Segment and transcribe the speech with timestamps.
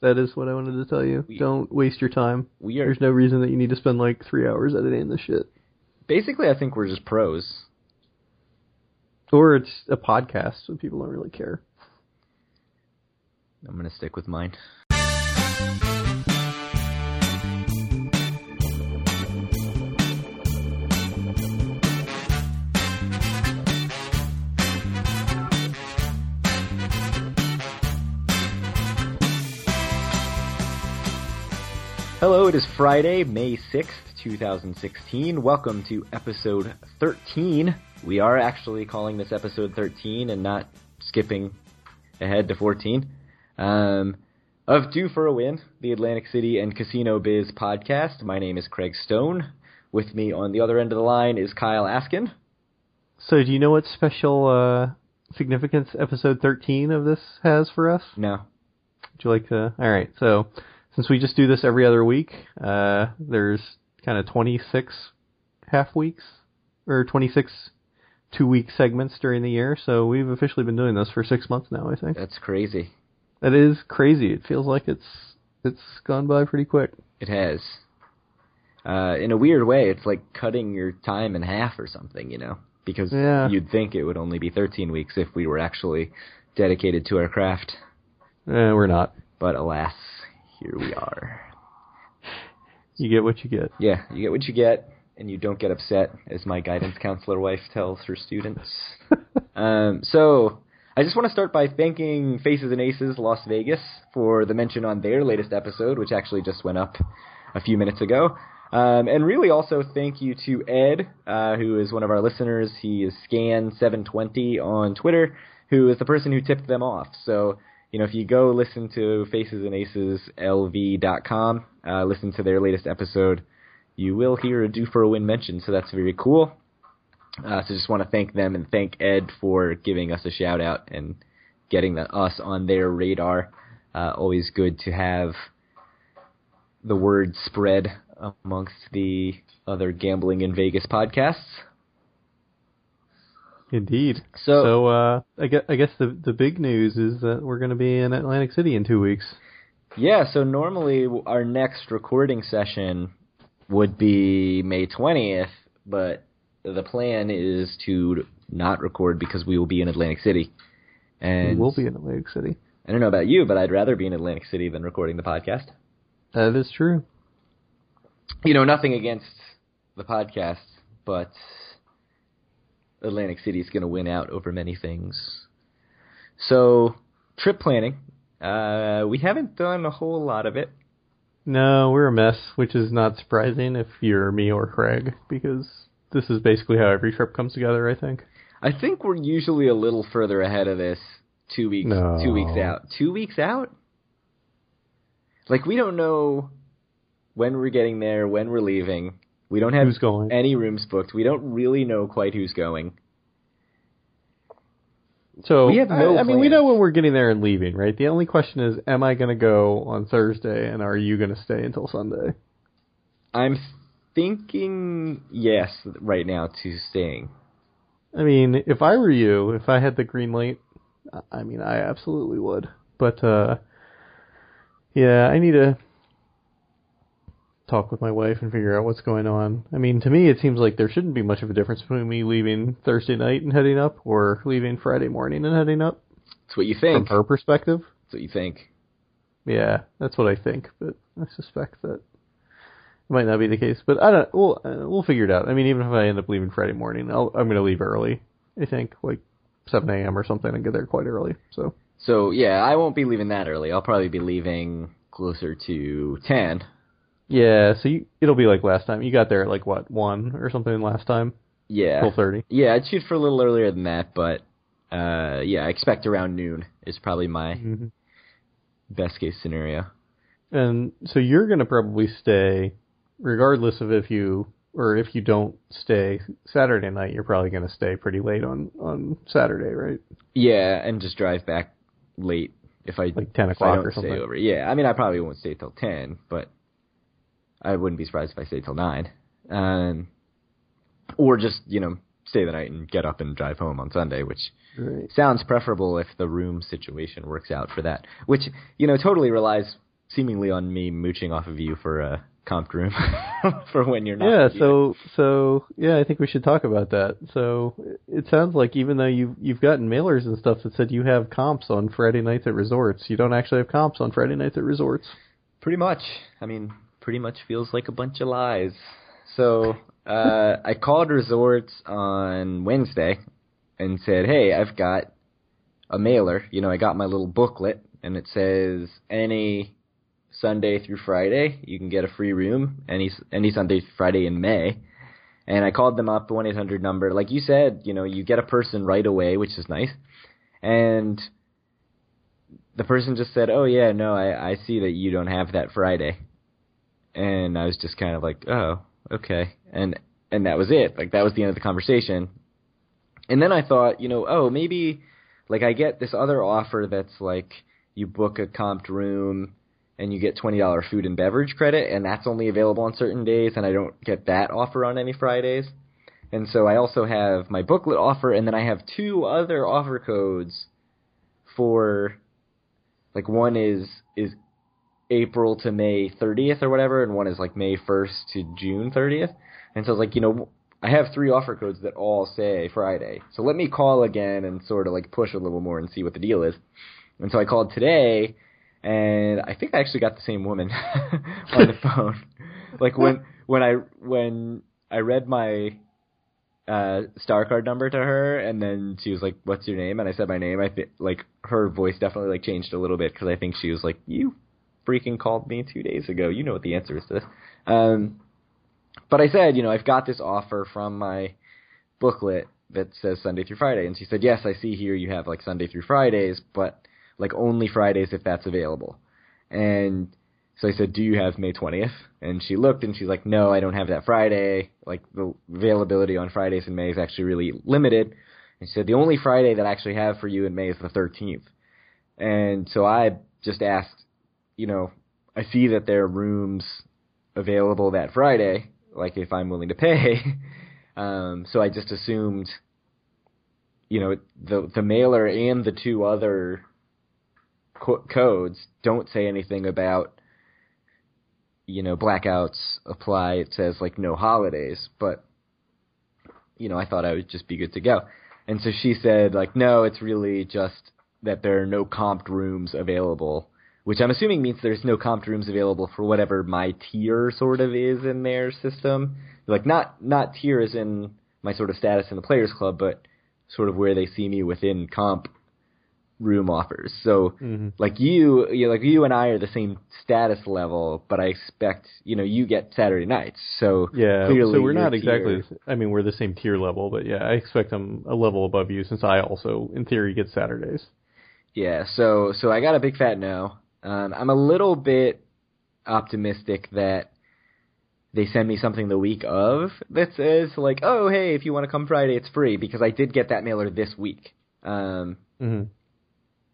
[0.00, 1.24] That is what I wanted to tell you.
[1.28, 2.46] We- Don't waste your time.
[2.60, 5.20] We are There's no reason that you need to spend like three hours editing this
[5.20, 5.46] shit.
[6.06, 7.64] basically, I think we're just pros.
[9.32, 11.60] Or it's a podcast, so people don't really care.
[13.68, 14.52] I'm gonna stick with mine.
[32.20, 33.92] Hello, it is Friday, May 6th,
[34.24, 35.40] 2016.
[35.40, 37.76] Welcome to episode 13.
[38.04, 40.66] We are actually calling this episode 13 and not
[40.98, 41.54] skipping
[42.20, 43.08] ahead to 14.
[43.56, 44.16] Um,
[44.66, 48.20] of Due for a Win, the Atlantic City and Casino Biz podcast.
[48.22, 49.52] My name is Craig Stone.
[49.92, 52.32] With me on the other end of the line is Kyle Askin.
[53.28, 54.94] So, do you know what special uh,
[55.36, 58.02] significance episode 13 of this has for us?
[58.16, 58.40] No.
[59.02, 59.72] Would you like to?
[59.78, 60.10] All right.
[60.18, 60.48] So,
[60.98, 63.60] since we just do this every other week, uh, there's
[64.04, 64.92] kind of 26
[65.68, 66.24] half weeks
[66.88, 67.52] or 26
[68.36, 69.76] two week segments during the year.
[69.86, 71.88] So we've officially been doing this for six months now.
[71.88, 72.90] I think That's crazy.
[73.40, 74.32] that is crazy.
[74.32, 75.04] It feels like it's
[75.62, 76.90] it's gone by pretty quick.
[77.20, 77.60] It has.
[78.84, 82.38] Uh, in a weird way, it's like cutting your time in half or something, you
[82.38, 82.58] know?
[82.84, 83.48] Because Yeah.
[83.48, 86.10] you'd think it would only be 13 weeks if we were actually
[86.56, 87.76] dedicated to our craft.
[88.48, 89.14] Eh, we're not.
[89.38, 89.92] But alas,
[90.60, 91.40] here we are.
[92.96, 93.70] You get what you get.
[93.78, 97.38] Yeah, you get what you get, and you don't get upset, as my guidance counselor
[97.38, 98.68] wife tells her students.
[99.56, 100.58] um, so,
[100.96, 103.80] I just want to start by thanking Faces and Aces Las Vegas
[104.12, 106.96] for the mention on their latest episode, which actually just went up
[107.54, 108.36] a few minutes ago.
[108.72, 112.70] Um, and really also thank you to Ed, uh, who is one of our listeners.
[112.80, 115.36] He is Scan720 on Twitter,
[115.70, 117.06] who is the person who tipped them off.
[117.24, 117.58] So,
[117.90, 122.60] you know, if you go listen to Faces and Aces LV.com, uh, listen to their
[122.60, 123.42] latest episode,
[123.96, 125.60] you will hear a Due for a win mention.
[125.60, 126.52] So that's very cool.
[127.44, 130.60] Uh, so just want to thank them and thank Ed for giving us a shout
[130.60, 131.14] out and
[131.70, 133.50] getting the, us on their radar.
[133.94, 135.32] Uh, always good to have
[136.84, 137.88] the word spread
[138.44, 139.34] amongst the
[139.66, 141.62] other gambling in Vegas podcasts.
[143.70, 144.22] Indeed.
[144.44, 147.70] So- so uh, I guess, I guess the the big news is that we're going
[147.70, 149.24] to be in Atlantic City in two weeks.
[149.96, 153.10] Yeah, so normally our next recording session
[153.68, 155.48] would be May 20th,
[155.86, 156.24] but
[156.62, 160.50] the plan is to not record because we will be in Atlantic City.
[161.20, 162.56] And we will be in Atlantic City.
[162.86, 165.22] I don't know about you, but I'd rather be in Atlantic City than recording the
[165.22, 165.64] podcast.
[166.32, 167.02] That is true.
[168.44, 169.26] You know, nothing against
[169.96, 170.58] the podcast,
[171.04, 171.32] but
[173.02, 175.46] Atlantic City is going to win out over many things.
[176.48, 176.96] So,
[177.36, 177.96] trip planning.
[178.40, 180.70] Uh, we haven't done a whole lot of it.
[181.44, 185.66] No, we're a mess, which is not surprising if you're me or Craig, because
[186.12, 187.88] this is basically how every trip comes together.
[187.88, 188.22] I think.
[188.60, 190.98] I think we're usually a little further ahead of this
[191.54, 192.20] two weeks No.
[192.22, 192.82] two weeks out.
[192.98, 193.74] Two weeks out?
[195.48, 196.50] Like we don't know
[197.34, 199.18] when we're getting there, when we're leaving.
[199.50, 199.88] We don't have
[200.30, 201.14] any rooms booked.
[201.14, 202.98] We don't really know quite who's going.
[205.44, 207.76] So We have no I, I mean, we know when we're getting there and leaving,
[207.76, 207.96] right?
[207.96, 211.30] The only question is, am I going to go on Thursday, and are you going
[211.30, 212.34] to stay until Sunday?
[213.32, 213.56] I'm
[214.14, 215.70] thinking yes
[216.00, 217.30] right now to staying.
[218.18, 220.58] I mean, if I were you, if I had the green light,
[221.30, 222.68] I mean, I absolutely would.
[222.98, 223.58] But uh
[224.94, 225.78] yeah, I need to
[227.68, 229.64] talk with my wife and figure out what's going on.
[229.72, 232.08] I mean, to me, it seems like there shouldn't be much of a difference between
[232.08, 236.02] me leaving Thursday night and heading up, or leaving Friday morning and heading up.
[236.46, 237.08] That's what you think.
[237.08, 238.70] From her perspective, That's what you think.
[239.44, 240.68] yeah, that's what I think.
[240.80, 242.02] But I suspect that it
[243.10, 243.78] might not be the case.
[243.84, 244.34] But I don't.
[244.34, 245.48] We'll uh, we'll figure it out.
[245.48, 247.80] I mean, even if I end up leaving Friday morning, I'll, I'm going to leave
[247.80, 248.22] early.
[248.60, 249.20] I think like
[249.68, 250.18] 7 a.m.
[250.18, 251.34] or something, and get there quite early.
[251.50, 253.72] So So yeah, I won't be leaving that early.
[253.72, 256.64] I'll probably be leaving closer to ten.
[257.28, 259.02] Yeah, so you, it'll be like last time.
[259.02, 261.32] You got there at like what one or something last time,
[261.68, 262.00] Yeah.
[262.00, 262.44] twelve thirty.
[262.48, 264.42] Yeah, I'd shoot for a little earlier than that, but
[264.90, 267.86] uh, yeah, I expect around noon is probably my Mm-hmm.
[268.90, 269.86] best case scenario.
[270.50, 272.72] And so you're going to probably stay,
[273.18, 277.12] regardless of if you or if you don't stay Saturday night.
[277.12, 280.00] You're probably going to stay pretty late on on Saturday, right?
[280.34, 281.74] Yeah, and just drive back
[282.16, 282.54] late
[282.86, 284.12] if I Like 10 if I o'clock don't or something.
[284.12, 284.34] Stay over.
[284.34, 286.48] Yeah, I mean I probably won't stay till ten, but
[287.62, 289.10] I wouldn't be surprised if I stayed till nine.
[289.50, 290.08] Um,
[291.16, 291.96] or just you know
[292.26, 294.38] stay the night and get up and drive home on Sunday, which
[294.78, 295.10] Right.
[295.10, 298.06] sounds preferable if the room situation works out for that.
[298.26, 298.42] Which
[298.76, 299.76] you know totally relies
[300.08, 302.92] seemingly on me mooching off of you for a comp room
[303.72, 304.28] for when you're not.
[304.30, 304.58] Yeah, here.
[304.60, 307.16] so so yeah, I think we should talk about that.
[307.32, 307.74] So
[308.06, 311.28] it sounds like even though you you've gotten mailers and stuff that said you have
[311.30, 314.62] comps on Friday nights at resorts, you don't actually have comps on Friday nights at
[314.62, 315.08] resorts.
[315.60, 316.00] Pretty much.
[316.40, 316.72] I mean,
[317.08, 318.72] pretty much feels like a bunch of lies.
[319.34, 319.76] So
[320.06, 323.16] uh, I called resorts on Wednesday
[323.78, 325.14] and said, "Hey, I've got
[325.88, 326.44] a mailer.
[326.50, 329.74] You know, I got my little booklet, and it says any
[330.32, 334.42] Sunday through Friday you can get a free room any any Sunday through Friday in
[334.42, 334.76] May."
[335.46, 337.14] And I called them up the one eight hundred number.
[337.14, 339.92] Like you said, you know, you get a person right away, which is nice.
[340.60, 341.18] And
[342.76, 345.70] the person just said, "Oh yeah, no, I I see that you don't have that
[345.72, 346.18] Friday."
[347.18, 348.80] And I was just kind of like, "Oh,
[349.10, 349.98] okay." And
[350.30, 350.96] and that was it.
[350.96, 352.28] Like that was the end of the conversation.
[353.28, 355.00] And then I thought, you know, oh, maybe
[355.48, 357.52] like I get this other offer that's like
[357.94, 359.54] you book a comped room
[359.98, 363.52] and you get $20 food and beverage credit and that's only available on certain days
[363.56, 365.66] and I don't get that offer on any Fridays.
[366.30, 369.98] And so I also have my booklet offer and then I have two other offer
[369.98, 370.66] codes
[371.56, 372.16] for
[373.14, 374.32] like one is is
[375.10, 379.34] April to May 30th or whatever, and one is like May 1st to June 30th.
[379.74, 380.48] And so I was like, you know,
[380.82, 383.20] I have three offer codes that all say Friday.
[383.32, 386.02] So let me call again and sort of like push a little more and see
[386.02, 386.54] what the deal is.
[387.18, 388.36] And so I called today,
[388.82, 390.70] and I think I actually got the same woman
[391.52, 392.22] on the phone.
[392.80, 395.70] like when when I when I read my
[396.68, 400.06] uh star card number to her and then she was like what's your name and
[400.06, 403.10] i said my name i think like her voice definitely like changed a little bit
[403.10, 404.34] because i think she was like you
[404.88, 407.24] freaking called me two days ago you know what the answer is to this
[407.66, 408.20] um
[409.10, 411.34] but i said you know i've got this offer from my
[412.00, 415.26] booklet that says sunday through friday and she said yes i see here you have
[415.26, 416.80] like sunday through fridays but
[417.18, 418.96] like only fridays if that's available
[419.50, 420.08] and
[420.60, 423.52] so I said, "Do you have May 20th?" And she looked and she's like, "No,
[423.52, 424.70] I don't have that Friday.
[424.84, 428.14] Like the availability on Fridays in May is actually really limited."
[428.60, 430.78] And she said, "The only Friday that I actually have for you in May is
[430.78, 431.44] the 13th."
[432.18, 434.04] And so I just asked,
[434.58, 434.90] you know,
[435.34, 436.64] I see that there are rooms
[437.34, 440.16] available that Friday, like if I'm willing to pay.
[440.96, 442.50] um, so I just assumed,
[443.88, 446.64] you know, the the mailer and the two other
[447.72, 450.18] co- codes don't say anything about
[451.68, 453.34] you know, blackouts apply.
[453.34, 455.24] It says like no holidays, but
[456.56, 458.00] you know, I thought I would just be good to go.
[458.48, 460.90] And so she said like, no, it's really just
[461.22, 463.50] that there are no comped rooms available,
[463.88, 467.74] which I'm assuming means there's no comped rooms available for whatever my tier sort of
[467.74, 469.16] is in their system.
[469.46, 473.06] Like not not tier as in my sort of status in the players club, but
[473.48, 475.26] sort of where they see me within comp
[476.20, 476.92] room offers.
[477.02, 477.68] So Mm-hmm.
[477.78, 481.28] like you, you know, like you and I are the same status level, but I
[481.28, 483.40] expect you know you get Saturday nights.
[483.58, 485.42] So Yeah, clearly so we're not tier- exactly.
[485.66, 488.70] I mean, we're the same tier level, but yeah, I expect I'm a level above
[488.70, 490.84] you since I also, in theory, get Saturdays.
[491.54, 493.56] Yeah, so so I got a big fat no.
[493.82, 495.24] Um, I'm a little bit
[495.86, 497.12] optimistic that
[498.14, 501.64] they send me something the week of that says like, oh hey, if you want
[501.64, 504.34] to come Friday, it's free because I did get that mailer this week.
[504.62, 505.64] Um, hmm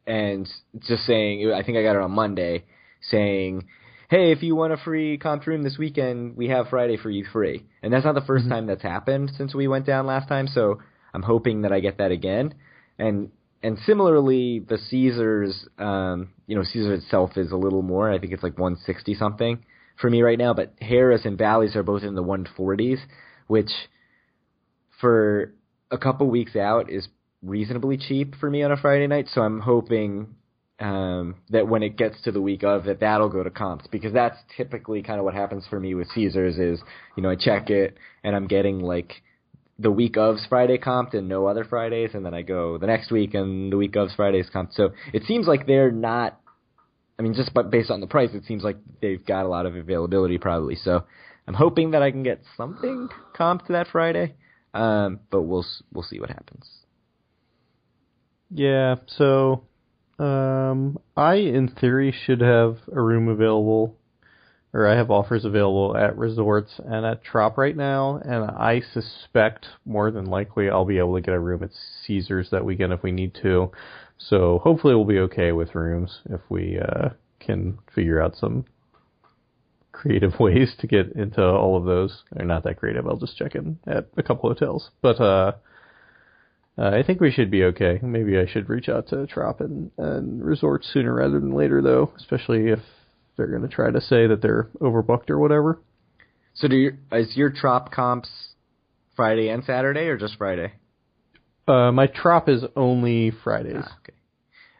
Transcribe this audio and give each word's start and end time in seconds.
and 0.06 0.48
just 0.80 1.04
saying, 1.04 1.50
I 1.50 1.62
think 1.62 1.78
I 1.78 1.82
got 1.82 1.96
it 1.96 2.02
on 2.02 2.10
Monday, 2.10 2.64
saying, 3.10 3.66
"Hey, 4.10 4.32
if 4.32 4.42
you 4.42 4.54
want 4.54 4.72
a 4.72 4.76
free 4.76 5.18
comp 5.18 5.46
room 5.46 5.62
this 5.62 5.78
weekend, 5.78 6.36
we 6.36 6.48
have 6.48 6.68
Friday 6.68 6.96
for 6.96 7.10
you 7.10 7.24
free." 7.32 7.64
And 7.82 7.92
that's 7.92 8.04
not 8.04 8.14
the 8.14 8.20
1st 8.20 8.48
time 8.48 8.66
that's 8.66 8.82
happened 8.82 9.32
since 9.36 9.54
we 9.54 9.68
went 9.68 9.86
down 9.86 10.06
last 10.06 10.28
time, 10.28 10.46
so 10.46 10.80
I'm 11.12 11.22
hoping 11.22 11.62
that 11.62 11.72
I 11.72 11.80
get 11.80 11.98
that 11.98 12.10
again. 12.10 12.54
And 12.98 13.30
and 13.64 13.78
similarly, 13.86 14.58
the 14.58 14.76
Caesars, 14.76 15.66
um, 15.78 16.28
you 16.46 16.54
know, 16.54 16.62
Caesars 16.62 17.02
itself 17.02 17.38
is 17.38 17.50
a 17.50 17.56
little 17.56 17.80
more. 17.80 18.12
I 18.12 18.18
think 18.18 18.34
it's 18.34 18.42
like 18.42 18.58
160 18.58 19.14
something 19.14 19.64
for 19.98 20.10
me 20.10 20.20
right 20.20 20.38
now, 20.38 20.52
but 20.52 20.78
Harrah's 20.80 21.24
and 21.24 21.38
Bally's 21.38 21.74
are 21.74 21.82
both 21.82 22.02
in 22.02 22.14
the 22.14 22.22
140s, 22.22 22.98
which 23.46 23.70
for 25.00 25.54
a 25.90 25.96
couple 25.96 26.28
weeks 26.28 26.54
out 26.56 26.90
is 26.90 27.08
reasonably 27.42 27.96
cheap 27.96 28.34
for 28.38 28.50
me 28.50 28.62
on 28.62 28.70
a 28.70 28.76
Friday 28.76 29.06
night. 29.06 29.28
So 29.32 29.40
I'm 29.40 29.60
hoping 29.60 30.34
um, 30.78 31.36
that 31.48 31.66
when 31.66 31.82
it 31.82 31.96
gets 31.96 32.20
to 32.24 32.32
the 32.32 32.42
week 32.42 32.64
of, 32.64 32.84
that 32.84 33.00
that'll 33.00 33.30
go 33.30 33.42
to 33.42 33.50
comps 33.50 33.86
because 33.90 34.12
that's 34.12 34.36
typically 34.58 35.02
kind 35.02 35.18
of 35.18 35.24
what 35.24 35.32
happens 35.32 35.64
for 35.70 35.80
me 35.80 35.94
with 35.94 36.08
Caesars. 36.14 36.58
Is 36.58 36.80
you 37.16 37.22
know 37.22 37.30
I 37.30 37.36
check 37.36 37.70
it 37.70 37.96
and 38.22 38.36
I'm 38.36 38.46
getting 38.46 38.80
like 38.80 39.22
the 39.78 39.90
week 39.90 40.16
of's 40.16 40.46
Friday 40.48 40.78
comped 40.78 41.14
and 41.14 41.28
no 41.28 41.46
other 41.46 41.64
Fridays, 41.64 42.10
and 42.14 42.24
then 42.24 42.34
I 42.34 42.42
go 42.42 42.78
the 42.78 42.86
next 42.86 43.10
week 43.10 43.34
and 43.34 43.72
the 43.72 43.76
week 43.76 43.96
of's 43.96 44.14
Fridays 44.14 44.48
comped. 44.54 44.74
So 44.74 44.90
it 45.12 45.24
seems 45.24 45.46
like 45.46 45.66
they're 45.66 45.90
not. 45.90 46.40
I 47.18 47.22
mean, 47.22 47.34
just 47.34 47.54
but 47.54 47.70
based 47.70 47.90
on 47.90 48.00
the 48.00 48.06
price, 48.06 48.30
it 48.34 48.44
seems 48.44 48.64
like 48.64 48.76
they've 49.00 49.24
got 49.24 49.44
a 49.44 49.48
lot 49.48 49.66
of 49.66 49.76
availability 49.76 50.38
probably. 50.38 50.76
So 50.76 51.04
I'm 51.46 51.54
hoping 51.54 51.92
that 51.92 52.02
I 52.02 52.10
can 52.10 52.22
get 52.22 52.42
something 52.56 53.08
comped 53.36 53.68
that 53.68 53.88
Friday, 53.88 54.34
um, 54.72 55.20
but 55.30 55.42
we'll 55.42 55.66
we'll 55.92 56.04
see 56.04 56.20
what 56.20 56.30
happens. 56.30 56.68
Yeah, 58.50 58.96
so 59.06 59.64
um, 60.18 60.98
I, 61.16 61.34
in 61.34 61.68
theory, 61.68 62.14
should 62.26 62.40
have 62.40 62.78
a 62.92 63.00
room 63.00 63.28
available, 63.28 63.96
or 64.74 64.88
I 64.88 64.96
have 64.96 65.10
offers 65.10 65.44
available 65.44 65.96
at 65.96 66.18
resorts 66.18 66.80
and 66.84 67.06
at 67.06 67.22
Trop 67.22 67.56
right 67.56 67.76
now, 67.76 68.16
and 68.16 68.50
I 68.50 68.82
suspect 68.92 69.66
more 69.86 70.10
than 70.10 70.24
likely 70.24 70.68
I'll 70.68 70.84
be 70.84 70.98
able 70.98 71.14
to 71.14 71.20
get 71.20 71.32
a 71.32 71.38
room 71.38 71.62
at 71.62 71.70
Caesars 72.04 72.48
that 72.50 72.64
weekend 72.64 72.92
if 72.92 73.02
we 73.02 73.12
need 73.12 73.34
to. 73.42 73.70
So 74.18 74.58
hopefully 74.64 74.96
we'll 74.96 75.04
be 75.04 75.20
okay 75.20 75.52
with 75.52 75.76
rooms 75.76 76.20
if 76.28 76.40
we 76.48 76.78
uh, 76.80 77.10
can 77.38 77.78
figure 77.94 78.20
out 78.20 78.34
some 78.36 78.64
creative 79.92 80.32
ways 80.40 80.74
to 80.80 80.88
get 80.88 81.12
into 81.12 81.42
all 81.42 81.76
of 81.76 81.84
those. 81.84 82.24
They're 82.32 82.44
not 82.44 82.64
that 82.64 82.78
creative. 82.78 83.06
I'll 83.06 83.16
just 83.16 83.38
check 83.38 83.54
in 83.54 83.78
at 83.86 84.08
a 84.16 84.22
couple 84.22 84.50
hotels, 84.50 84.90
but. 85.00 85.20
uh 85.20 85.52
uh, 86.76 86.88
I 86.88 87.04
think 87.04 87.20
we 87.20 87.30
should 87.30 87.52
be 87.52 87.62
okay. 87.66 88.00
Maybe 88.02 88.36
I 88.36 88.46
should 88.46 88.68
reach 88.68 88.88
out 88.88 89.06
to 89.10 89.28
Trop 89.28 89.60
and, 89.60 89.92
and 89.96 90.44
Resort 90.44 90.84
sooner 90.84 91.14
rather 91.14 91.38
than 91.38 91.54
later, 91.54 91.80
though, 91.80 92.10
especially 92.16 92.68
if 92.68 92.80
they're 93.36 93.46
going 93.48 93.62
to 93.62 93.68
try 93.68 93.90
to 93.90 94.00
say 94.00 94.26
that 94.26 94.40
they're 94.42 94.68
overbooked 94.80 95.30
or 95.30 95.38
whatever. 95.38 95.80
So 96.54 96.68
do 96.68 96.76
you, 96.76 96.92
is 97.12 97.36
your 97.36 97.50
Trop 97.50 97.90
comps 97.92 98.28
Friday 99.16 99.48
and 99.48 99.64
Saturday 99.64 100.06
or 100.08 100.16
just 100.16 100.36
Friday? 100.36 100.72
Uh, 101.66 101.90
my 101.92 102.06
Trop 102.06 102.48
is 102.48 102.64
only 102.76 103.30
Fridays, 103.42 103.76
Ah, 103.84 103.96
okay. 104.02 104.16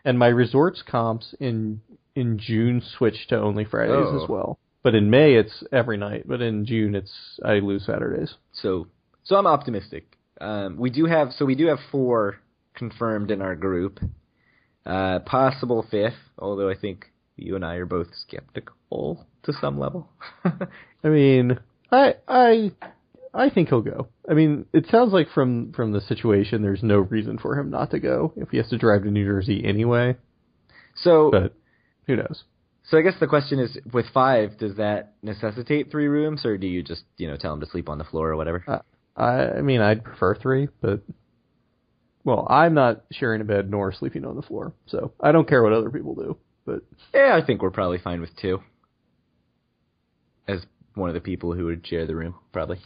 and 0.05 0.19
my 0.19 0.29
resorts 0.29 0.83
comps 0.87 1.35
in 1.41 1.81
in 2.15 2.39
June 2.39 2.81
switch 2.97 3.27
to 3.29 3.37
only 3.41 3.65
Fridays 3.65 4.07
Oh. 4.09 4.23
as 4.23 4.29
well. 4.29 4.59
But 4.85 4.95
in 4.95 5.11
May 5.11 5.35
it's 5.35 5.65
every 5.73 5.97
night. 5.97 6.29
But 6.29 6.41
in 6.43 6.65
June 6.67 6.95
it's 6.95 7.41
I 7.45 7.55
lose 7.55 7.87
Saturdays. 7.87 8.35
So 8.53 8.87
so 9.25 9.35
I'm 9.37 9.47
optimistic. 9.47 10.17
Um, 10.41 10.77
we 10.77 10.91
do 10.91 11.07
have 11.07 11.33
so 11.33 11.45
we 11.47 11.55
do 11.57 11.67
have 11.67 11.79
four 11.91 12.37
confirmed 12.75 13.31
in 13.31 13.41
our 13.43 13.57
group. 13.57 13.99
Uh, 14.87 15.21
possible 15.21 15.87
fifth, 15.91 16.19
although 16.39 16.69
I 16.69 16.75
think 16.77 17.07
you 17.37 17.57
and 17.57 17.65
I 17.65 17.77
are 17.77 17.87
both 17.87 18.09
skeptical 18.15 19.27
to 19.45 19.53
some 19.61 19.79
level. 19.79 20.09
I 20.45 21.09
mean, 21.09 21.59
I 21.91 22.15
I 22.29 22.73
I 23.33 23.51
think 23.51 23.69
he'll 23.69 23.83
go. 23.83 24.09
I 24.29 24.35
mean, 24.35 24.67
it 24.73 24.87
sounds 24.91 25.13
like 25.13 25.29
from 25.35 25.73
from 25.73 25.93
the 25.93 26.01
situation, 26.01 26.63
there's 26.63 26.83
no 26.83 26.99
reason 26.99 27.39
for 27.39 27.59
him 27.59 27.71
not 27.71 27.91
to 27.91 27.99
go 28.01 28.33
if 28.37 28.51
he 28.51 28.59
has 28.59 28.69
to 28.71 28.79
drive 28.79 29.03
to 29.03 29.11
New 29.11 29.25
Jersey 29.25 29.65
anyway. 29.65 30.17
so 30.95 31.31
But 31.31 31.55
who 32.07 32.17
knows? 32.17 32.45
so 32.85 32.99
I 32.99 33.03
guess 33.03 33.15
the 33.19 33.27
question 33.27 33.59
is, 33.59 33.79
with 33.93 34.07
five, 34.13 34.59
does 34.59 34.77
that 34.77 35.15
necessitate 35.23 35.91
three 35.91 36.07
rooms, 36.07 36.45
or 36.45 36.57
do 36.59 36.67
you 36.67 36.83
just 36.83 37.05
you 37.17 37.29
know 37.29 37.37
tell 37.37 37.53
him 37.55 37.61
to 37.61 37.67
sleep 37.67 37.89
on 37.89 37.99
the 37.99 38.05
floor 38.05 38.31
or 38.31 38.37
whatever? 38.37 38.83
I 39.17 39.59
I 39.59 39.61
mean, 39.63 39.81
I'd 39.81 40.05
prefer 40.05 40.35
three, 40.35 40.69
but 40.81 41.01
well, 42.25 42.47
I'm 42.49 42.75
not 42.75 43.05
sharing 43.13 43.41
a 43.41 43.45
bed 43.45 43.71
nor 43.71 43.93
sleeping 43.93 44.25
on 44.25 44.37
the 44.37 44.43
floor, 44.43 44.73
so 44.87 45.13
I 45.21 45.33
don't 45.33 45.49
care 45.49 45.63
what 45.63 45.73
other 45.73 45.91
people 45.91 46.15
do. 46.15 46.37
But 46.65 46.83
Yeah, 47.13 47.39
I 47.41 47.45
think 47.45 47.63
we're 47.63 47.71
probably 47.71 47.99
fine 47.99 48.21
with 48.21 48.37
two. 48.37 48.61
As 50.49 50.61
one 50.95 51.09
of 51.09 51.15
the 51.15 51.21
people 51.21 51.55
who 51.55 51.67
would 51.67 51.87
share 51.87 52.07
the 52.07 52.15
room, 52.15 52.35
probably. 52.53 52.79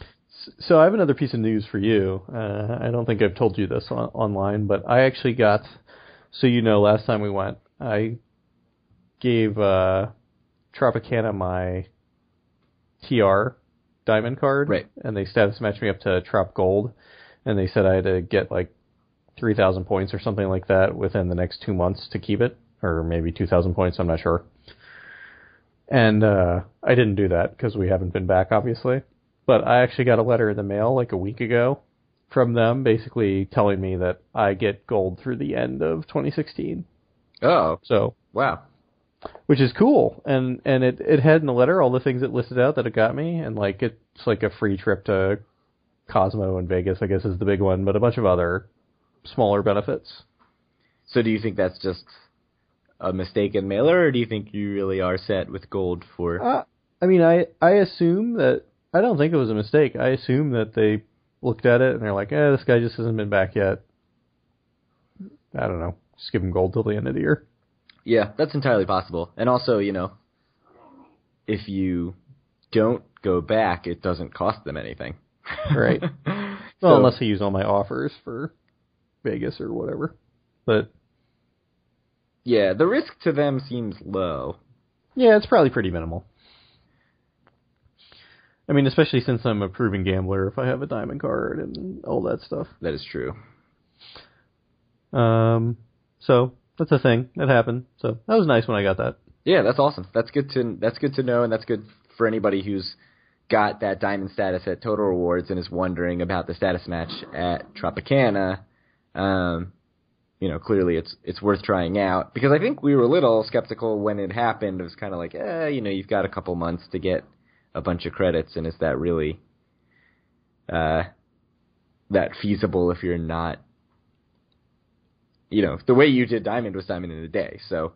So 0.59 0.79
I 0.79 0.85
have 0.85 0.93
another 0.93 1.13
piece 1.13 1.33
of 1.33 1.39
news 1.39 1.65
for 1.69 1.77
you. 1.77 2.21
Uh, 2.33 2.77
I 2.81 2.89
don't 2.91 3.05
think 3.05 3.21
I've 3.21 3.35
told 3.35 3.57
you 3.57 3.67
this 3.67 3.87
on, 3.89 4.09
online, 4.09 4.67
but 4.67 4.87
I 4.87 5.01
actually 5.01 5.33
got. 5.33 5.61
So 6.31 6.47
you 6.47 6.61
know, 6.61 6.81
last 6.81 7.05
time 7.05 7.21
we 7.21 7.29
went, 7.29 7.57
I 7.79 8.17
gave 9.19 9.57
uh, 9.57 10.07
Tropicana 10.73 11.33
my 11.33 11.87
TR 13.07 13.57
diamond 14.05 14.39
card, 14.39 14.69
Right. 14.69 14.87
And 15.03 15.15
they 15.15 15.25
status 15.25 15.61
matched 15.61 15.81
me 15.81 15.89
up 15.89 15.99
to 16.01 16.21
Trop 16.21 16.53
Gold, 16.53 16.93
and 17.45 17.57
they 17.57 17.67
said 17.67 17.85
I 17.85 17.95
had 17.95 18.03
to 18.05 18.21
get 18.21 18.51
like 18.51 18.73
three 19.37 19.53
thousand 19.53 19.85
points 19.85 20.13
or 20.13 20.19
something 20.19 20.47
like 20.47 20.67
that 20.67 20.95
within 20.95 21.29
the 21.29 21.35
next 21.35 21.61
two 21.65 21.73
months 21.73 22.07
to 22.11 22.19
keep 22.19 22.41
it, 22.41 22.57
or 22.81 23.03
maybe 23.03 23.31
two 23.31 23.47
thousand 23.47 23.73
points. 23.75 23.99
I'm 23.99 24.07
not 24.07 24.19
sure. 24.19 24.43
And 25.87 26.23
uh, 26.23 26.61
I 26.83 26.89
didn't 26.95 27.15
do 27.15 27.29
that 27.29 27.57
because 27.57 27.75
we 27.75 27.87
haven't 27.89 28.13
been 28.13 28.27
back, 28.27 28.51
obviously 28.51 29.01
but 29.49 29.65
I 29.67 29.81
actually 29.81 30.05
got 30.05 30.19
a 30.19 30.21
letter 30.21 30.51
in 30.51 30.57
the 30.57 30.61
mail 30.61 30.93
like 30.93 31.11
a 31.11 31.17
week 31.17 31.39
ago 31.41 31.79
from 32.31 32.53
them 32.53 32.83
basically 32.83 33.45
telling 33.45 33.81
me 33.81 33.95
that 33.95 34.21
I 34.35 34.53
get 34.53 34.85
gold 34.85 35.19
through 35.23 35.37
the 35.37 35.55
end 35.55 35.81
of 35.81 36.05
2016. 36.05 36.85
Oh, 37.41 37.79
So, 37.81 38.13
wow. 38.31 38.59
which 39.47 39.59
is 39.59 39.73
cool. 39.73 40.21
And 40.23 40.61
and 40.65 40.83
it 40.83 40.99
it 41.01 41.19
had 41.21 41.41
in 41.41 41.47
the 41.47 41.53
letter 41.53 41.81
all 41.81 41.89
the 41.89 41.99
things 41.99 42.21
it 42.21 42.31
listed 42.31 42.59
out 42.59 42.75
that 42.75 42.85
it 42.85 42.93
got 42.93 43.15
me 43.15 43.39
and 43.39 43.55
like 43.55 43.81
it's 43.81 44.27
like 44.27 44.43
a 44.43 44.51
free 44.51 44.77
trip 44.77 45.05
to 45.05 45.39
Cosmo 46.07 46.57
and 46.59 46.69
Vegas, 46.69 46.99
I 47.01 47.07
guess 47.07 47.25
is 47.25 47.39
the 47.39 47.45
big 47.45 47.59
one, 47.59 47.83
but 47.83 47.95
a 47.95 47.99
bunch 47.99 48.17
of 48.19 48.25
other 48.27 48.67
smaller 49.33 49.63
benefits. 49.63 50.21
So 51.07 51.23
do 51.23 51.31
you 51.31 51.39
think 51.41 51.55
that's 51.57 51.79
just 51.79 52.03
a 52.99 53.13
mistaken 53.13 53.67
mailer, 53.67 53.99
or 54.01 54.11
do 54.11 54.19
you 54.19 54.25
think 54.25 54.53
you 54.53 54.73
really 54.73 55.01
are 55.01 55.17
set 55.17 55.49
with 55.49 55.69
gold 55.69 56.03
for? 56.17 56.41
Uh, 56.41 56.63
I 57.01 57.05
mean, 57.05 57.21
I 57.21 57.47
I 57.61 57.71
assume 57.71 58.33
that 58.33 58.63
I 58.93 59.01
don't 59.01 59.17
think 59.17 59.33
it 59.33 59.37
was 59.37 59.49
a 59.49 59.55
mistake. 59.55 59.95
I 59.95 60.09
assume 60.09 60.51
that 60.51 60.73
they 60.73 61.03
looked 61.41 61.65
at 61.65 61.81
it 61.81 61.93
and 61.93 62.01
they're 62.01 62.13
like, 62.13 62.31
"Eh, 62.31 62.51
this 62.51 62.63
guy 62.65 62.79
just 62.79 62.95
hasn't 62.97 63.17
been 63.17 63.29
back 63.29 63.55
yet." 63.55 63.81
I 65.57 65.67
don't 65.67 65.79
know. 65.79 65.95
Just 66.17 66.31
give 66.31 66.43
him 66.43 66.51
gold 66.51 66.73
till 66.73 66.83
the 66.83 66.95
end 66.95 67.07
of 67.07 67.13
the 67.15 67.21
year. 67.21 67.45
Yeah, 68.03 68.31
that's 68.37 68.53
entirely 68.53 68.85
possible. 68.85 69.31
And 69.37 69.49
also, 69.49 69.79
you 69.79 69.91
know, 69.93 70.11
if 71.47 71.67
you 71.67 72.15
don't 72.71 73.03
go 73.23 73.41
back, 73.41 73.87
it 73.87 74.01
doesn't 74.01 74.33
cost 74.33 74.63
them 74.63 74.77
anything. 74.77 75.15
Right. 75.75 76.01
well, 76.25 76.57
Well, 76.81 76.97
unless 76.97 77.17
I 77.21 77.25
use 77.25 77.41
all 77.41 77.51
my 77.51 77.63
offers 77.63 78.11
for 78.23 78.53
Vegas 79.23 79.59
or 79.59 79.73
whatever. 79.73 80.15
But 80.65 80.91
yeah, 82.49 82.73
the 82.73 82.87
risk 82.87 83.13
to 83.23 83.31
them 83.31 83.61
seems 83.69 83.95
low. 84.03 84.57
yeah, 85.15 85.37
it's 85.37 85.45
probably 85.45 85.69
pretty 85.69 85.91
minimal. 85.91 86.25
I 88.67 88.73
mean, 88.73 88.87
especially 88.87 89.21
since 89.21 89.41
I'm 89.45 89.61
a 89.61 89.69
proven 89.69 90.03
gambler, 90.03 90.47
if 90.47 90.57
I 90.57 90.65
have 90.67 90.81
a 90.81 90.87
diamond 90.87 91.21
card 91.21 91.59
and 91.59 92.03
all 92.05 92.23
that 92.23 92.41
stuff. 92.41 92.67
That 92.81 92.93
is 92.93 93.05
true. 93.11 93.33
Um, 95.13 95.77
so 96.19 96.53
that's 96.77 96.91
a 96.91 96.99
thing 96.99 97.29
that 97.35 97.49
happened. 97.49 97.85
So 97.97 98.17
that 98.27 98.35
was 98.35 98.47
nice 98.47 98.67
when 98.67 98.77
I 98.77 98.83
got 98.83 98.97
that. 98.97 99.17
Yeah, 99.43 99.61
that's 99.61 99.79
awesome. 99.79 100.07
That's 100.13 100.31
good 100.31 100.49
to 100.51 100.77
that's 100.79 100.97
good 100.97 101.15
to 101.15 101.23
know, 101.23 101.43
and 101.43 101.51
that's 101.53 101.65
good 101.65 101.83
for 102.17 102.27
anybody 102.27 102.63
who's 102.63 102.95
got 103.49 103.79
that 103.81 103.99
diamond 103.99 104.31
status 104.31 104.63
at 104.67 104.81
Total 104.81 105.05
Rewards 105.05 105.49
and 105.49 105.59
is 105.59 105.69
wondering 105.69 106.21
about 106.21 106.45
the 106.47 106.53
status 106.53 106.87
match 106.87 107.11
at 107.33 107.73
Tropicana. 107.75 108.59
Um, 109.15 109.73
you 110.39 110.47
know, 110.47 110.57
clearly 110.57 110.95
it's 110.95 111.15
it's 111.23 111.41
worth 111.41 111.61
trying 111.63 111.97
out 111.97 112.33
because 112.33 112.51
I 112.51 112.59
think 112.59 112.81
we 112.81 112.95
were 112.95 113.03
a 113.03 113.07
little 113.07 113.43
skeptical 113.43 113.99
when 113.99 114.19
it 114.19 114.31
happened. 114.31 114.79
It 114.79 114.83
was 114.83 114.95
kind 114.95 115.13
of 115.13 115.19
like, 115.19 115.35
eh, 115.35 115.67
you 115.67 115.81
know, 115.81 115.89
you've 115.89 116.07
got 116.07 116.25
a 116.25 116.29
couple 116.29 116.55
months 116.55 116.83
to 116.91 116.99
get 116.99 117.25
a 117.75 117.81
bunch 117.81 118.05
of 118.05 118.13
credits, 118.13 118.55
and 118.55 118.65
is 118.65 118.75
that 118.79 118.97
really 118.97 119.39
uh, 120.71 121.03
that 122.09 122.31
feasible 122.41 122.89
if 122.91 123.03
you're 123.03 123.17
not, 123.17 123.59
you 125.49 125.61
know, 125.61 125.77
the 125.85 125.93
way 125.93 126.05
you 126.05 126.25
did 126.25 126.43
diamond 126.43 126.75
was 126.75 126.85
diamond 126.85 127.11
in 127.11 127.19
a 127.19 127.27
day, 127.27 127.59
so 127.67 127.93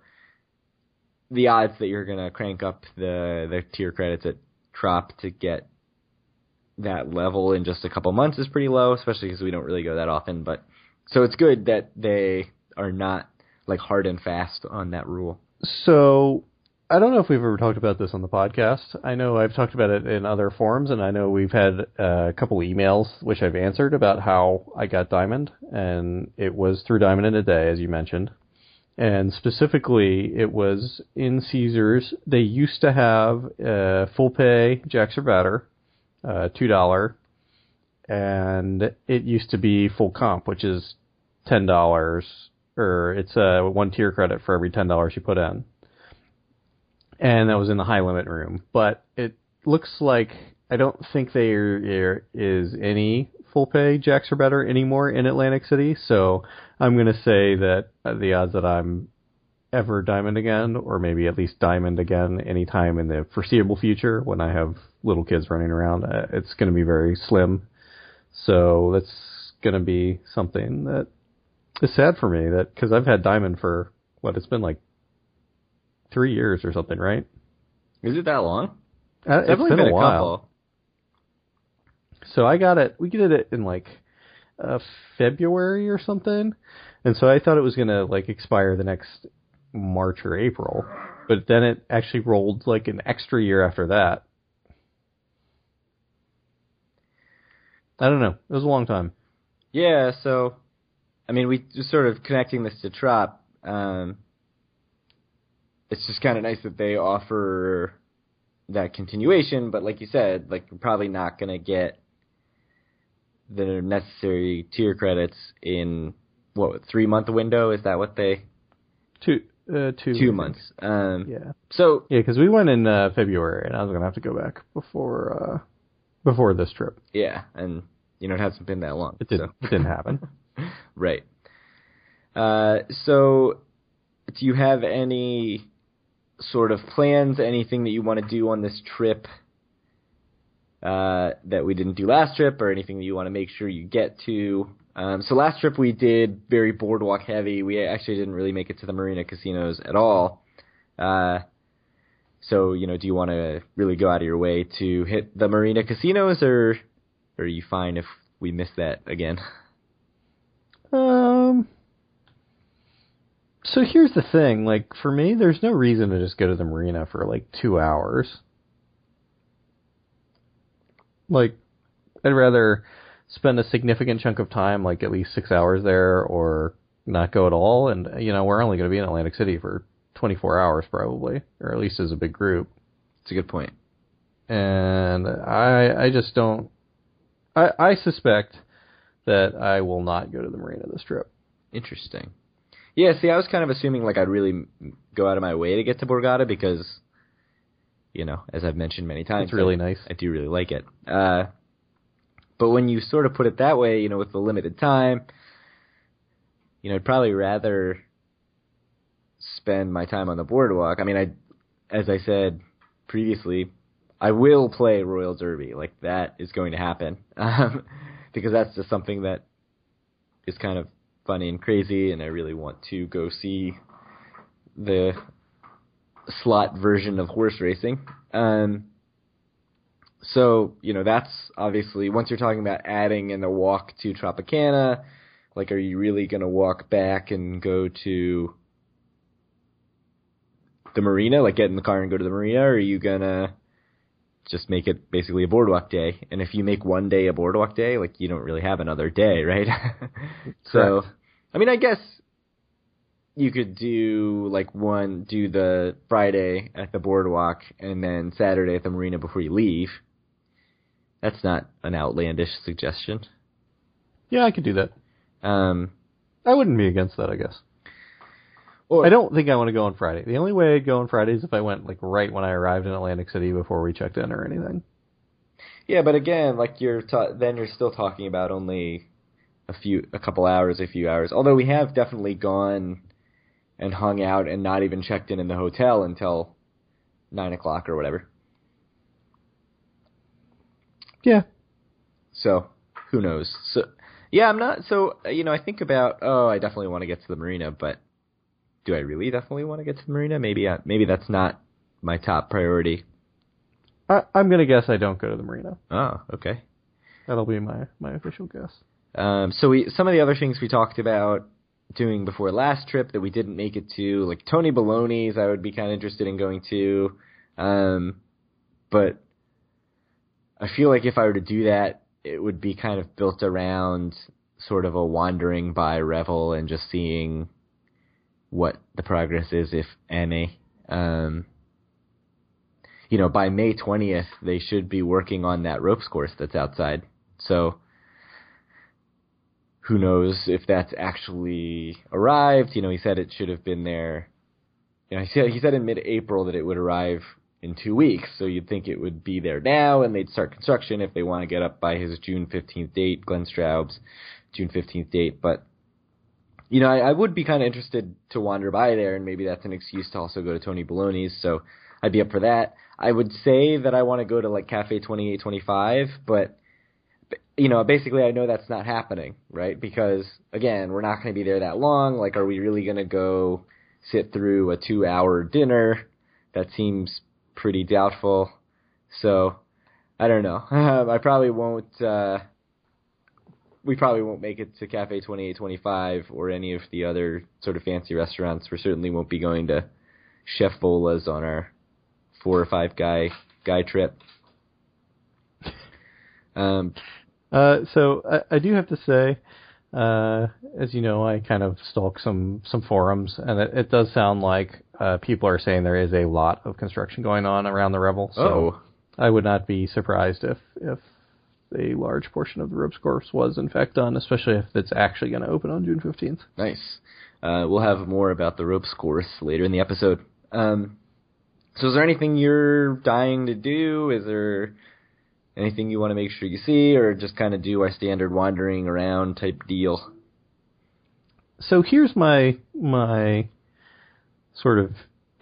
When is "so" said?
11.07-11.23, 15.85-16.43, 56.07-56.43, 68.33-68.91, 82.33-82.45, 87.17-87.29, 100.21-100.55, 121.71-122.05, 129.49-129.67, 133.05-133.57, 145.23-145.33, 152.49-152.73, 163.65-163.81, 230.21-230.73, 250.71-251.01, 292.31-292.67, 293.71-293.87, 294.87-295.17, 309.53-309.69, 337.39-337.79, 348.37-348.45, 361.39-361.61, 379.21-379.57, 397.93-398.23, 408.33-408.41, 421.75-421.87, 431.59-431.81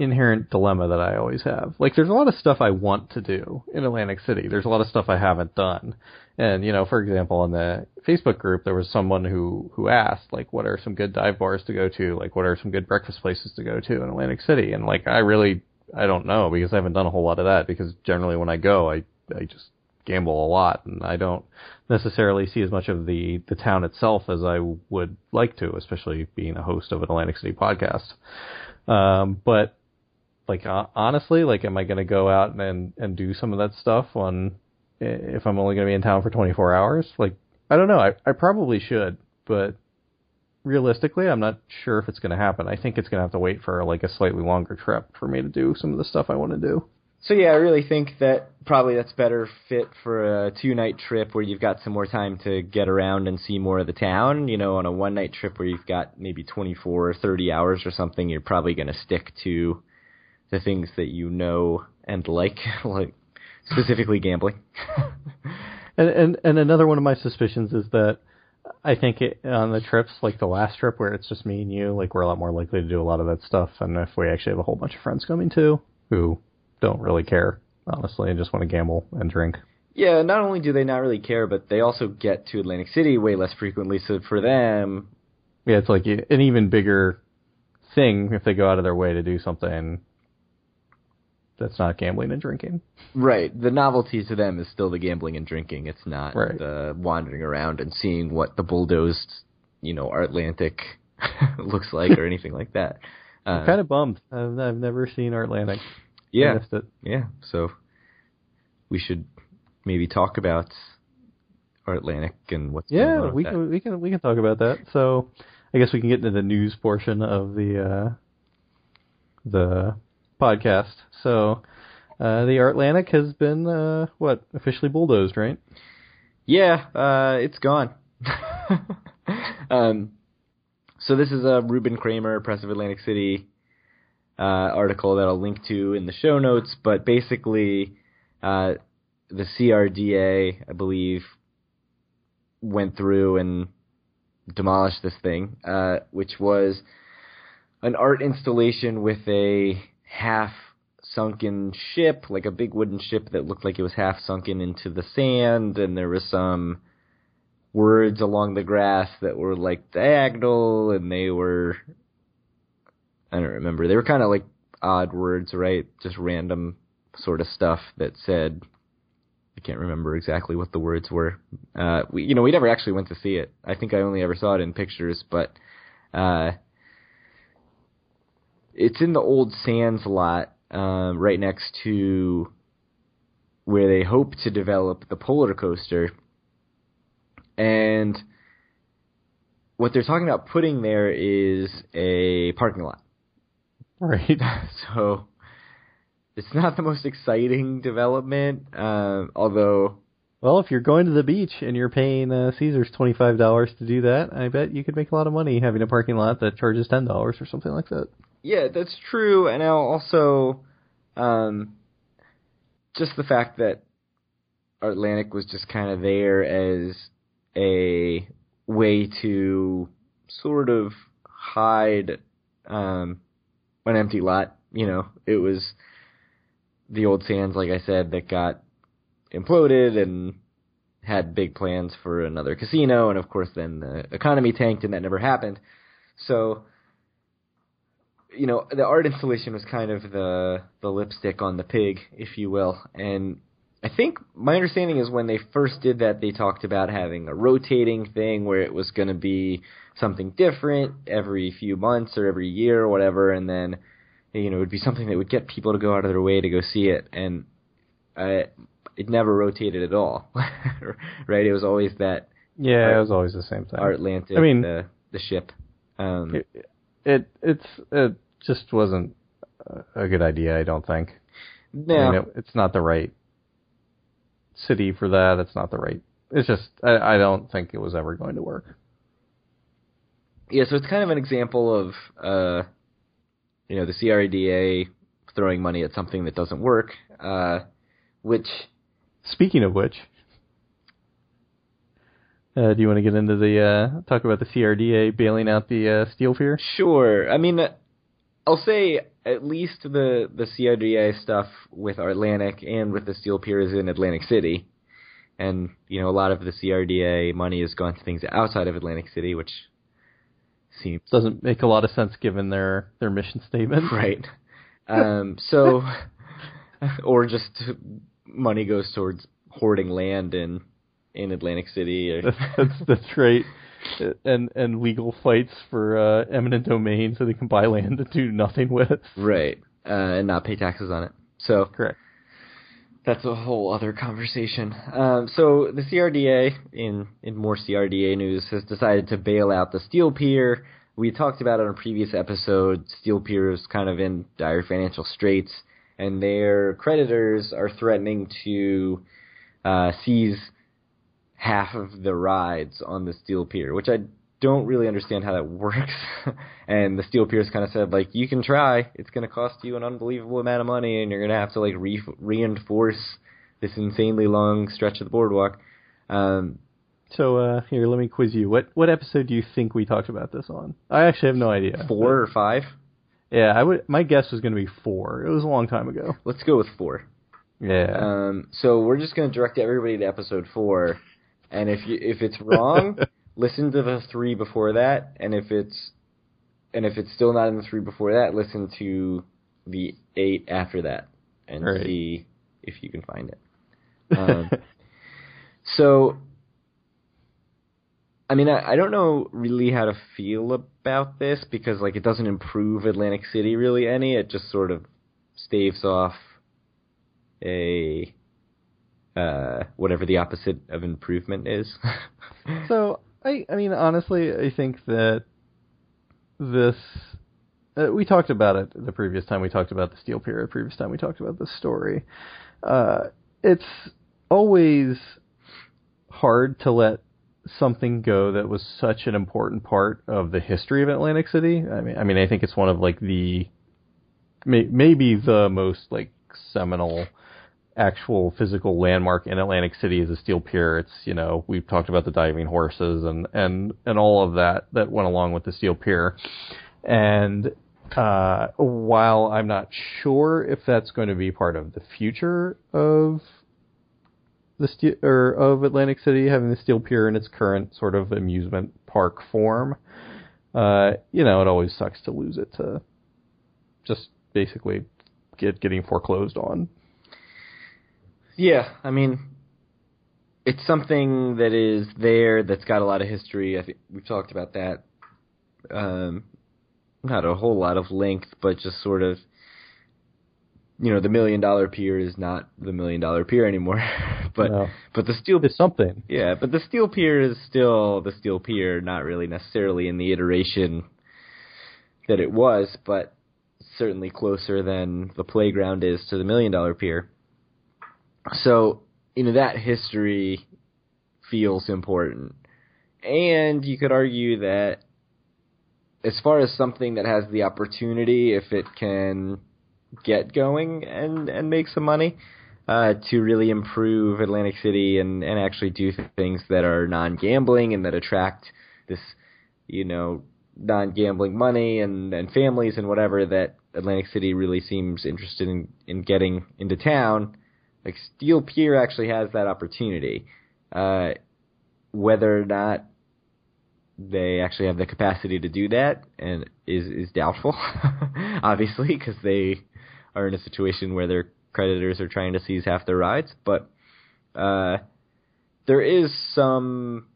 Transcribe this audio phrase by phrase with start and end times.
[0.01, 1.75] inherent dilemma that I always have.
[1.77, 4.47] Like there's a lot of stuff I want to do in Atlantic City.
[4.47, 5.95] There's a lot of stuff I haven't done.
[6.39, 10.33] And you know, for example, in the Facebook group there was someone who who asked
[10.33, 12.17] like what are some good dive bars to go to?
[12.17, 14.73] Like what are some good breakfast places to go to in Atlantic City?
[14.73, 15.61] And like I really
[15.95, 18.49] I don't know because I haven't done a whole lot of that because generally when
[18.49, 19.03] I go I
[19.35, 19.65] I just
[20.05, 21.45] gamble a lot and I don't
[21.89, 24.57] necessarily see as much of the the town itself as I
[24.89, 28.13] would like to, especially being a host of an Atlantic City podcast.
[28.87, 29.77] Um, but
[30.47, 33.59] like uh, honestly, like, am I going to go out and and do some of
[33.59, 34.55] that stuff on
[34.99, 37.07] if I'm only going to be in town for 24 hours?
[37.17, 37.35] Like,
[37.69, 37.99] I don't know.
[37.99, 39.75] I I probably should, but
[40.63, 42.67] realistically, I'm not sure if it's going to happen.
[42.67, 45.27] I think it's going to have to wait for like a slightly longer trip for
[45.27, 46.85] me to do some of the stuff I want to do.
[47.23, 51.35] So yeah, I really think that probably that's better fit for a two night trip
[51.35, 54.47] where you've got some more time to get around and see more of the town.
[54.47, 57.83] You know, on a one night trip where you've got maybe 24 or 30 hours
[57.85, 59.83] or something, you're probably going to stick to
[60.51, 63.13] the things that you know and like, like
[63.69, 64.59] specifically gambling.
[65.97, 68.19] And, and and another one of my suspicions is that
[68.83, 71.71] I think it, on the trips, like the last trip where it's just me and
[71.71, 73.69] you, like we're a lot more likely to do a lot of that stuff.
[73.81, 76.39] And if we actually have a whole bunch of friends coming too, who
[76.79, 79.57] don't really care, honestly, and just want to gamble and drink.
[79.93, 83.17] yeah, not only do they not really care, but they also get to Atlantic City
[83.17, 83.99] way less frequently.
[83.99, 85.09] So for them,
[85.65, 87.21] Yeah, it's like an even bigger
[87.93, 89.99] thing if they go out of their way to do something
[91.61, 92.81] that's not gambling and drinking.
[93.15, 93.51] Right.
[93.59, 95.87] The novelty to them is still the gambling and drinking.
[95.87, 96.57] It's not Right.
[96.57, 99.31] the wandering around and seeing what the bulldozed,
[99.81, 100.81] you know, Atlantic
[101.57, 102.97] looks like or anything like that.
[103.45, 104.19] Uh, I'm kind of bummed.
[104.31, 105.79] I've, I've never seen Atlantic.
[106.31, 106.59] Yeah,
[107.03, 107.23] yeah.
[107.51, 107.71] So
[108.89, 109.25] we should
[109.85, 110.73] maybe talk about
[111.87, 113.49] Atlantic and what's going Yeah, we that.
[113.51, 114.77] can we can we can talk about that.
[114.93, 115.27] So,
[115.73, 118.09] I guess we can get into the news portion of the uh,
[119.45, 119.95] the
[120.39, 120.93] podcast.
[121.23, 121.63] So,
[122.19, 125.57] uh, the Atlantic has been uh, what officially bulldozed, right?
[126.45, 127.93] Yeah, uh, it's gone.
[129.69, 130.11] um,
[130.99, 133.47] so this is a Ruben Kramer, Press of Atlantic City
[134.37, 136.75] uh, article that I'll link to in the show notes.
[136.83, 137.95] But basically,
[138.43, 138.73] uh,
[139.29, 141.23] the CRDA, I believe,
[142.61, 143.67] went through and
[144.53, 146.81] demolished this thing, uh, which was
[147.81, 150.51] an art installation with a half
[151.13, 154.89] sunken ship, like a big wooden ship that looked like it was half sunken into
[154.89, 156.81] the sand, and there was some
[157.73, 161.77] words along the grass that were like diagonal, and they were
[163.31, 163.87] I don't remember.
[163.87, 164.45] They were kind of like
[164.81, 165.85] odd words, right?
[166.01, 166.77] Just random
[167.17, 168.61] sort of stuff that said
[169.57, 171.39] I can't remember exactly what the words were.
[171.75, 173.53] Uh, we, you know, we never actually went to see it.
[173.63, 175.51] I think I only ever saw it in pictures, but
[176.13, 176.51] uh,
[178.73, 182.51] it's in the old Sands lot, um, right next to
[183.65, 186.09] where they hope to develop the Polercoaster.
[187.57, 188.17] And
[189.77, 193.01] what they're talking about putting there is a parking lot.
[193.99, 194.39] Right.
[194.95, 195.27] So
[196.35, 199.97] it's not the most exciting development, um, although
[200.41, 203.69] Well, if you're going to the beach and you're paying uh, Caesars twenty five dollars
[203.79, 206.15] to do that, I bet you could make a lot of money having a parking
[206.17, 208.07] lot that charges ten dollars or something like that.
[208.43, 209.47] Yeah, that's true.
[209.47, 210.61] And now also,
[211.15, 211.75] um,
[212.97, 213.83] just the fact that
[214.81, 216.95] Atlantic was just kind of there as
[217.55, 218.27] a
[218.67, 219.89] way to
[220.27, 222.19] sort of hide
[222.67, 223.21] um,
[223.85, 224.55] an empty lot.
[224.71, 225.73] You know, it was
[226.89, 228.63] the old sands, like I said, that got
[229.33, 230.35] imploded and
[231.03, 235.01] had big plans for another casino, and of course, then the economy tanked, and that
[235.01, 235.59] never happened.
[236.27, 236.63] So
[238.37, 242.37] you know, the art installation was kind of the the lipstick on the pig, if
[242.37, 242.81] you will.
[242.93, 243.37] And
[243.83, 247.33] I think my understanding is when they first did that, they talked about having a
[247.35, 249.61] rotating thing where it was going to be
[249.99, 253.77] something different every few months or every year or whatever, and then
[254.33, 256.21] you know it would be something that would get people to go out of their
[256.21, 257.07] way to go see it.
[257.11, 257.45] And
[258.15, 258.45] I,
[258.95, 260.29] it never rotated at all,
[261.27, 261.45] right?
[261.45, 263.79] It was always that Yeah, it was always the same thing.
[263.79, 265.51] Art Atlantic, I mean- the the ship.
[265.99, 266.65] Um, it,
[267.05, 269.15] it it's it just wasn't
[269.95, 270.59] a good idea.
[270.59, 271.11] I don't think.
[271.73, 273.11] No, I mean, it, it's not the right
[274.55, 275.37] city for that.
[275.39, 276.01] It's not the right.
[276.31, 278.77] It's just I, I don't think it was ever going to work.
[280.49, 282.63] yeah, so it's kind of an example of, uh,
[283.67, 284.87] you know, the CRDA
[285.35, 287.59] throwing money at something that doesn't work, uh,
[288.21, 288.47] which
[289.23, 289.95] Speaking of which,
[292.55, 295.69] uh, do you want to get into the uh, talk about the CRDA bailing out
[295.69, 296.59] the uh, steel pier?
[296.75, 297.31] Sure.
[297.31, 297.73] I mean, uh,
[298.45, 303.61] I'll say at least the the CRDA stuff with Atlantic and with the steel pier
[303.61, 304.67] is in Atlantic City,
[305.39, 308.75] and you know a lot of the CRDA money has gone to things outside of
[308.75, 309.51] Atlantic City, which
[310.81, 313.91] seems Doesn't make a lot of sense given their their mission statement.
[313.91, 314.25] right.
[314.87, 315.83] Um, so,
[317.03, 317.63] or just
[318.25, 320.61] money goes towards hoarding land in
[321.13, 322.11] in Atlantic City.
[322.11, 323.43] Or, that's that's right.
[324.23, 328.31] And and legal fights for uh, eminent domain so they can buy land to do
[328.31, 328.99] nothing with.
[329.17, 331.11] right, uh, and not pay taxes on it.
[331.39, 331.97] So Correct.
[333.05, 334.73] that's a whole other conversation.
[334.93, 339.79] Um, so the CRDA, in in more CRDA news, has decided to bail out the
[339.79, 340.65] Steel Pier.
[340.95, 342.83] We talked about it on a previous episode.
[343.01, 345.51] Steel Pier is kind of in dire financial straits,
[345.97, 349.01] and their creditors are threatening to
[349.65, 350.37] uh, seize
[351.41, 353.97] half of the rides on the Steel Pier, which I
[354.41, 355.91] don't really understand how that works.
[356.67, 358.89] and the Steel Pier's kind of said like, you can try.
[358.93, 361.53] It's going to cost you an unbelievable amount of money, and you're going to have
[361.53, 363.17] to like re- reinforce
[363.59, 365.59] this insanely long stretch of the boardwalk.
[366.09, 366.59] Um,
[367.17, 368.49] So uh, here, let me quiz you.
[368.49, 370.75] What what episode do you think we talked about this on?
[370.89, 371.83] I actually have no idea.
[371.87, 372.63] four or five?
[373.31, 373.87] Yeah, I would.
[373.89, 375.25] My guess was going to be four.
[375.25, 376.15] It was a long time ago.
[376.23, 377.03] Let's go with four.
[377.59, 377.95] Yeah.
[377.97, 380.97] Um, so we're just going to direct everybody to episode four,
[381.51, 382.99] and if you if it's wrong,
[383.35, 385.91] listen to the three before that, and if it's
[386.73, 389.23] and if it's still not in the three before that, listen to
[389.67, 391.09] the eight after that,
[391.47, 391.83] and Right.
[391.83, 392.25] see
[392.63, 393.39] if you can find it.
[394.15, 394.51] Um,
[395.75, 396.17] so,
[398.29, 402.03] I mean, I, I don't know really how to feel about this because like it
[402.03, 404.15] doesn't improve Atlantic City really any.
[404.15, 404.85] It just sort of
[405.35, 406.15] staves off
[407.43, 408.13] a
[409.15, 411.77] uh, whatever the opposite of improvement is.
[412.67, 415.25] So I, I mean, honestly, I think that
[416.39, 416.75] this.
[417.77, 420.51] Uh, we talked about it the previous time we talked about the steel Period, The
[420.51, 422.03] previous time we talked about this story.
[422.63, 423.09] Uh,
[423.43, 423.65] it's
[424.29, 424.97] always
[426.09, 427.01] hard to let
[427.59, 431.63] something go that was such an important part of the history of Atlantic City.
[431.69, 433.47] I mean, I mean, I think it's one of like the
[434.45, 436.11] may, maybe the most like
[436.51, 437.07] seminal
[437.77, 440.79] actual physical landmark in Atlantic City is a steel pier.
[440.79, 444.67] It's you know we've talked about the diving horses and and and all of that
[444.73, 446.17] that went along with the steel pier.
[446.83, 447.51] And
[447.95, 449.69] uh, while I'm not
[450.01, 453.21] sure if that's going to be part of the future of
[454.59, 458.11] the steel or of Atlantic City having the steel pier in its current sort of
[458.11, 459.75] amusement park form,
[460.53, 462.81] uh, you know it always sucks to lose it to
[463.85, 464.83] just basically
[465.37, 466.67] get getting foreclosed on.
[468.35, 469.19] Yeah, I mean,
[470.45, 473.59] it's something that is there that's got a lot of history.
[473.59, 474.83] I think we've talked about that.
[475.69, 476.23] Um,
[477.03, 479.17] not a whole lot of length, but just sort of,
[480.79, 483.83] you know, the million dollar pier is not the million dollar pier anymore.
[484.35, 484.67] but No.
[484.95, 486.03] but the steel is something.
[486.07, 490.11] yeah, but the steel pier is still the steel pier, not really necessarily in the
[490.11, 490.83] iteration
[492.07, 493.13] that it was, but
[493.77, 497.09] certainly closer than the playground is to the million dollar pier.
[498.43, 498.81] So,
[499.15, 500.45] you know, that history
[501.29, 502.35] feels important.
[503.03, 504.79] And you could argue that
[506.03, 509.39] as far as something that has the opportunity, if it can
[510.03, 512.17] get going and, and make some money,
[512.67, 517.85] uh, to really improve Atlantic City and, and actually do things that are non-gambling and
[517.85, 518.45] that attract
[518.87, 518.99] this,
[519.67, 520.21] you know,
[520.55, 526.03] non-gambling money and, and families and whatever that Atlantic City really seems interested in, in
[526.03, 527.35] getting into town.
[527.83, 530.25] Like Steel Pier actually has that opportunity.
[530.71, 531.11] Uh,
[531.91, 532.85] whether or not
[533.97, 537.55] they actually have the capacity to do that and is is doubtful,
[538.43, 539.61] obviously, because they
[540.15, 543.33] are in a situation where their creditors are trying to seize half their rides.
[543.43, 543.69] But
[544.35, 544.77] uh,
[545.67, 547.07] there is some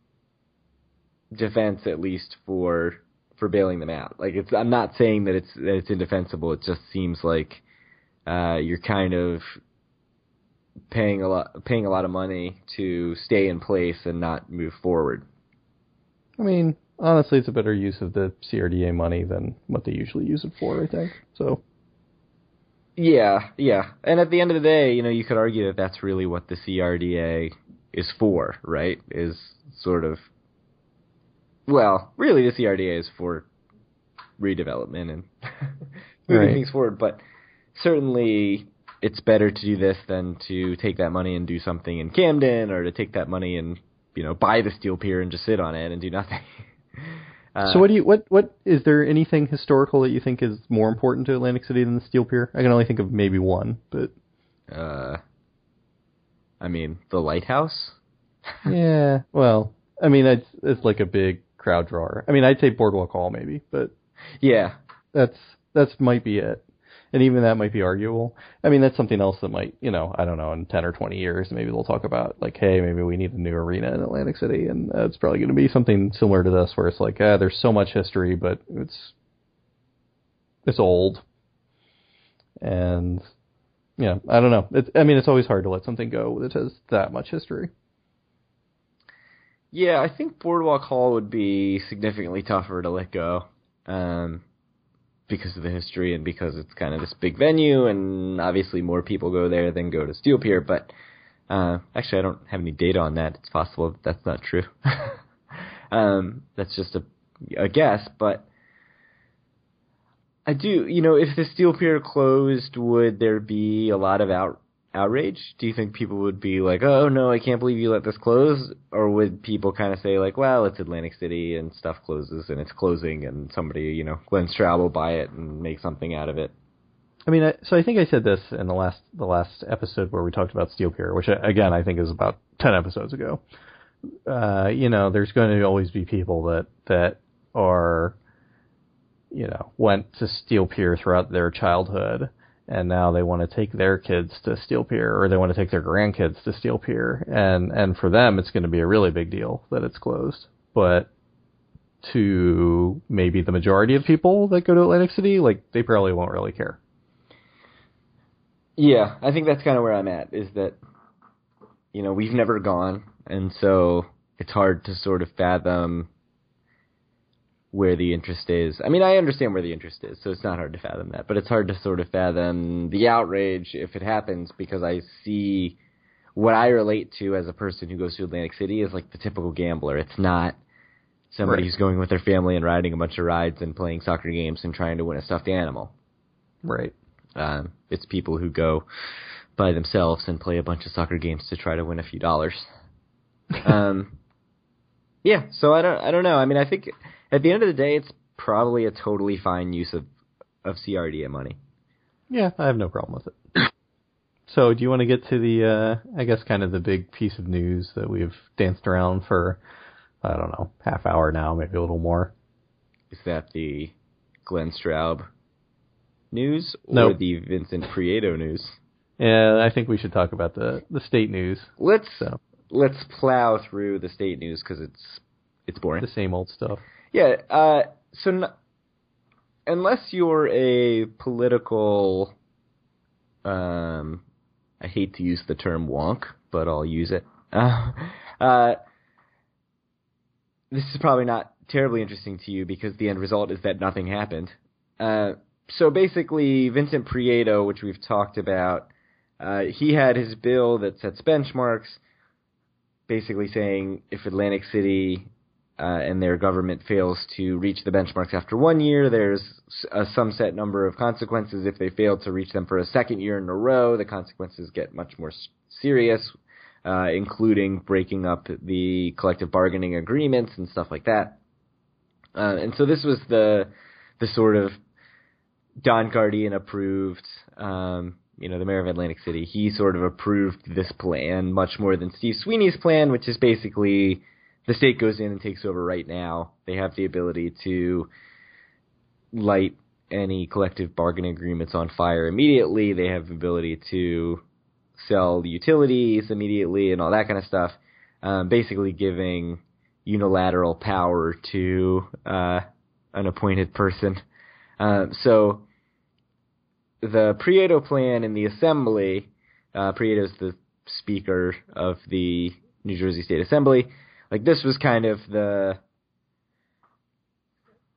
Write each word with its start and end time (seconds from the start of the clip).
defense, 1.34 1.82
at 1.86 2.00
least 2.00 2.36
for 2.46 2.96
for 3.38 3.50
bailing 3.50 3.80
them 3.80 3.90
out. 3.90 4.16
Like 4.20 4.34
it's, 4.34 4.54
I'm 4.54 4.70
not 4.70 4.94
saying 4.98 5.26
that 5.26 5.36
it's 5.36 5.54
that 5.56 5.76
it's 5.76 5.90
indefensible. 5.90 6.54
It 6.54 6.62
just 6.62 6.82
seems 6.92 7.20
like 7.24 7.62
uh, 8.28 8.58
you're 8.58 8.80
kind 8.80 9.14
of 9.14 9.42
paying 10.90 11.22
a 11.22 11.28
lot 11.28 11.64
paying 11.66 11.86
a 11.86 11.90
lot 11.90 12.06
of 12.06 12.12
money 12.12 12.58
to 12.78 13.16
stay 13.16 13.48
in 13.48 13.60
place 13.60 13.98
and 14.06 14.20
not 14.20 14.52
move 14.52 14.74
forward. 14.82 15.24
I 16.40 16.44
mean, 16.44 16.76
honestly, 17.00 17.38
it's 17.40 17.48
a 17.48 17.52
better 17.54 17.74
use 17.74 18.02
of 18.02 18.14
the 18.14 18.34
CRDA 18.52 18.94
money 18.94 19.24
than 19.24 19.56
what 19.68 19.86
they 19.86 19.94
usually 19.94 20.26
use 20.26 20.44
it 20.44 20.52
for. 20.60 20.84
I 20.84 20.88
think 20.88 21.12
so. 21.36 21.62
Yeah, 22.98 23.50
yeah. 23.58 23.92
And 24.04 24.20
at 24.20 24.30
the 24.30 24.40
end 24.40 24.52
of 24.52 24.56
the 24.62 24.68
day, 24.68 24.94
you 24.94 25.04
know, 25.04 25.10
you 25.10 25.26
could 25.26 25.38
argue 25.38 25.68
that 25.68 25.76
that's 25.78 26.02
really 26.04 26.26
what 26.26 26.48
the 26.48 26.56
CRDA 26.56 27.52
is 27.94 28.12
for, 28.20 28.56
right? 28.64 29.00
Is 29.12 29.38
sort 29.82 30.06
of 30.06 30.18
well, 31.68 32.14
really 32.18 32.44
the 32.50 32.56
CRDA 32.56 33.00
is 33.00 33.10
for 33.18 33.46
redevelopment 34.40 35.12
and 35.12 35.24
moving 36.28 36.48
Right. 36.48 36.54
things 36.54 36.70
forward, 36.70 36.98
but 37.00 37.20
certainly 37.82 38.68
it's 39.06 39.20
better 39.22 39.52
to 39.52 39.62
do 39.62 39.76
this 39.78 39.98
than 40.08 40.36
to 40.48 40.76
take 40.78 40.98
that 40.98 41.12
money 41.12 41.36
and 41.36 41.46
do 41.48 41.60
something 41.60 42.00
in 42.00 42.10
Camden 42.10 42.72
or 42.72 42.84
to 42.84 42.92
take 42.92 43.12
that 43.14 43.28
money 43.30 43.56
and, 43.58 43.80
you 44.16 44.24
know, 44.24 44.34
buy 44.34 44.62
the 44.62 44.72
steel 44.72 44.98
pier 44.98 45.22
and 45.22 45.32
just 45.32 45.46
sit 45.46 45.60
on 45.60 45.76
it 45.76 45.92
and 45.92 46.02
do 46.02 46.10
nothing. 46.10 46.40
Uh, 47.56 47.68
so 47.74 47.80
what 47.80 47.88
do 47.88 47.94
you 47.94 48.04
what 48.04 48.26
what 48.30 48.58
is 48.66 48.84
there 48.84 49.06
anything 49.06 49.46
historical 49.48 50.02
that 50.02 50.10
you 50.10 50.20
think 50.20 50.42
is 50.42 50.58
more 50.70 50.90
important 50.90 51.28
to 51.28 51.34
Atlantic 51.36 51.66
City 51.66 51.84
than 51.84 51.96
the 52.00 52.06
Steel 52.06 52.26
Pier? 52.26 52.50
I 52.56 52.62
can 52.64 52.72
only 52.72 52.86
think 52.86 53.00
of 53.00 53.12
maybe 53.12 53.38
one, 53.40 53.78
but 53.92 54.12
uh 54.72 55.18
I 56.60 56.68
mean, 56.68 56.98
the 57.12 57.20
lighthouse? 57.20 57.92
yeah. 58.68 59.22
Well, 59.32 59.74
I 60.02 60.10
mean 60.10 60.26
it's 60.26 60.48
it's 60.64 60.84
like 60.84 61.00
a 61.00 61.06
big 61.06 61.44
crowd 61.58 61.88
drawer. 61.90 62.26
I 62.28 62.32
mean 62.32 62.44
I'd 62.44 62.60
say 62.60 62.70
Boardwalk 62.72 63.12
Hall 63.12 63.30
maybe, 63.30 63.62
but 63.70 63.92
Yeah. 64.42 64.74
that's 65.14 65.38
that's 65.74 65.94
might 66.00 66.24
be 66.24 66.40
it. 66.40 66.65
And 67.16 67.24
even 67.24 67.44
that 67.44 67.56
might 67.56 67.72
be 67.72 67.82
arguable. 67.82 68.36
I 68.62 68.68
mean, 68.68 68.82
that's 68.82 68.98
something 68.98 69.22
else 69.22 69.38
that 69.40 69.48
might, 69.48 69.74
you 69.80 69.90
know, 69.90 70.14
I 70.18 70.26
don't 70.26 70.38
know, 70.38 70.52
in 70.52 70.66
10 70.66 70.84
or 70.84 70.92
20 70.92 71.18
years, 71.18 71.48
maybe 71.50 71.72
they'll 71.72 71.86
talk 71.86 72.04
about, 72.04 72.36
like, 72.42 72.58
hey, 72.58 72.82
maybe 72.82 73.04
we 73.04 73.16
need 73.16 73.32
a 73.32 73.40
new 73.40 73.54
arena 73.54 73.94
in 73.94 74.02
Atlantic 74.02 74.36
City. 74.36 74.68
And 74.68 74.94
uh, 74.94 75.06
it's 75.06 75.16
probably 75.16 75.40
going 75.40 75.48
to 75.48 75.56
be 75.56 75.70
something 75.70 76.12
similar 76.12 76.44
to 76.44 76.52
this, 76.52 76.74
where 76.76 76.90
it's 76.90 77.00
like, 77.00 77.22
ah, 77.22 77.38
there's 77.38 77.58
so 77.62 77.72
much 77.72 77.94
history, 77.94 78.36
but 78.36 78.60
it's, 78.70 79.14
it's 80.68 80.78
old. 80.78 81.22
And, 82.62 83.22
yeah, 83.98 84.16
I 84.30 84.42
don't 84.42 84.52
know. 84.52 84.68
It's, 84.72 84.90
I 84.94 85.04
mean, 85.04 85.16
it's 85.16 85.30
always 85.30 85.48
hard 85.48 85.64
to 85.64 85.70
let 85.70 85.86
something 85.86 86.10
go 86.10 86.40
that 86.42 86.52
has 86.52 86.74
that 86.90 87.14
much 87.14 87.30
history. 87.30 87.70
Yeah, 89.72 90.02
I 90.02 90.10
think 90.14 90.40
Boardwalk 90.40 90.82
Hall 90.82 91.14
would 91.14 91.30
be 91.30 91.80
significantly 91.88 92.44
tougher 92.44 92.82
to 92.82 92.90
let 92.90 93.12
go. 93.12 93.46
Um 93.86 94.45
because 95.28 95.58
of 95.58 95.64
the 95.64 95.70
history 95.70 96.14
and 96.14 96.24
because 96.24 96.56
it's 96.56 96.74
kind 96.74 96.94
of 96.94 97.02
this 97.02 97.14
big 97.20 97.38
venue 97.38 97.88
and 97.88 98.40
obviously 98.40 98.82
more 98.82 99.02
people 99.02 99.32
go 99.32 99.50
there 99.50 99.72
than 99.72 99.90
go 99.90 100.06
to 100.06 100.14
Steel 100.14 100.38
Pier, 100.38 100.62
but 100.62 100.92
uh 101.50 101.80
actually 101.96 102.20
I 102.20 102.22
don't 102.22 102.40
have 102.50 102.60
any 102.62 102.72
data 102.72 103.00
on 103.00 103.16
that. 103.16 103.36
It's 103.36 103.50
possible 103.50 103.92
that 103.92 104.04
that's 104.04 104.26
not 104.26 104.42
true. 104.42 104.64
um 105.92 106.44
that's 106.56 106.76
just 106.76 106.96
a 106.96 107.04
a 107.58 107.68
guess, 107.68 108.08
but 108.18 108.48
I 110.48 110.54
do, 110.54 110.88
you 110.88 111.02
know, 111.02 111.16
if 111.16 111.36
the 111.36 111.46
Steel 111.54 111.74
Pier 111.74 112.00
closed, 112.00 112.78
would 112.78 113.20
there 113.20 113.40
be 113.40 113.90
a 113.90 113.98
lot 113.98 114.22
of 114.22 114.30
out 114.30 114.62
outrage? 114.96 115.40
Do 115.60 115.68
you 115.68 115.74
think 115.74 115.94
people 115.94 116.18
would 116.18 116.40
be 116.40 116.62
like, 116.62 116.82
"Oh 116.84 117.10
no, 117.10 117.32
I 117.32 117.40
can't 117.40 117.60
believe 117.60 117.78
you 117.78 117.92
let 117.92 118.04
this 118.04 118.18
close," 118.18 118.74
or 118.92 119.10
would 119.10 119.44
people 119.44 119.72
kind 119.72 119.94
of 119.94 120.00
say 120.00 120.18
like, 120.18 120.38
"Well, 120.38 120.66
it's 120.66 120.80
Atlantic 120.80 121.14
City 121.16 121.58
and 121.58 121.74
stuff 121.74 121.98
closes 122.06 122.50
and 122.50 122.60
it's 122.60 122.72
closing 122.72 123.26
and 123.26 123.52
somebody, 123.54 123.94
you 123.94 124.04
know, 124.04 124.20
Glenn 124.30 124.48
Straub 124.48 124.80
will 124.80 124.90
buy 124.90 125.14
it 125.14 125.30
and 125.32 125.62
make 125.62 125.80
something 125.80 126.14
out 126.16 126.30
of 126.30 126.38
it." 126.38 126.52
I 127.28 127.32
mean, 127.32 127.54
so 127.64 127.76
I 127.76 127.84
think 127.84 127.98
I 127.98 128.06
said 128.06 128.24
this 128.24 128.40
in 128.52 128.68
the 128.68 128.74
last 128.74 129.00
the 129.14 129.26
last 129.26 129.64
episode 129.68 130.12
where 130.12 130.24
we 130.24 130.32
talked 130.32 130.52
about 130.52 130.70
Steel 130.72 130.92
Pier, 130.92 131.14
which 131.14 131.28
uh, 131.28 131.40
again 131.42 131.74
I 131.74 131.84
think 131.84 132.00
is 132.00 132.12
about 132.12 132.38
ten 132.60 132.76
episodes 132.76 133.14
ago. 133.14 133.40
Uh, 134.28 134.70
you 134.72 134.90
know, 134.90 135.10
there's 135.10 135.32
going 135.32 135.50
to 135.50 135.64
always 135.64 135.90
be 135.90 136.06
people 136.06 136.44
that 136.44 136.68
that 136.88 137.20
are, 137.56 138.16
you 139.32 139.48
know, 139.48 139.72
went 139.78 140.14
to 140.20 140.28
Steel 140.28 140.68
Pier 140.68 140.96
throughout 140.98 141.32
their 141.32 141.50
childhood, 141.50 142.30
and 142.68 142.90
now 142.90 143.12
they 143.12 143.24
want 143.24 143.48
to 143.48 143.56
take 143.56 143.72
their 143.72 143.98
kids 143.98 144.32
to 144.44 144.58
Steel 144.58 144.84
Pier, 144.84 145.22
or 145.22 145.30
they 145.30 145.38
want 145.38 145.54
to 145.54 145.60
take 145.60 145.72
their 145.72 145.82
grandkids 145.82 146.42
to 146.44 146.54
Steel 146.54 146.78
Pier, 146.78 147.26
and 147.32 147.72
and 147.72 147.98
for 147.98 148.10
them 148.10 148.40
it's 148.40 148.52
going 148.52 148.64
to 148.64 148.70
be 148.70 148.80
a 148.80 148.88
really 148.88 149.12
big 149.12 149.30
deal 149.30 149.64
that 149.72 149.84
it's 149.84 149.98
closed. 149.98 150.48
But 150.74 151.10
to 152.14 153.02
maybe 153.10 153.42
the 153.42 153.52
majority 153.52 153.96
of 153.96 154.04
people 154.04 154.48
that 154.50 154.66
go 154.66 154.74
to 154.74 154.82
Atlantic 154.82 155.12
City, 155.12 155.40
like 155.40 155.72
they 155.72 155.84
probably 155.84 156.14
won't 156.14 156.32
really 156.32 156.52
care. 156.52 156.80
Yeah, 158.76 159.16
I 159.22 159.32
think 159.32 159.46
that's 159.46 159.64
kind 159.64 159.78
of 159.78 159.84
where 159.84 159.94
I'm 159.94 160.08
at. 160.08 160.34
Is 160.34 160.50
that 160.56 160.74
you 161.94 162.02
know 162.02 162.14
we've 162.14 162.34
never 162.34 162.60
gone, 162.60 163.04
and 163.28 163.52
so 163.62 164.08
it's 164.40 164.52
hard 164.52 164.86
to 164.86 164.96
sort 164.96 165.22
of 165.22 165.30
fathom 165.38 166.10
where 167.76 167.98
the 167.98 168.14
interest 168.14 168.50
is. 168.50 168.80
I 168.84 168.88
mean, 168.88 169.02
I 169.02 169.18
understand 169.18 169.54
where 169.54 169.62
the 169.62 169.74
interest 169.74 169.98
is, 170.04 170.18
so 170.24 170.30
it's 170.32 170.46
not 170.46 170.58
hard 170.58 170.72
to 170.74 170.80
fathom 170.80 171.10
that, 171.10 171.28
but 171.28 171.36
it's 171.36 171.50
hard 171.50 171.68
to 171.68 171.78
sort 171.82 172.00
of 172.00 172.08
fathom 172.08 172.90
the 172.90 173.10
outrage 173.10 173.72
if 173.74 173.98
it 173.98 174.02
happens 174.02 174.50
because 174.58 174.82
I 174.82 175.02
see 175.26 175.78
what 176.36 176.54
I 176.54 176.68
relate 176.68 177.12
to 177.20 177.36
as 177.36 177.50
a 177.50 177.54
person 177.54 177.90
who 177.90 177.98
goes 177.98 178.16
to 178.16 178.24
Atlantic 178.24 178.54
City 178.54 178.82
is 178.82 178.94
like 178.94 179.12
the 179.12 179.18
typical 179.18 179.52
gambler. 179.52 179.98
It's 179.98 180.18
not 180.18 180.56
somebody 181.32 181.64
Right. 181.64 181.66
who's 181.66 181.76
going 181.76 182.00
with 182.00 182.08
their 182.10 182.20
family 182.20 182.56
and 182.56 182.64
riding 182.64 182.94
a 182.94 182.98
bunch 182.98 183.18
of 183.18 183.26
rides 183.26 183.62
and 183.62 183.76
playing 183.76 184.00
soccer 184.02 184.30
games 184.30 184.62
and 184.64 184.74
trying 184.74 184.98
to 185.00 185.04
win 185.04 185.18
a 185.18 185.22
stuffed 185.22 185.50
animal. 185.50 185.92
Right. 186.64 186.94
Um, 187.36 187.74
it's 187.90 188.06
people 188.06 188.38
who 188.38 188.50
go 188.50 188.86
by 189.58 189.74
themselves 189.74 190.24
and 190.28 190.40
play 190.40 190.60
a 190.60 190.64
bunch 190.64 190.86
of 190.86 190.94
soccer 190.94 191.18
games 191.18 191.46
to 191.50 191.58
try 191.58 191.76
to 191.76 191.84
win 191.84 192.00
a 192.00 192.04
few 192.04 192.20
dollars. 192.20 192.54
um, 193.66 194.18
yeah, 195.24 195.48
so 195.52 195.74
I 195.74 195.82
don't, 195.82 196.00
I 196.02 196.12
don't 196.12 196.24
know. 196.24 196.38
I 196.38 196.46
mean, 196.46 196.58
I 196.58 196.70
think 196.70 196.90
at 197.36 197.42
the 197.44 197.52
end 197.52 197.64
of 197.64 197.68
the 197.68 197.74
day, 197.74 197.96
it's 197.98 198.10
probably 198.38 198.86
a 198.86 198.92
totally 198.92 199.38
fine 199.38 199.74
use 199.74 199.94
of 199.94 200.06
of 200.64 200.76
CRDA 200.78 201.30
money. 201.30 201.58
Yeah, 202.30 202.50
I 202.58 202.66
have 202.66 202.78
no 202.78 202.90
problem 202.90 203.14
with 203.24 203.28
it. 203.28 203.72
So, 204.48 204.74
do 204.76 204.84
you 204.84 204.90
want 204.90 205.00
to 205.02 205.06
get 205.08 205.28
to 205.30 205.40
the, 205.40 205.66
uh, 205.66 206.20
I 206.20 206.24
guess, 206.24 206.42
kind 206.44 206.62
of 206.62 206.72
the 206.72 206.80
big 206.80 207.12
piece 207.12 207.38
of 207.40 207.48
news 207.48 207.90
that 207.96 208.08
we've 208.10 208.36
danced 208.58 208.86
around 208.86 209.24
for, 209.28 209.60
I 210.24 210.38
don't 210.38 210.52
know, 210.52 210.70
half 210.86 211.06
hour 211.08 211.32
now, 211.32 211.56
maybe 211.56 211.76
a 211.76 211.82
little 211.82 211.98
more? 211.98 212.32
Is 213.12 213.18
that 213.26 213.50
the 213.54 213.90
Glenn 214.46 214.72
Straub 214.72 215.26
news 216.32 216.76
or 216.86 216.94
Nope. 216.94 217.18
the 217.18 217.40
Vincent 217.40 217.86
Prieto 217.86 218.38
news? 218.38 218.64
Yeah, 219.18 219.60
I 219.66 219.74
think 219.74 219.90
we 219.90 219.98
should 219.98 220.14
talk 220.14 220.32
about 220.32 220.54
the 220.54 220.84
the 220.92 221.00
state 221.02 221.32
news. 221.32 221.60
Let's 221.80 222.08
So, 222.20 222.40
let's 222.70 223.04
plow 223.20 223.60
through 223.70 224.00
the 224.00 224.10
state 224.10 224.38
news 224.38 224.62
because 224.64 224.80
it's 224.80 225.20
it's 225.68 225.80
boring. 225.80 226.02
the 226.06 226.12
same 226.12 226.34
old 226.36 226.50
stuff. 226.50 226.78
Yeah. 227.16 227.36
Uh, 227.50 227.84
so, 228.12 228.30
n- 228.30 228.44
unless 229.66 230.00
you're 230.10 230.50
a 230.50 231.06
political, 231.06 232.34
um, 233.46 234.22
I 234.82 234.88
hate 234.88 235.14
to 235.16 235.24
use 235.24 235.42
the 235.48 235.56
term 235.56 235.88
wonk, 235.88 236.24
but 236.52 236.68
I'll 236.68 236.86
use 236.86 237.12
it. 237.12 237.26
Uh, 237.54 237.92
uh, 238.42 238.76
this 240.70 240.84
is 240.84 240.98
probably 241.00 241.24
not 241.24 241.54
terribly 241.70 242.02
interesting 242.02 242.38
to 242.40 242.52
you 242.52 242.66
because 242.66 242.98
the 242.98 243.08
end 243.08 243.18
result 243.18 243.50
is 243.50 243.60
that 243.64 243.80
nothing 243.80 244.08
happened. 244.08 244.52
Uh, 245.00 245.34
so 245.70 245.90
basically, 245.90 246.68
Vincent 246.68 247.08
Prieto, 247.08 247.66
which 247.66 247.82
we've 247.82 248.02
talked 248.06 248.38
about, 248.38 248.90
uh, 249.40 249.62
he 249.74 249.94
had 249.94 250.18
his 250.18 250.36
bill 250.36 250.80
that 250.80 251.00
sets 251.00 251.22
benchmarks, 251.22 251.88
basically 253.08 253.48
saying 253.48 254.02
if 254.12 254.26
Atlantic 254.26 254.64
City 254.70 255.30
uh, 255.78 255.84
and 255.84 256.22
their 256.22 256.38
government 256.38 256.82
fails 256.88 257.18
to 257.36 257.58
reach 257.58 257.80
the 257.84 257.92
benchmarks 257.92 258.34
after 258.34 258.56
one 258.56 258.80
year, 258.80 259.10
there's 259.10 259.44
a 259.92 260.06
some 260.14 260.32
set 260.32 260.56
number 260.56 260.88
of 260.88 260.96
consequences. 260.96 261.66
If 261.66 261.78
they 261.78 261.90
fail 261.90 262.18
to 262.20 262.32
reach 262.32 262.52
them 262.54 262.66
for 262.66 262.78
a 262.78 262.86
second 262.86 263.20
year 263.20 263.38
in 263.38 263.50
a 263.50 263.54
row, 263.54 263.98
the 263.98 264.06
consequences 264.06 264.72
get 264.74 264.96
much 264.96 265.20
more 265.20 265.34
serious, 265.82 266.32
uh, 266.86 267.10
including 267.14 267.80
breaking 267.80 268.26
up 268.26 268.48
the 268.62 269.14
collective 269.18 269.52
bargaining 269.52 269.96
agreements 269.96 270.54
and 270.58 270.70
stuff 270.70 270.88
like 270.92 271.06
that. 271.06 271.40
Uh, 272.34 272.56
and 272.58 272.74
so 272.78 272.86
this 272.86 273.04
was 273.04 273.20
the 273.28 273.68
the 274.22 274.28
sort 274.28 274.56
of 274.56 274.72
Don 275.82 276.10
Guardian 276.10 276.54
approved, 276.54 277.28
um, 277.58 278.16
you 278.38 278.48
know, 278.48 278.60
the 278.60 278.66
mayor 278.66 278.80
of 278.80 278.88
Atlantic 278.88 279.20
City. 279.20 279.44
He 279.44 279.72
sort 279.72 279.98
of 279.98 280.04
approved 280.04 280.74
this 280.74 280.92
plan 280.98 281.52
much 281.52 281.80
more 281.80 281.98
than 281.98 282.12
Steve 282.18 282.36
Sweeney's 282.38 282.78
plan, 282.78 283.12
which 283.12 283.28
is 283.28 283.36
basically 283.36 284.22
the 284.68 284.74
state 284.74 285.00
goes 285.00 285.20
in 285.20 285.28
and 285.28 285.42
takes 285.42 285.66
over 285.66 285.84
right 285.84 286.08
now. 286.08 286.52
They 286.66 286.76
have 286.76 286.96
the 286.96 287.06
ability 287.06 287.54
to 287.64 288.10
light 289.32 289.76
any 290.12 290.48
collective 290.48 290.96
bargaining 290.96 291.36
agreements 291.36 291.76
on 291.76 291.90
fire 291.96 292.28
immediately. 292.28 292.94
They 292.94 293.08
have 293.08 293.28
the 293.28 293.34
ability 293.34 293.82
to 293.92 294.42
sell 295.08 295.44
utilities 295.46 296.32
immediately 296.32 296.92
and 296.92 297.02
all 297.02 297.12
that 297.12 297.28
kind 297.28 297.38
of 297.38 297.46
stuff. 297.46 297.72
Um, 298.24 298.50
basically 298.50 298.92
giving 298.92 299.60
unilateral 300.04 300.76
power 300.76 301.36
to 301.52 302.08
uh, 302.26 302.62
an 303.14 303.28
appointed 303.28 303.74
person. 303.74 304.20
Um, 304.80 305.12
so 305.22 305.62
the 307.02 307.36
Prieto 307.40 307.86
plan 307.86 308.24
in 308.24 308.34
the 308.34 308.46
Assembly, 308.46 309.30
uh, 309.74 309.92
is 310.00 310.32
the 310.40 310.56
Speaker 311.00 311.56
of 311.76 311.98
the 312.08 312.52
New 312.84 312.98
Jersey 312.98 313.22
State 313.22 313.42
Assembly. 313.42 313.88
Like 314.36 314.44
this 314.44 314.64
was 314.66 314.78
kind 314.78 315.06
of 315.06 315.20
the 315.32 315.78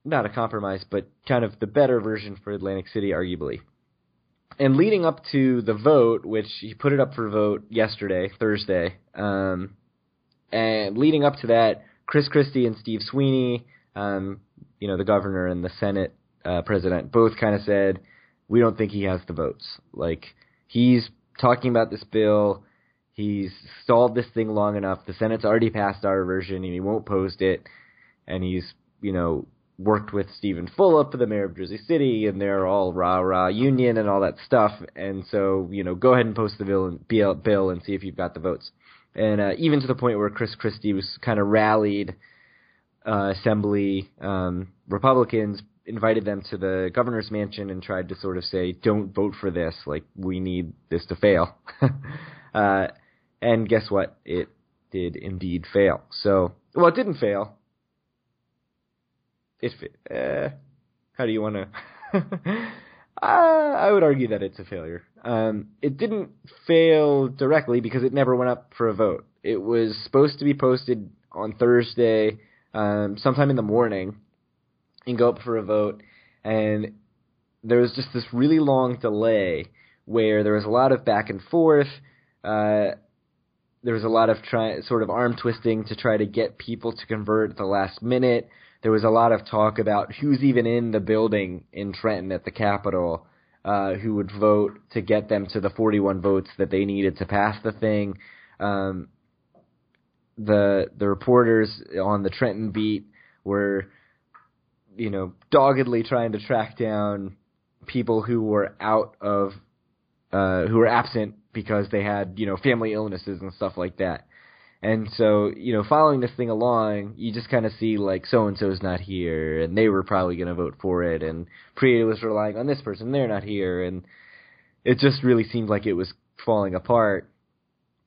not 0.05 0.25
a 0.25 0.29
compromise, 0.29 0.85
but 0.89 1.09
kind 1.27 1.45
of 1.45 1.59
the 1.59 1.67
better 1.67 2.01
version 2.01 2.37
for 2.45 2.53
Atlantic 2.53 2.87
City, 2.95 3.11
arguably. 3.11 3.59
and 4.59 4.77
leading 4.77 5.05
up 5.05 5.23
to 5.33 5.63
the 5.63 5.75
vote, 5.75 6.25
which 6.25 6.47
he 6.61 6.75
put 6.75 6.93
it 6.93 7.01
up 7.01 7.15
for 7.15 7.29
vote 7.29 7.65
yesterday, 7.71 8.31
Thursday, 8.39 8.97
um, 9.15 9.77
and 10.51 10.99
leading 10.99 11.25
up 11.25 11.37
to 11.41 11.49
that, 11.49 11.85
Chris 12.07 12.29
Christie 12.29 12.67
and 12.67 12.77
Steve 12.77 13.01
Sweeney, 13.03 13.67
um, 13.95 14.41
you 14.81 14.89
know, 14.89 14.97
the 14.97 15.05
governor 15.05 15.47
and 15.47 15.65
the 15.65 15.71
Senate 15.79 16.15
uh, 16.45 16.63
president, 16.63 17.13
both 17.13 17.37
kind 17.39 17.55
of 17.55 17.63
said, 17.63 18.01
we 18.49 18.61
don't 18.61 18.77
think 18.79 18.93
he 18.93 19.05
has 19.05 19.21
the 19.27 19.33
votes. 19.33 19.65
Like, 19.93 20.25
he's 20.67 21.09
talking 21.41 21.71
about 21.71 21.91
this 21.91 22.03
bill. 22.05 22.65
He's 23.19 23.51
stalled 23.83 24.15
this 24.15 24.29
thing 24.33 24.49
long 24.49 24.77
enough. 24.77 25.05
The 25.05 25.13
Senate's 25.13 25.45
already 25.45 25.71
passed 25.71 26.05
our 26.05 26.23
version, 26.23 26.63
and 26.63 26.73
he 26.73 26.79
won't 26.79 27.05
post 27.05 27.43
it. 27.43 27.65
And 28.29 28.45
he's, 28.45 28.63
you 29.01 29.13
know, 29.13 29.49
worked 29.77 30.13
with 30.13 30.29
Stephen 30.39 30.71
Fulop, 30.79 31.19
the 31.19 31.27
mayor 31.27 31.47
of 31.47 31.57
Jersey 31.57 31.79
City, 31.79 32.29
and 32.29 32.41
they're 32.41 32.65
all 32.65 32.93
rah 32.93 33.19
rah 33.19 33.49
union 33.49 33.99
and 33.99 34.09
all 34.09 34.21
that 34.21 34.37
stuff. 34.47 34.71
And 34.95 35.25
so, 35.33 35.69
you 35.73 35.83
know, 35.83 35.97
go 35.97 36.15
ahead 36.15 36.27
and 36.27 36.37
post 36.37 36.59
the 36.59 36.65
bill 36.65 36.87
and, 36.87 37.09
bill 37.43 37.71
and 37.71 37.83
see 37.83 37.97
if 37.97 38.05
you've 38.05 38.17
got 38.17 38.35
the 38.35 38.41
votes. 38.41 38.71
And 39.17 39.41
uh, 39.41 39.51
even 39.59 39.81
to 39.81 39.89
the 39.89 39.97
point 39.97 40.17
where 40.17 40.31
Chris 40.31 40.55
Christie 40.55 40.93
was 40.93 41.19
kind 41.21 41.41
of 41.41 41.49
rallied 41.49 42.15
uh, 43.05 43.33
Assembly 43.37 44.13
um, 44.21 44.69
Republicans, 44.89 45.61
invited 45.87 46.25
them 46.25 46.45
to 46.51 46.57
the 46.57 46.93
governor's 46.95 47.33
mansion 47.33 47.71
and 47.71 47.83
tried 47.83 48.11
to 48.11 48.15
sort 48.21 48.39
of 48.39 48.45
say, 48.45 48.71
"Don't 48.71 49.13
vote 49.13 49.35
for 49.41 49.51
this. 49.51 49.75
Like 49.87 50.05
we 50.15 50.39
need 50.39 50.73
this 50.89 51.05
to 51.07 51.17
fail." 51.17 51.57
uh, 52.55 52.89
and 53.41 53.69
guess 53.69 53.91
what? 53.91 54.17
It 54.25 54.49
did 54.91 55.17
indeed 55.17 55.67
fail. 55.73 56.03
So, 56.11 56.53
well, 56.75 56.87
it 56.87 56.95
didn't 56.95 57.19
fail 57.19 57.59
it, 59.61 59.95
uh, 60.11 60.55
how 61.13 61.27
do 61.27 61.33
you 61.33 61.43
want 61.43 61.57
to? 61.57 61.69
uh, 63.23 63.27
I 63.27 63.91
would 63.91 64.03
argue 64.03 64.29
that 64.29 64.43
it's 64.43 64.59
a 64.59 64.65
failure. 64.65 65.03
Um, 65.25 65.69
it 65.83 65.97
didn't 65.97 66.31
fail 66.67 67.29
directly 67.29 67.81
because 67.81 68.05
it 68.05 68.13
never 68.13 68.37
went 68.37 68.51
up 68.51 68.73
for 68.77 68.89
a 68.89 68.95
vote. 68.95 69.27
It 69.43 69.61
was 69.61 69.97
supposed 70.05 70.39
to 70.39 70.45
be 70.45 70.55
posted 70.55 71.11
on 71.33 71.53
Thursday, 71.53 72.39
um, 72.75 73.17
sometime 73.19 73.51
in 73.51 73.57
the 73.57 73.63
morning, 73.63 74.17
and 75.07 75.19
go 75.19 75.31
up 75.31 75.43
for 75.43 75.57
a 75.57 75.63
vote. 75.63 76.03
And 76.45 76.95
there 77.65 77.81
was 77.81 77.93
just 77.95 78.09
this 78.15 78.25
really 78.33 78.61
long 78.61 78.99
delay 79.01 79.67
where 80.05 80.43
there 80.43 80.55
was 80.55 80.65
a 80.65 80.71
lot 80.71 80.93
of 80.93 81.05
back 81.05 81.29
and 81.29 81.43
forth. 81.51 81.89
Uh, 82.45 82.93
there 83.83 83.95
was 83.95 84.05
a 84.05 84.09
lot 84.09 84.29
of 84.31 84.43
try, 84.43 84.81
sort 84.81 85.03
of 85.03 85.11
arm 85.11 85.37
twisting 85.41 85.85
to 85.85 85.97
try 85.97 86.17
to 86.17 86.27
get 86.27 86.59
people 86.59 86.93
to 86.93 87.07
convert 87.07 87.51
at 87.51 87.57
the 87.57 87.65
last 87.65 88.03
minute 88.03 88.49
there 88.83 88.93
was 88.93 89.05
a 89.05 89.11
lot 89.11 89.33
of 89.33 89.47
talk 89.47 89.79
about 89.79 90.13
who's 90.13 90.43
even 90.43 90.67
in 90.67 90.93
the 90.93 91.01
building 91.01 91.65
in 91.73 91.93
Trenton 91.93 92.33
at 92.33 92.45
the 92.45 92.51
Capitol 92.51 93.27
uh, 93.65 93.95
who 93.95 94.15
would 94.15 94.31
vote 94.39 94.79
to 94.93 95.01
get 95.01 95.29
them 95.29 95.47
to 95.53 95.61
the 95.61 95.71
41 95.71 96.21
votes 96.21 96.49
that 96.59 96.71
they 96.71 96.85
needed 96.85 97.19
to 97.19 97.27
pass 97.27 97.57
the 97.63 97.73
thing. 97.73 98.19
Um, 98.61 99.09
the 100.37 100.87
the 100.97 101.09
reporters 101.09 101.83
on 102.01 102.23
the 102.23 102.31
Trenton 102.31 102.71
beat 102.71 103.07
were, 103.43 103.91
you 104.97 105.11
know, 105.11 105.33
doggedly 105.51 106.05
trying 106.05 106.33
to 106.33 106.39
track 106.39 106.79
down 106.79 107.37
people 107.87 108.23
who 108.23 108.43
were 108.43 108.77
out 108.81 109.17
of 109.21 109.53
uh, 110.33 110.67
who 110.67 110.77
were 110.77 110.87
absent 110.87 111.35
because 111.63 111.87
they 111.91 112.03
had 112.03 112.35
you 112.37 112.47
know 112.47 112.57
family 112.57 112.93
illnesses 112.93 113.41
and 113.41 113.53
stuff 113.53 113.77
like 113.77 113.97
that. 113.99 114.27
And 114.81 115.09
so, 115.17 115.51
you 115.57 115.73
know, 115.73 115.83
following 115.83 116.21
this 116.21 116.31
thing 116.37 116.51
along, 116.51 117.15
you 117.17 117.33
just 117.33 117.51
kind 117.51 117.67
of 117.67 117.73
see 117.81 117.97
like 117.97 118.27
so 118.27 118.47
and 118.47 118.57
so's 118.57 118.81
not 118.81 119.01
here, 119.01 119.61
and 119.61 119.77
they 119.77 119.89
were 119.89 120.05
probably 120.05 120.37
going 120.37 120.49
to 120.49 120.55
vote 120.55 120.77
for 120.81 121.03
it, 121.03 121.23
and 121.23 121.49
Prieto 121.77 122.07
was 122.07 122.23
relying 122.23 122.57
on 122.57 122.69
this 122.69 122.81
person, 122.81 123.11
they're 123.11 123.27
not 123.27 123.43
here, 123.43 123.83
and 123.83 124.05
it 124.85 124.99
just 124.99 125.25
really 125.25 125.43
seemed 125.43 125.69
like 125.69 125.87
it 125.87 125.95
was 125.95 126.13
falling 126.45 126.77
apart. 126.77 127.29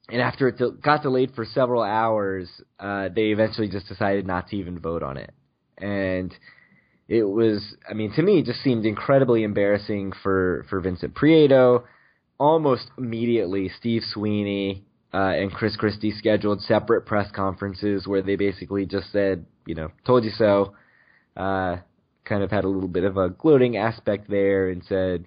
And 0.07 0.21
after 0.21 0.47
it 0.47 0.81
got 0.81 1.03
delayed 1.03 1.33
for 1.35 1.45
several 1.45 1.83
hours, 1.83 2.49
uh, 2.79 3.09
they 3.13 3.31
eventually 3.31 3.67
just 3.67 3.87
decided 3.87 4.25
not 4.25 4.47
to 4.49 4.55
even 4.55 4.79
vote 4.79 5.03
on 5.03 5.17
it. 5.17 5.33
And 5.77 6.33
it 7.07 7.23
was, 7.23 7.75
I 7.89 7.93
mean, 7.93 8.13
to 8.13 8.21
me, 8.21 8.39
it 8.39 8.45
just 8.45 8.63
seemed 8.63 8.85
incredibly 8.85 9.43
embarrassing 9.43 10.13
for, 10.23 10.65
for 10.69 10.79
Vincent 10.79 11.15
Prieto. 11.15 11.83
Almost 12.41 12.89
immediately, 12.97 13.69
Steve 13.77 14.01
Sweeney 14.11 14.83
uh, 15.13 15.33
and 15.35 15.51
Chris 15.51 15.75
Christie 15.75 16.09
scheduled 16.09 16.59
separate 16.61 17.05
press 17.05 17.29
conferences 17.31 18.07
where 18.07 18.23
they 18.23 18.35
basically 18.35 18.87
just 18.87 19.11
said, 19.11 19.45
you 19.67 19.75
know, 19.75 19.91
told 20.07 20.23
you 20.23 20.31
so. 20.31 20.73
Uh, 21.37 21.77
kind 22.25 22.41
of 22.41 22.49
had 22.49 22.63
a 22.63 22.67
little 22.67 22.89
bit 22.89 23.03
of 23.03 23.15
a 23.15 23.29
gloating 23.29 23.77
aspect 23.77 24.27
there 24.27 24.69
and 24.69 24.83
said, 24.83 25.25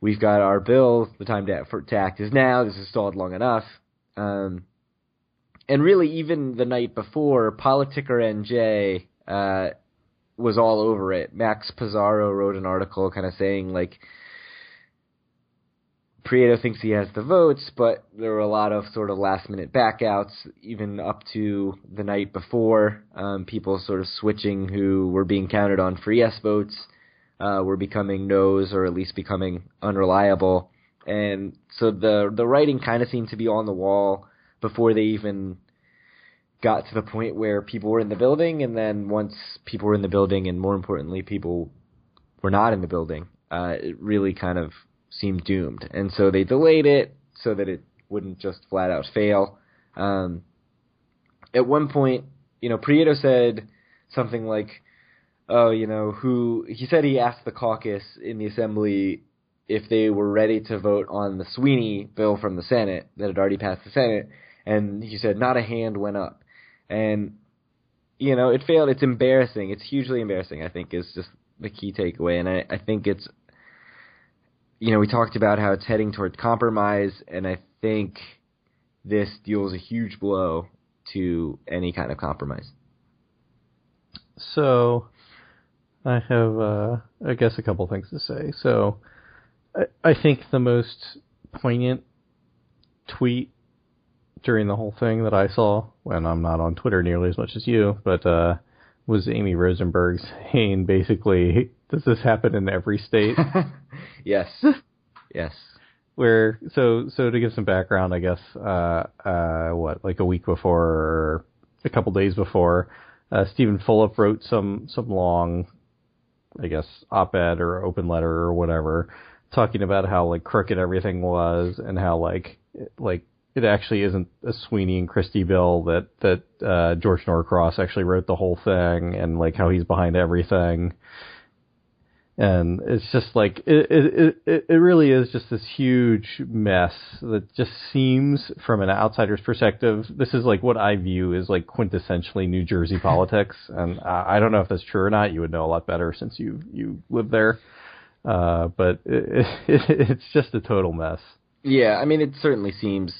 we've 0.00 0.18
got 0.18 0.40
our 0.40 0.58
bill. 0.58 1.08
The 1.16 1.26
time 1.26 1.46
to, 1.46 1.64
for, 1.70 1.82
to 1.82 1.96
act 1.96 2.18
is 2.20 2.32
now. 2.32 2.64
This 2.64 2.74
has 2.74 2.88
stalled 2.88 3.14
long 3.14 3.34
enough. 3.34 3.64
Um, 4.16 4.64
and 5.68 5.80
really, 5.80 6.18
even 6.18 6.56
the 6.56 6.64
night 6.64 6.92
before, 6.96 7.52
Politicker 7.52 8.18
NJ 8.20 9.06
uh, 9.28 9.74
was 10.36 10.58
all 10.58 10.80
over 10.80 11.12
it. 11.12 11.32
Max 11.32 11.70
Pizarro 11.70 12.32
wrote 12.32 12.56
an 12.56 12.66
article 12.66 13.12
kind 13.12 13.26
of 13.26 13.34
saying 13.34 13.68
like 13.68 14.00
Prieto 16.24 16.60
thinks 16.60 16.80
he 16.80 16.90
has 16.90 17.08
the 17.14 17.22
votes, 17.22 17.70
but 17.76 18.04
there 18.16 18.30
were 18.30 18.38
a 18.38 18.46
lot 18.46 18.72
of 18.72 18.84
sort 18.92 19.10
of 19.10 19.18
last 19.18 19.48
minute 19.48 19.72
backouts, 19.72 20.30
even 20.62 21.00
up 21.00 21.22
to 21.32 21.74
the 21.92 22.04
night 22.04 22.32
before. 22.32 23.02
Um, 23.14 23.44
people 23.44 23.82
sort 23.84 24.00
of 24.00 24.06
switching 24.06 24.68
who 24.68 25.08
were 25.08 25.24
being 25.24 25.48
counted 25.48 25.80
on 25.80 25.96
for 25.96 26.12
yes 26.12 26.38
votes 26.42 26.76
uh, 27.40 27.62
were 27.64 27.76
becoming 27.76 28.28
no's 28.28 28.72
or 28.72 28.86
at 28.86 28.94
least 28.94 29.16
becoming 29.16 29.64
unreliable. 29.82 30.70
And 31.06 31.56
so 31.78 31.90
the 31.90 32.30
the 32.32 32.46
writing 32.46 32.78
kind 32.78 33.02
of 33.02 33.08
seemed 33.08 33.30
to 33.30 33.36
be 33.36 33.48
on 33.48 33.66
the 33.66 33.72
wall 33.72 34.26
before 34.60 34.94
they 34.94 35.02
even 35.02 35.56
got 36.62 36.86
to 36.86 36.94
the 36.94 37.02
point 37.02 37.34
where 37.34 37.60
people 37.60 37.90
were 37.90 37.98
in 37.98 38.08
the 38.08 38.16
building, 38.16 38.62
and 38.62 38.76
then 38.76 39.08
once 39.08 39.34
people 39.64 39.88
were 39.88 39.94
in 39.94 40.02
the 40.02 40.08
building, 40.08 40.46
and 40.46 40.60
more 40.60 40.76
importantly, 40.76 41.22
people 41.22 41.72
were 42.40 42.52
not 42.52 42.72
in 42.72 42.80
the 42.80 42.86
building, 42.86 43.26
uh, 43.50 43.74
it 43.80 44.00
really 44.00 44.32
kind 44.32 44.58
of 44.58 44.70
seemed 45.18 45.44
doomed, 45.44 45.88
and 45.92 46.12
so 46.12 46.30
they 46.30 46.44
delayed 46.44 46.86
it 46.86 47.14
so 47.42 47.54
that 47.54 47.68
it 47.68 47.82
wouldn't 48.08 48.38
just 48.38 48.60
flat 48.68 48.90
out 48.90 49.04
fail. 49.12 49.58
Um, 49.96 50.42
at 51.54 51.66
one 51.66 51.88
point, 51.88 52.24
you 52.60 52.68
know, 52.68 52.78
Prieto 52.78 53.14
said 53.20 53.68
something 54.14 54.46
like, 54.46 54.68
"Oh, 55.48 55.70
you 55.70 55.86
know, 55.86 56.12
who?" 56.12 56.66
He 56.68 56.86
said 56.86 57.04
he 57.04 57.18
asked 57.18 57.44
the 57.44 57.52
caucus 57.52 58.02
in 58.22 58.38
the 58.38 58.46
assembly 58.46 59.22
if 59.68 59.88
they 59.88 60.10
were 60.10 60.30
ready 60.30 60.60
to 60.60 60.78
vote 60.78 61.06
on 61.08 61.38
the 61.38 61.46
Sweeney 61.54 62.08
bill 62.14 62.36
from 62.36 62.56
the 62.56 62.62
Senate 62.62 63.08
that 63.16 63.28
had 63.28 63.38
already 63.38 63.56
passed 63.56 63.84
the 63.84 63.90
Senate, 63.90 64.28
and 64.66 65.02
he 65.02 65.18
said 65.18 65.36
not 65.38 65.56
a 65.56 65.62
hand 65.62 65.96
went 65.96 66.16
up, 66.16 66.42
and 66.88 67.36
you 68.18 68.36
know, 68.36 68.50
it 68.50 68.62
failed. 68.66 68.88
It's 68.88 69.02
embarrassing. 69.02 69.70
It's 69.70 69.82
hugely 69.82 70.20
embarrassing. 70.20 70.62
I 70.62 70.68
think 70.68 70.94
is 70.94 71.10
just 71.14 71.28
the 71.58 71.70
key 71.70 71.92
takeaway, 71.92 72.38
and 72.38 72.48
I, 72.48 72.64
I 72.70 72.78
think 72.78 73.06
it's 73.06 73.26
you 74.82 74.90
know, 74.90 74.98
we 74.98 75.06
talked 75.06 75.36
about 75.36 75.60
how 75.60 75.70
it's 75.70 75.86
heading 75.86 76.10
toward 76.10 76.36
compromise, 76.36 77.12
and 77.28 77.46
I 77.46 77.58
think 77.80 78.18
this 79.04 79.28
deals 79.44 79.72
a 79.72 79.76
huge 79.76 80.18
blow 80.18 80.66
to 81.12 81.60
any 81.68 81.92
kind 81.92 82.10
of 82.10 82.18
compromise. 82.18 82.68
So, 84.56 85.06
I 86.04 86.14
have, 86.28 86.58
uh, 86.58 86.96
I 87.24 87.34
guess, 87.34 87.58
a 87.58 87.62
couple 87.62 87.86
things 87.86 88.10
to 88.10 88.18
say. 88.18 88.52
So, 88.60 88.96
I, 89.76 89.82
I 90.02 90.14
think 90.20 90.40
the 90.50 90.58
most 90.58 91.18
poignant 91.52 92.02
tweet 93.06 93.52
during 94.42 94.66
the 94.66 94.74
whole 94.74 94.96
thing 94.98 95.22
that 95.22 95.32
I 95.32 95.46
saw, 95.46 95.86
when 96.02 96.26
I'm 96.26 96.42
not 96.42 96.58
on 96.58 96.74
Twitter 96.74 97.04
nearly 97.04 97.28
as 97.28 97.38
much 97.38 97.52
as 97.54 97.68
you, 97.68 97.98
but 98.02 98.26
uh, 98.26 98.56
was 99.06 99.28
Amy 99.28 99.54
Rosenberg 99.54 100.18
saying 100.52 100.86
basically, 100.86 101.70
does 101.92 102.04
this 102.04 102.20
happen 102.22 102.54
in 102.54 102.68
every 102.68 102.98
state? 102.98 103.36
yes. 104.24 104.48
yes. 105.34 105.52
Where 106.14 106.58
so 106.74 107.08
so 107.14 107.30
to 107.30 107.40
give 107.40 107.52
some 107.52 107.64
background, 107.64 108.12
I 108.12 108.18
guess 108.18 108.40
uh 108.56 109.04
uh 109.24 109.70
what 109.70 110.04
like 110.04 110.20
a 110.20 110.24
week 110.24 110.44
before 110.44 110.82
or 110.82 111.44
a 111.84 111.90
couple 111.90 112.12
days 112.12 112.34
before, 112.34 112.88
uh 113.30 113.44
Stephen 113.52 113.78
Fulop 113.78 114.18
wrote 114.18 114.42
some 114.42 114.88
some 114.88 115.08
long 115.08 115.66
I 116.62 116.66
guess 116.66 116.86
op-ed 117.10 117.60
or 117.60 117.84
open 117.84 118.08
letter 118.08 118.28
or 118.28 118.52
whatever 118.52 119.08
talking 119.54 119.82
about 119.82 120.08
how 120.08 120.26
like 120.26 120.44
crooked 120.44 120.78
everything 120.78 121.22
was 121.22 121.78
and 121.78 121.98
how 121.98 122.16
like 122.16 122.58
like 122.98 123.24
it 123.54 123.64
actually 123.64 124.02
isn't 124.02 124.28
a 124.46 124.52
Sweeney 124.52 124.98
and 124.98 125.08
Christie 125.08 125.44
bill 125.44 125.84
that 125.84 126.08
that 126.20 126.66
uh, 126.66 126.94
George 126.94 127.26
Norcross 127.26 127.78
actually 127.78 128.04
wrote 128.04 128.26
the 128.26 128.36
whole 128.36 128.58
thing 128.64 129.14
and 129.14 129.38
like 129.38 129.54
how 129.54 129.68
he's 129.68 129.84
behind 129.84 130.16
everything 130.16 130.94
and 132.38 132.80
it's 132.86 133.04
just 133.12 133.34
like 133.34 133.58
it, 133.66 133.90
it 133.90 134.36
it 134.46 134.64
it 134.68 134.74
really 134.74 135.10
is 135.10 135.30
just 135.30 135.50
this 135.50 135.64
huge 135.76 136.40
mess 136.48 136.94
that 137.20 137.52
just 137.54 137.70
seems 137.92 138.50
from 138.64 138.80
an 138.80 138.88
outsider's 138.88 139.40
perspective 139.42 140.06
this 140.08 140.32
is 140.32 140.44
like 140.44 140.62
what 140.62 140.78
i 140.78 140.96
view 140.96 141.34
as 141.34 141.50
like 141.50 141.66
quintessentially 141.66 142.48
new 142.48 142.64
jersey 142.64 142.98
politics. 143.02 143.56
And 143.68 144.00
i 144.00 144.40
don't 144.40 144.52
know 144.52 144.60
if 144.60 144.68
that's 144.68 144.84
true 144.84 145.02
or 145.02 145.10
not. 145.10 145.32
You 145.32 145.40
would 145.42 145.50
know 145.52 145.64
a 145.64 145.66
lot 145.66 145.86
better 145.86 146.14
since 146.18 146.38
you 146.38 146.60
you 146.72 147.02
live 147.10 147.30
there. 147.30 147.58
Uh, 148.24 148.68
but 148.68 149.00
it, 149.04 149.46
it, 149.68 150.10
it's 150.10 150.24
just 150.32 150.54
a 150.54 150.60
total 150.60 150.92
mess. 150.92 151.20
Yeah, 151.62 151.98
I 152.00 152.04
mean, 152.04 152.20
it 152.20 152.32
certainly 152.40 152.72
seems 152.72 153.12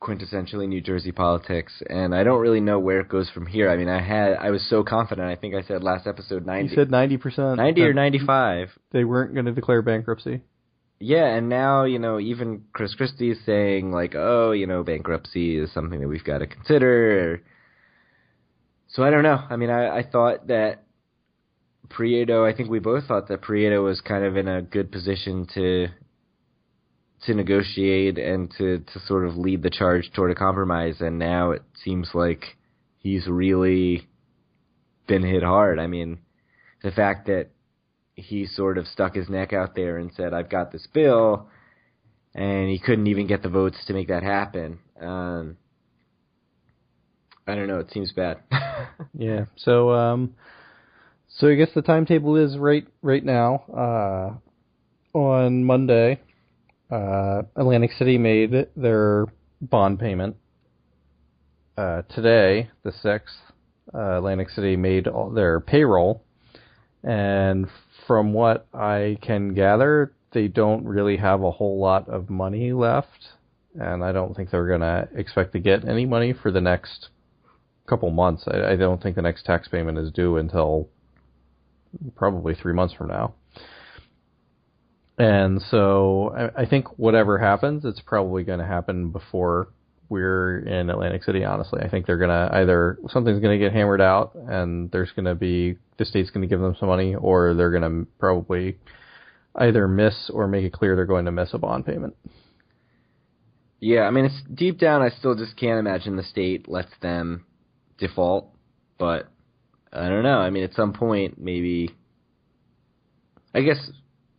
quintessentially 0.00 0.68
New 0.68 0.80
Jersey 0.80 1.12
politics, 1.12 1.72
and 1.88 2.14
I 2.14 2.24
don't 2.24 2.40
really 2.40 2.60
know 2.60 2.78
where 2.78 3.00
it 3.00 3.08
goes 3.08 3.28
from 3.30 3.46
here. 3.46 3.70
I 3.70 3.76
mean, 3.76 3.88
I 3.88 4.00
had 4.00 4.34
I 4.34 4.50
was 4.50 4.66
so 4.68 4.82
confident. 4.82 5.28
I 5.28 5.36
think 5.36 5.54
I 5.54 5.62
said 5.62 5.82
last 5.82 6.06
episode 6.06 6.46
ninety. 6.46 6.70
You 6.70 6.76
said 6.76 6.90
ninety 6.90 7.16
percent. 7.16 7.56
Ninety 7.56 7.82
or 7.82 7.92
ninety-five. 7.92 8.70
They 8.92 9.04
weren't 9.04 9.34
going 9.34 9.46
to 9.46 9.52
declare 9.52 9.82
bankruptcy. 9.82 10.42
Yeah, 10.98 11.26
and 11.26 11.48
now 11.48 11.84
you 11.84 11.98
know 11.98 12.18
even 12.18 12.64
Chris 12.72 12.94
Christie 12.94 13.30
is 13.30 13.38
saying 13.44 13.92
like, 13.92 14.14
oh, 14.14 14.52
you 14.52 14.66
know, 14.66 14.82
bankruptcy 14.82 15.58
is 15.58 15.72
something 15.72 16.00
that 16.00 16.08
we've 16.08 16.24
got 16.24 16.38
to 16.38 16.46
consider. 16.46 17.42
So 18.88 19.02
I 19.02 19.10
don't 19.10 19.22
know. 19.22 19.38
I 19.50 19.56
mean, 19.56 19.70
I, 19.70 19.98
I 19.98 20.02
thought 20.02 20.46
that 20.46 20.84
Prieto. 21.88 22.50
I 22.50 22.56
think 22.56 22.70
we 22.70 22.78
both 22.78 23.04
thought 23.06 23.28
that 23.28 23.42
Prieto 23.42 23.84
was 23.84 24.00
kind 24.00 24.24
of 24.24 24.36
in 24.36 24.48
a 24.48 24.62
good 24.62 24.90
position 24.90 25.46
to 25.54 25.88
to 27.24 27.34
negotiate 27.34 28.18
and 28.18 28.50
to 28.58 28.78
to 28.78 29.00
sort 29.06 29.26
of 29.26 29.36
lead 29.36 29.62
the 29.62 29.70
charge 29.70 30.10
toward 30.12 30.30
a 30.30 30.34
compromise. 30.34 31.00
And 31.00 31.18
now 31.18 31.52
it 31.52 31.62
seems 31.82 32.10
like 32.14 32.56
he's 32.98 33.26
really 33.26 34.06
been 35.06 35.22
hit 35.22 35.42
hard. 35.42 35.78
I 35.78 35.86
mean, 35.86 36.18
the 36.82 36.90
fact 36.90 37.26
that 37.26 37.48
he 38.14 38.46
sort 38.46 38.78
of 38.78 38.86
stuck 38.86 39.14
his 39.14 39.28
neck 39.28 39.52
out 39.52 39.74
there 39.74 39.98
and 39.98 40.10
said, 40.12 40.32
"I've 40.32 40.50
got 40.50 40.72
this 40.72 40.86
bill," 40.92 41.48
and 42.34 42.68
he 42.68 42.78
couldn't 42.78 43.06
even 43.06 43.26
get 43.26 43.42
the 43.42 43.48
votes 43.48 43.78
to 43.86 43.92
make 43.92 44.08
that 44.08 44.22
happen. 44.22 44.78
Um, 45.00 45.56
I 47.46 47.54
don't 47.54 47.68
know. 47.68 47.78
It 47.78 47.90
seems 47.92 48.12
bad. 48.12 48.38
yeah. 49.14 49.44
So, 49.56 49.90
um, 49.90 50.34
so 51.28 51.48
I 51.48 51.54
guess 51.54 51.68
the 51.74 51.82
timetable 51.82 52.36
is 52.36 52.56
right 52.58 52.86
right 53.02 53.24
now. 53.24 53.64
Uh, 53.72 55.18
on 55.18 55.64
Monday, 55.64 56.20
uh, 56.90 57.42
Atlantic 57.56 57.92
City 57.92 58.18
made 58.18 58.68
their 58.76 59.26
bond 59.60 59.98
payment. 59.98 60.36
Uh, 61.76 62.02
today, 62.02 62.70
the 62.84 62.92
sixth, 62.92 63.36
uh, 63.94 64.18
Atlantic 64.18 64.48
City 64.50 64.76
made 64.76 65.06
all 65.06 65.30
their 65.30 65.60
payroll, 65.60 66.22
and 67.02 67.66
from 68.06 68.32
what 68.32 68.66
I 68.72 69.18
can 69.20 69.54
gather, 69.54 70.12
they 70.32 70.48
don't 70.48 70.84
really 70.84 71.16
have 71.18 71.42
a 71.42 71.50
whole 71.50 71.78
lot 71.78 72.08
of 72.08 72.30
money 72.30 72.72
left, 72.72 73.28
and 73.78 74.02
I 74.02 74.12
don't 74.12 74.34
think 74.34 74.50
they're 74.50 74.68
gonna 74.68 75.08
expect 75.14 75.52
to 75.52 75.58
get 75.58 75.86
any 75.86 76.06
money 76.06 76.32
for 76.32 76.50
the 76.50 76.60
next 76.60 77.08
couple 77.86 78.10
months. 78.10 78.44
I, 78.46 78.72
I 78.72 78.76
don't 78.76 79.02
think 79.02 79.16
the 79.16 79.22
next 79.22 79.44
tax 79.44 79.68
payment 79.68 79.98
is 79.98 80.10
due 80.10 80.36
until 80.36 80.88
probably 82.14 82.54
three 82.54 82.74
months 82.74 82.94
from 82.94 83.08
now. 83.08 83.34
And 85.18 85.62
so 85.70 86.34
I, 86.36 86.62
I 86.62 86.66
think 86.66 86.98
whatever 86.98 87.38
happens, 87.38 87.84
it's 87.84 88.00
probably 88.00 88.44
going 88.44 88.58
to 88.58 88.66
happen 88.66 89.10
before 89.10 89.68
we're 90.08 90.58
in 90.60 90.90
Atlantic 90.90 91.24
City. 91.24 91.44
Honestly, 91.44 91.80
I 91.82 91.88
think 91.88 92.06
they're 92.06 92.18
going 92.18 92.30
to 92.30 92.54
either 92.56 92.98
something's 93.08 93.40
going 93.40 93.58
to 93.58 93.64
get 93.64 93.72
hammered 93.72 94.00
out, 94.00 94.34
and 94.34 94.90
there's 94.90 95.10
going 95.12 95.24
to 95.24 95.34
be 95.34 95.76
the 95.98 96.04
state's 96.04 96.30
going 96.30 96.42
to 96.42 96.48
give 96.48 96.60
them 96.60 96.76
some 96.78 96.88
money, 96.88 97.14
or 97.14 97.54
they're 97.54 97.70
going 97.70 97.82
to 97.82 98.10
probably 98.18 98.78
either 99.54 99.88
miss 99.88 100.30
or 100.32 100.46
make 100.46 100.64
it 100.64 100.72
clear 100.72 100.94
they're 100.94 101.06
going 101.06 101.24
to 101.24 101.32
miss 101.32 101.54
a 101.54 101.58
bond 101.58 101.86
payment. 101.86 102.14
Yeah, 103.80 104.02
I 104.02 104.10
mean, 104.10 104.26
it's 104.26 104.42
deep 104.54 104.78
down. 104.78 105.02
I 105.02 105.10
still 105.10 105.34
just 105.34 105.56
can't 105.56 105.78
imagine 105.78 106.16
the 106.16 106.22
state 106.22 106.68
lets 106.68 106.92
them 107.00 107.44
default, 107.98 108.48
but 108.98 109.28
I 109.92 110.08
don't 110.08 110.22
know. 110.22 110.38
I 110.38 110.50
mean, 110.50 110.64
at 110.64 110.74
some 110.74 110.92
point, 110.92 111.38
maybe. 111.38 111.94
I 113.54 113.62
guess 113.62 113.78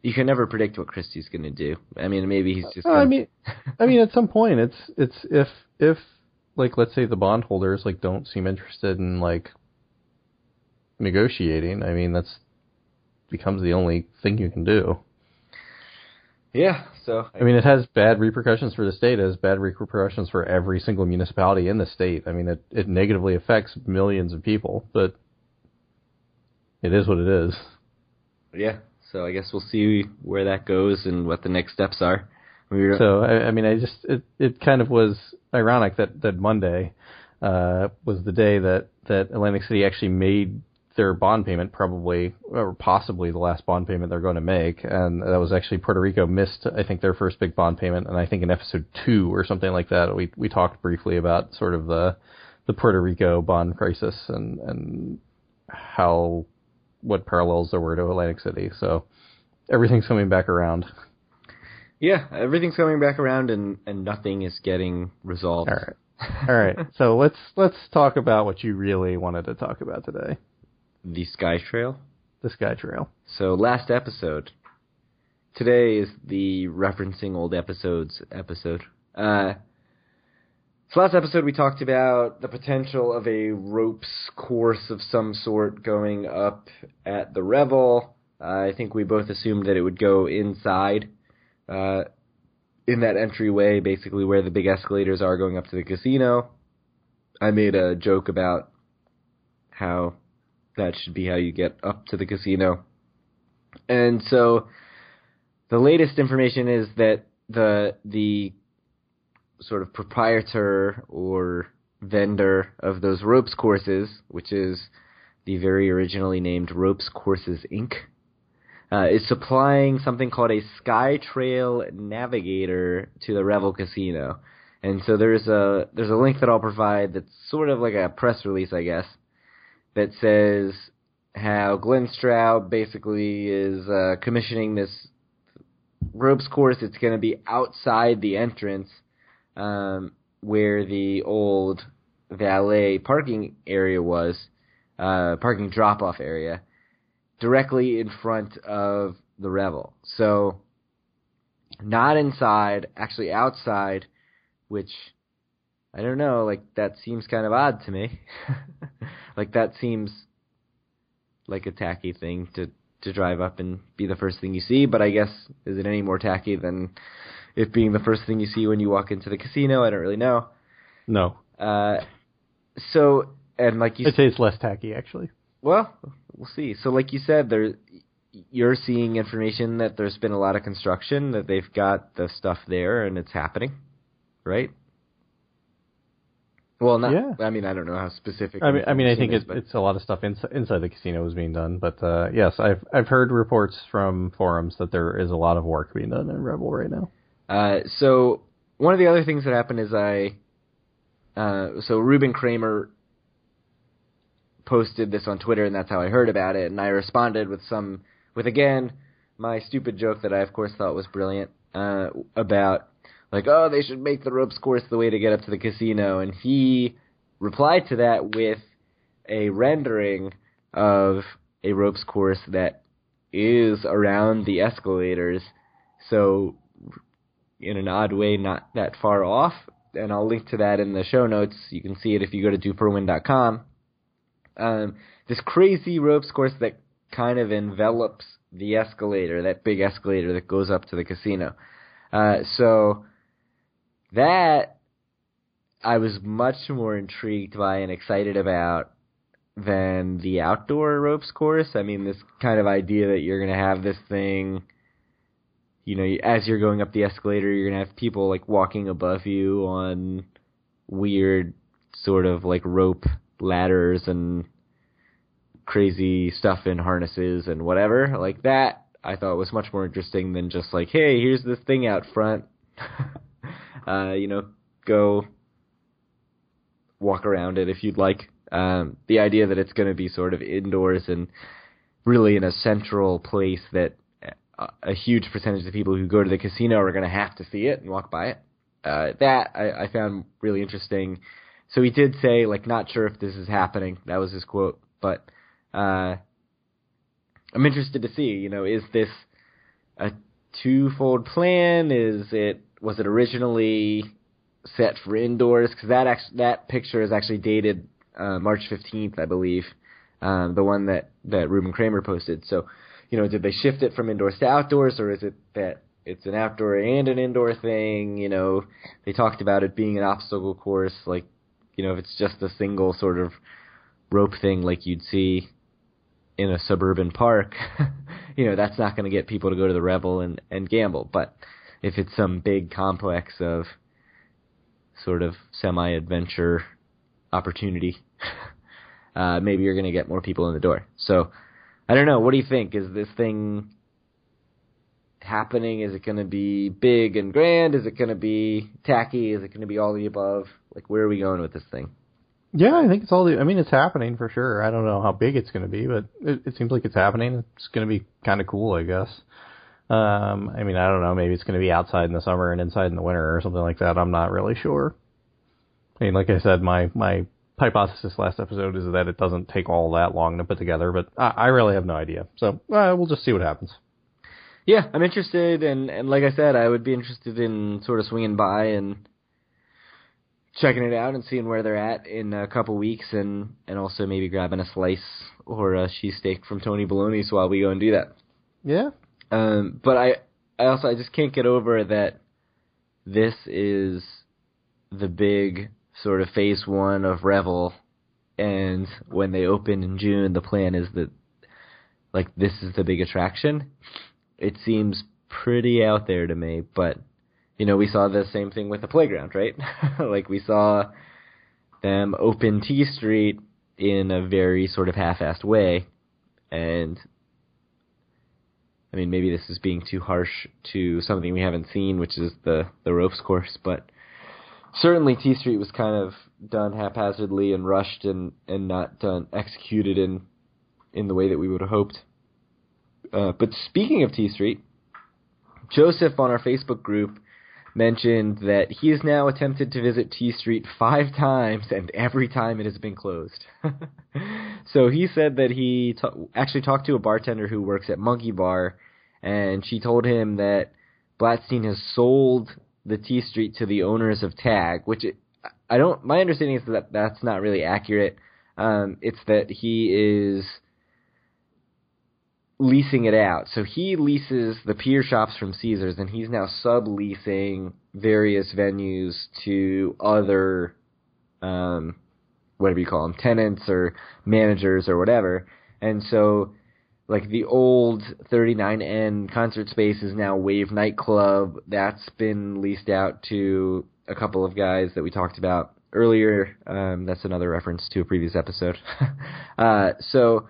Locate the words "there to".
406.08-406.36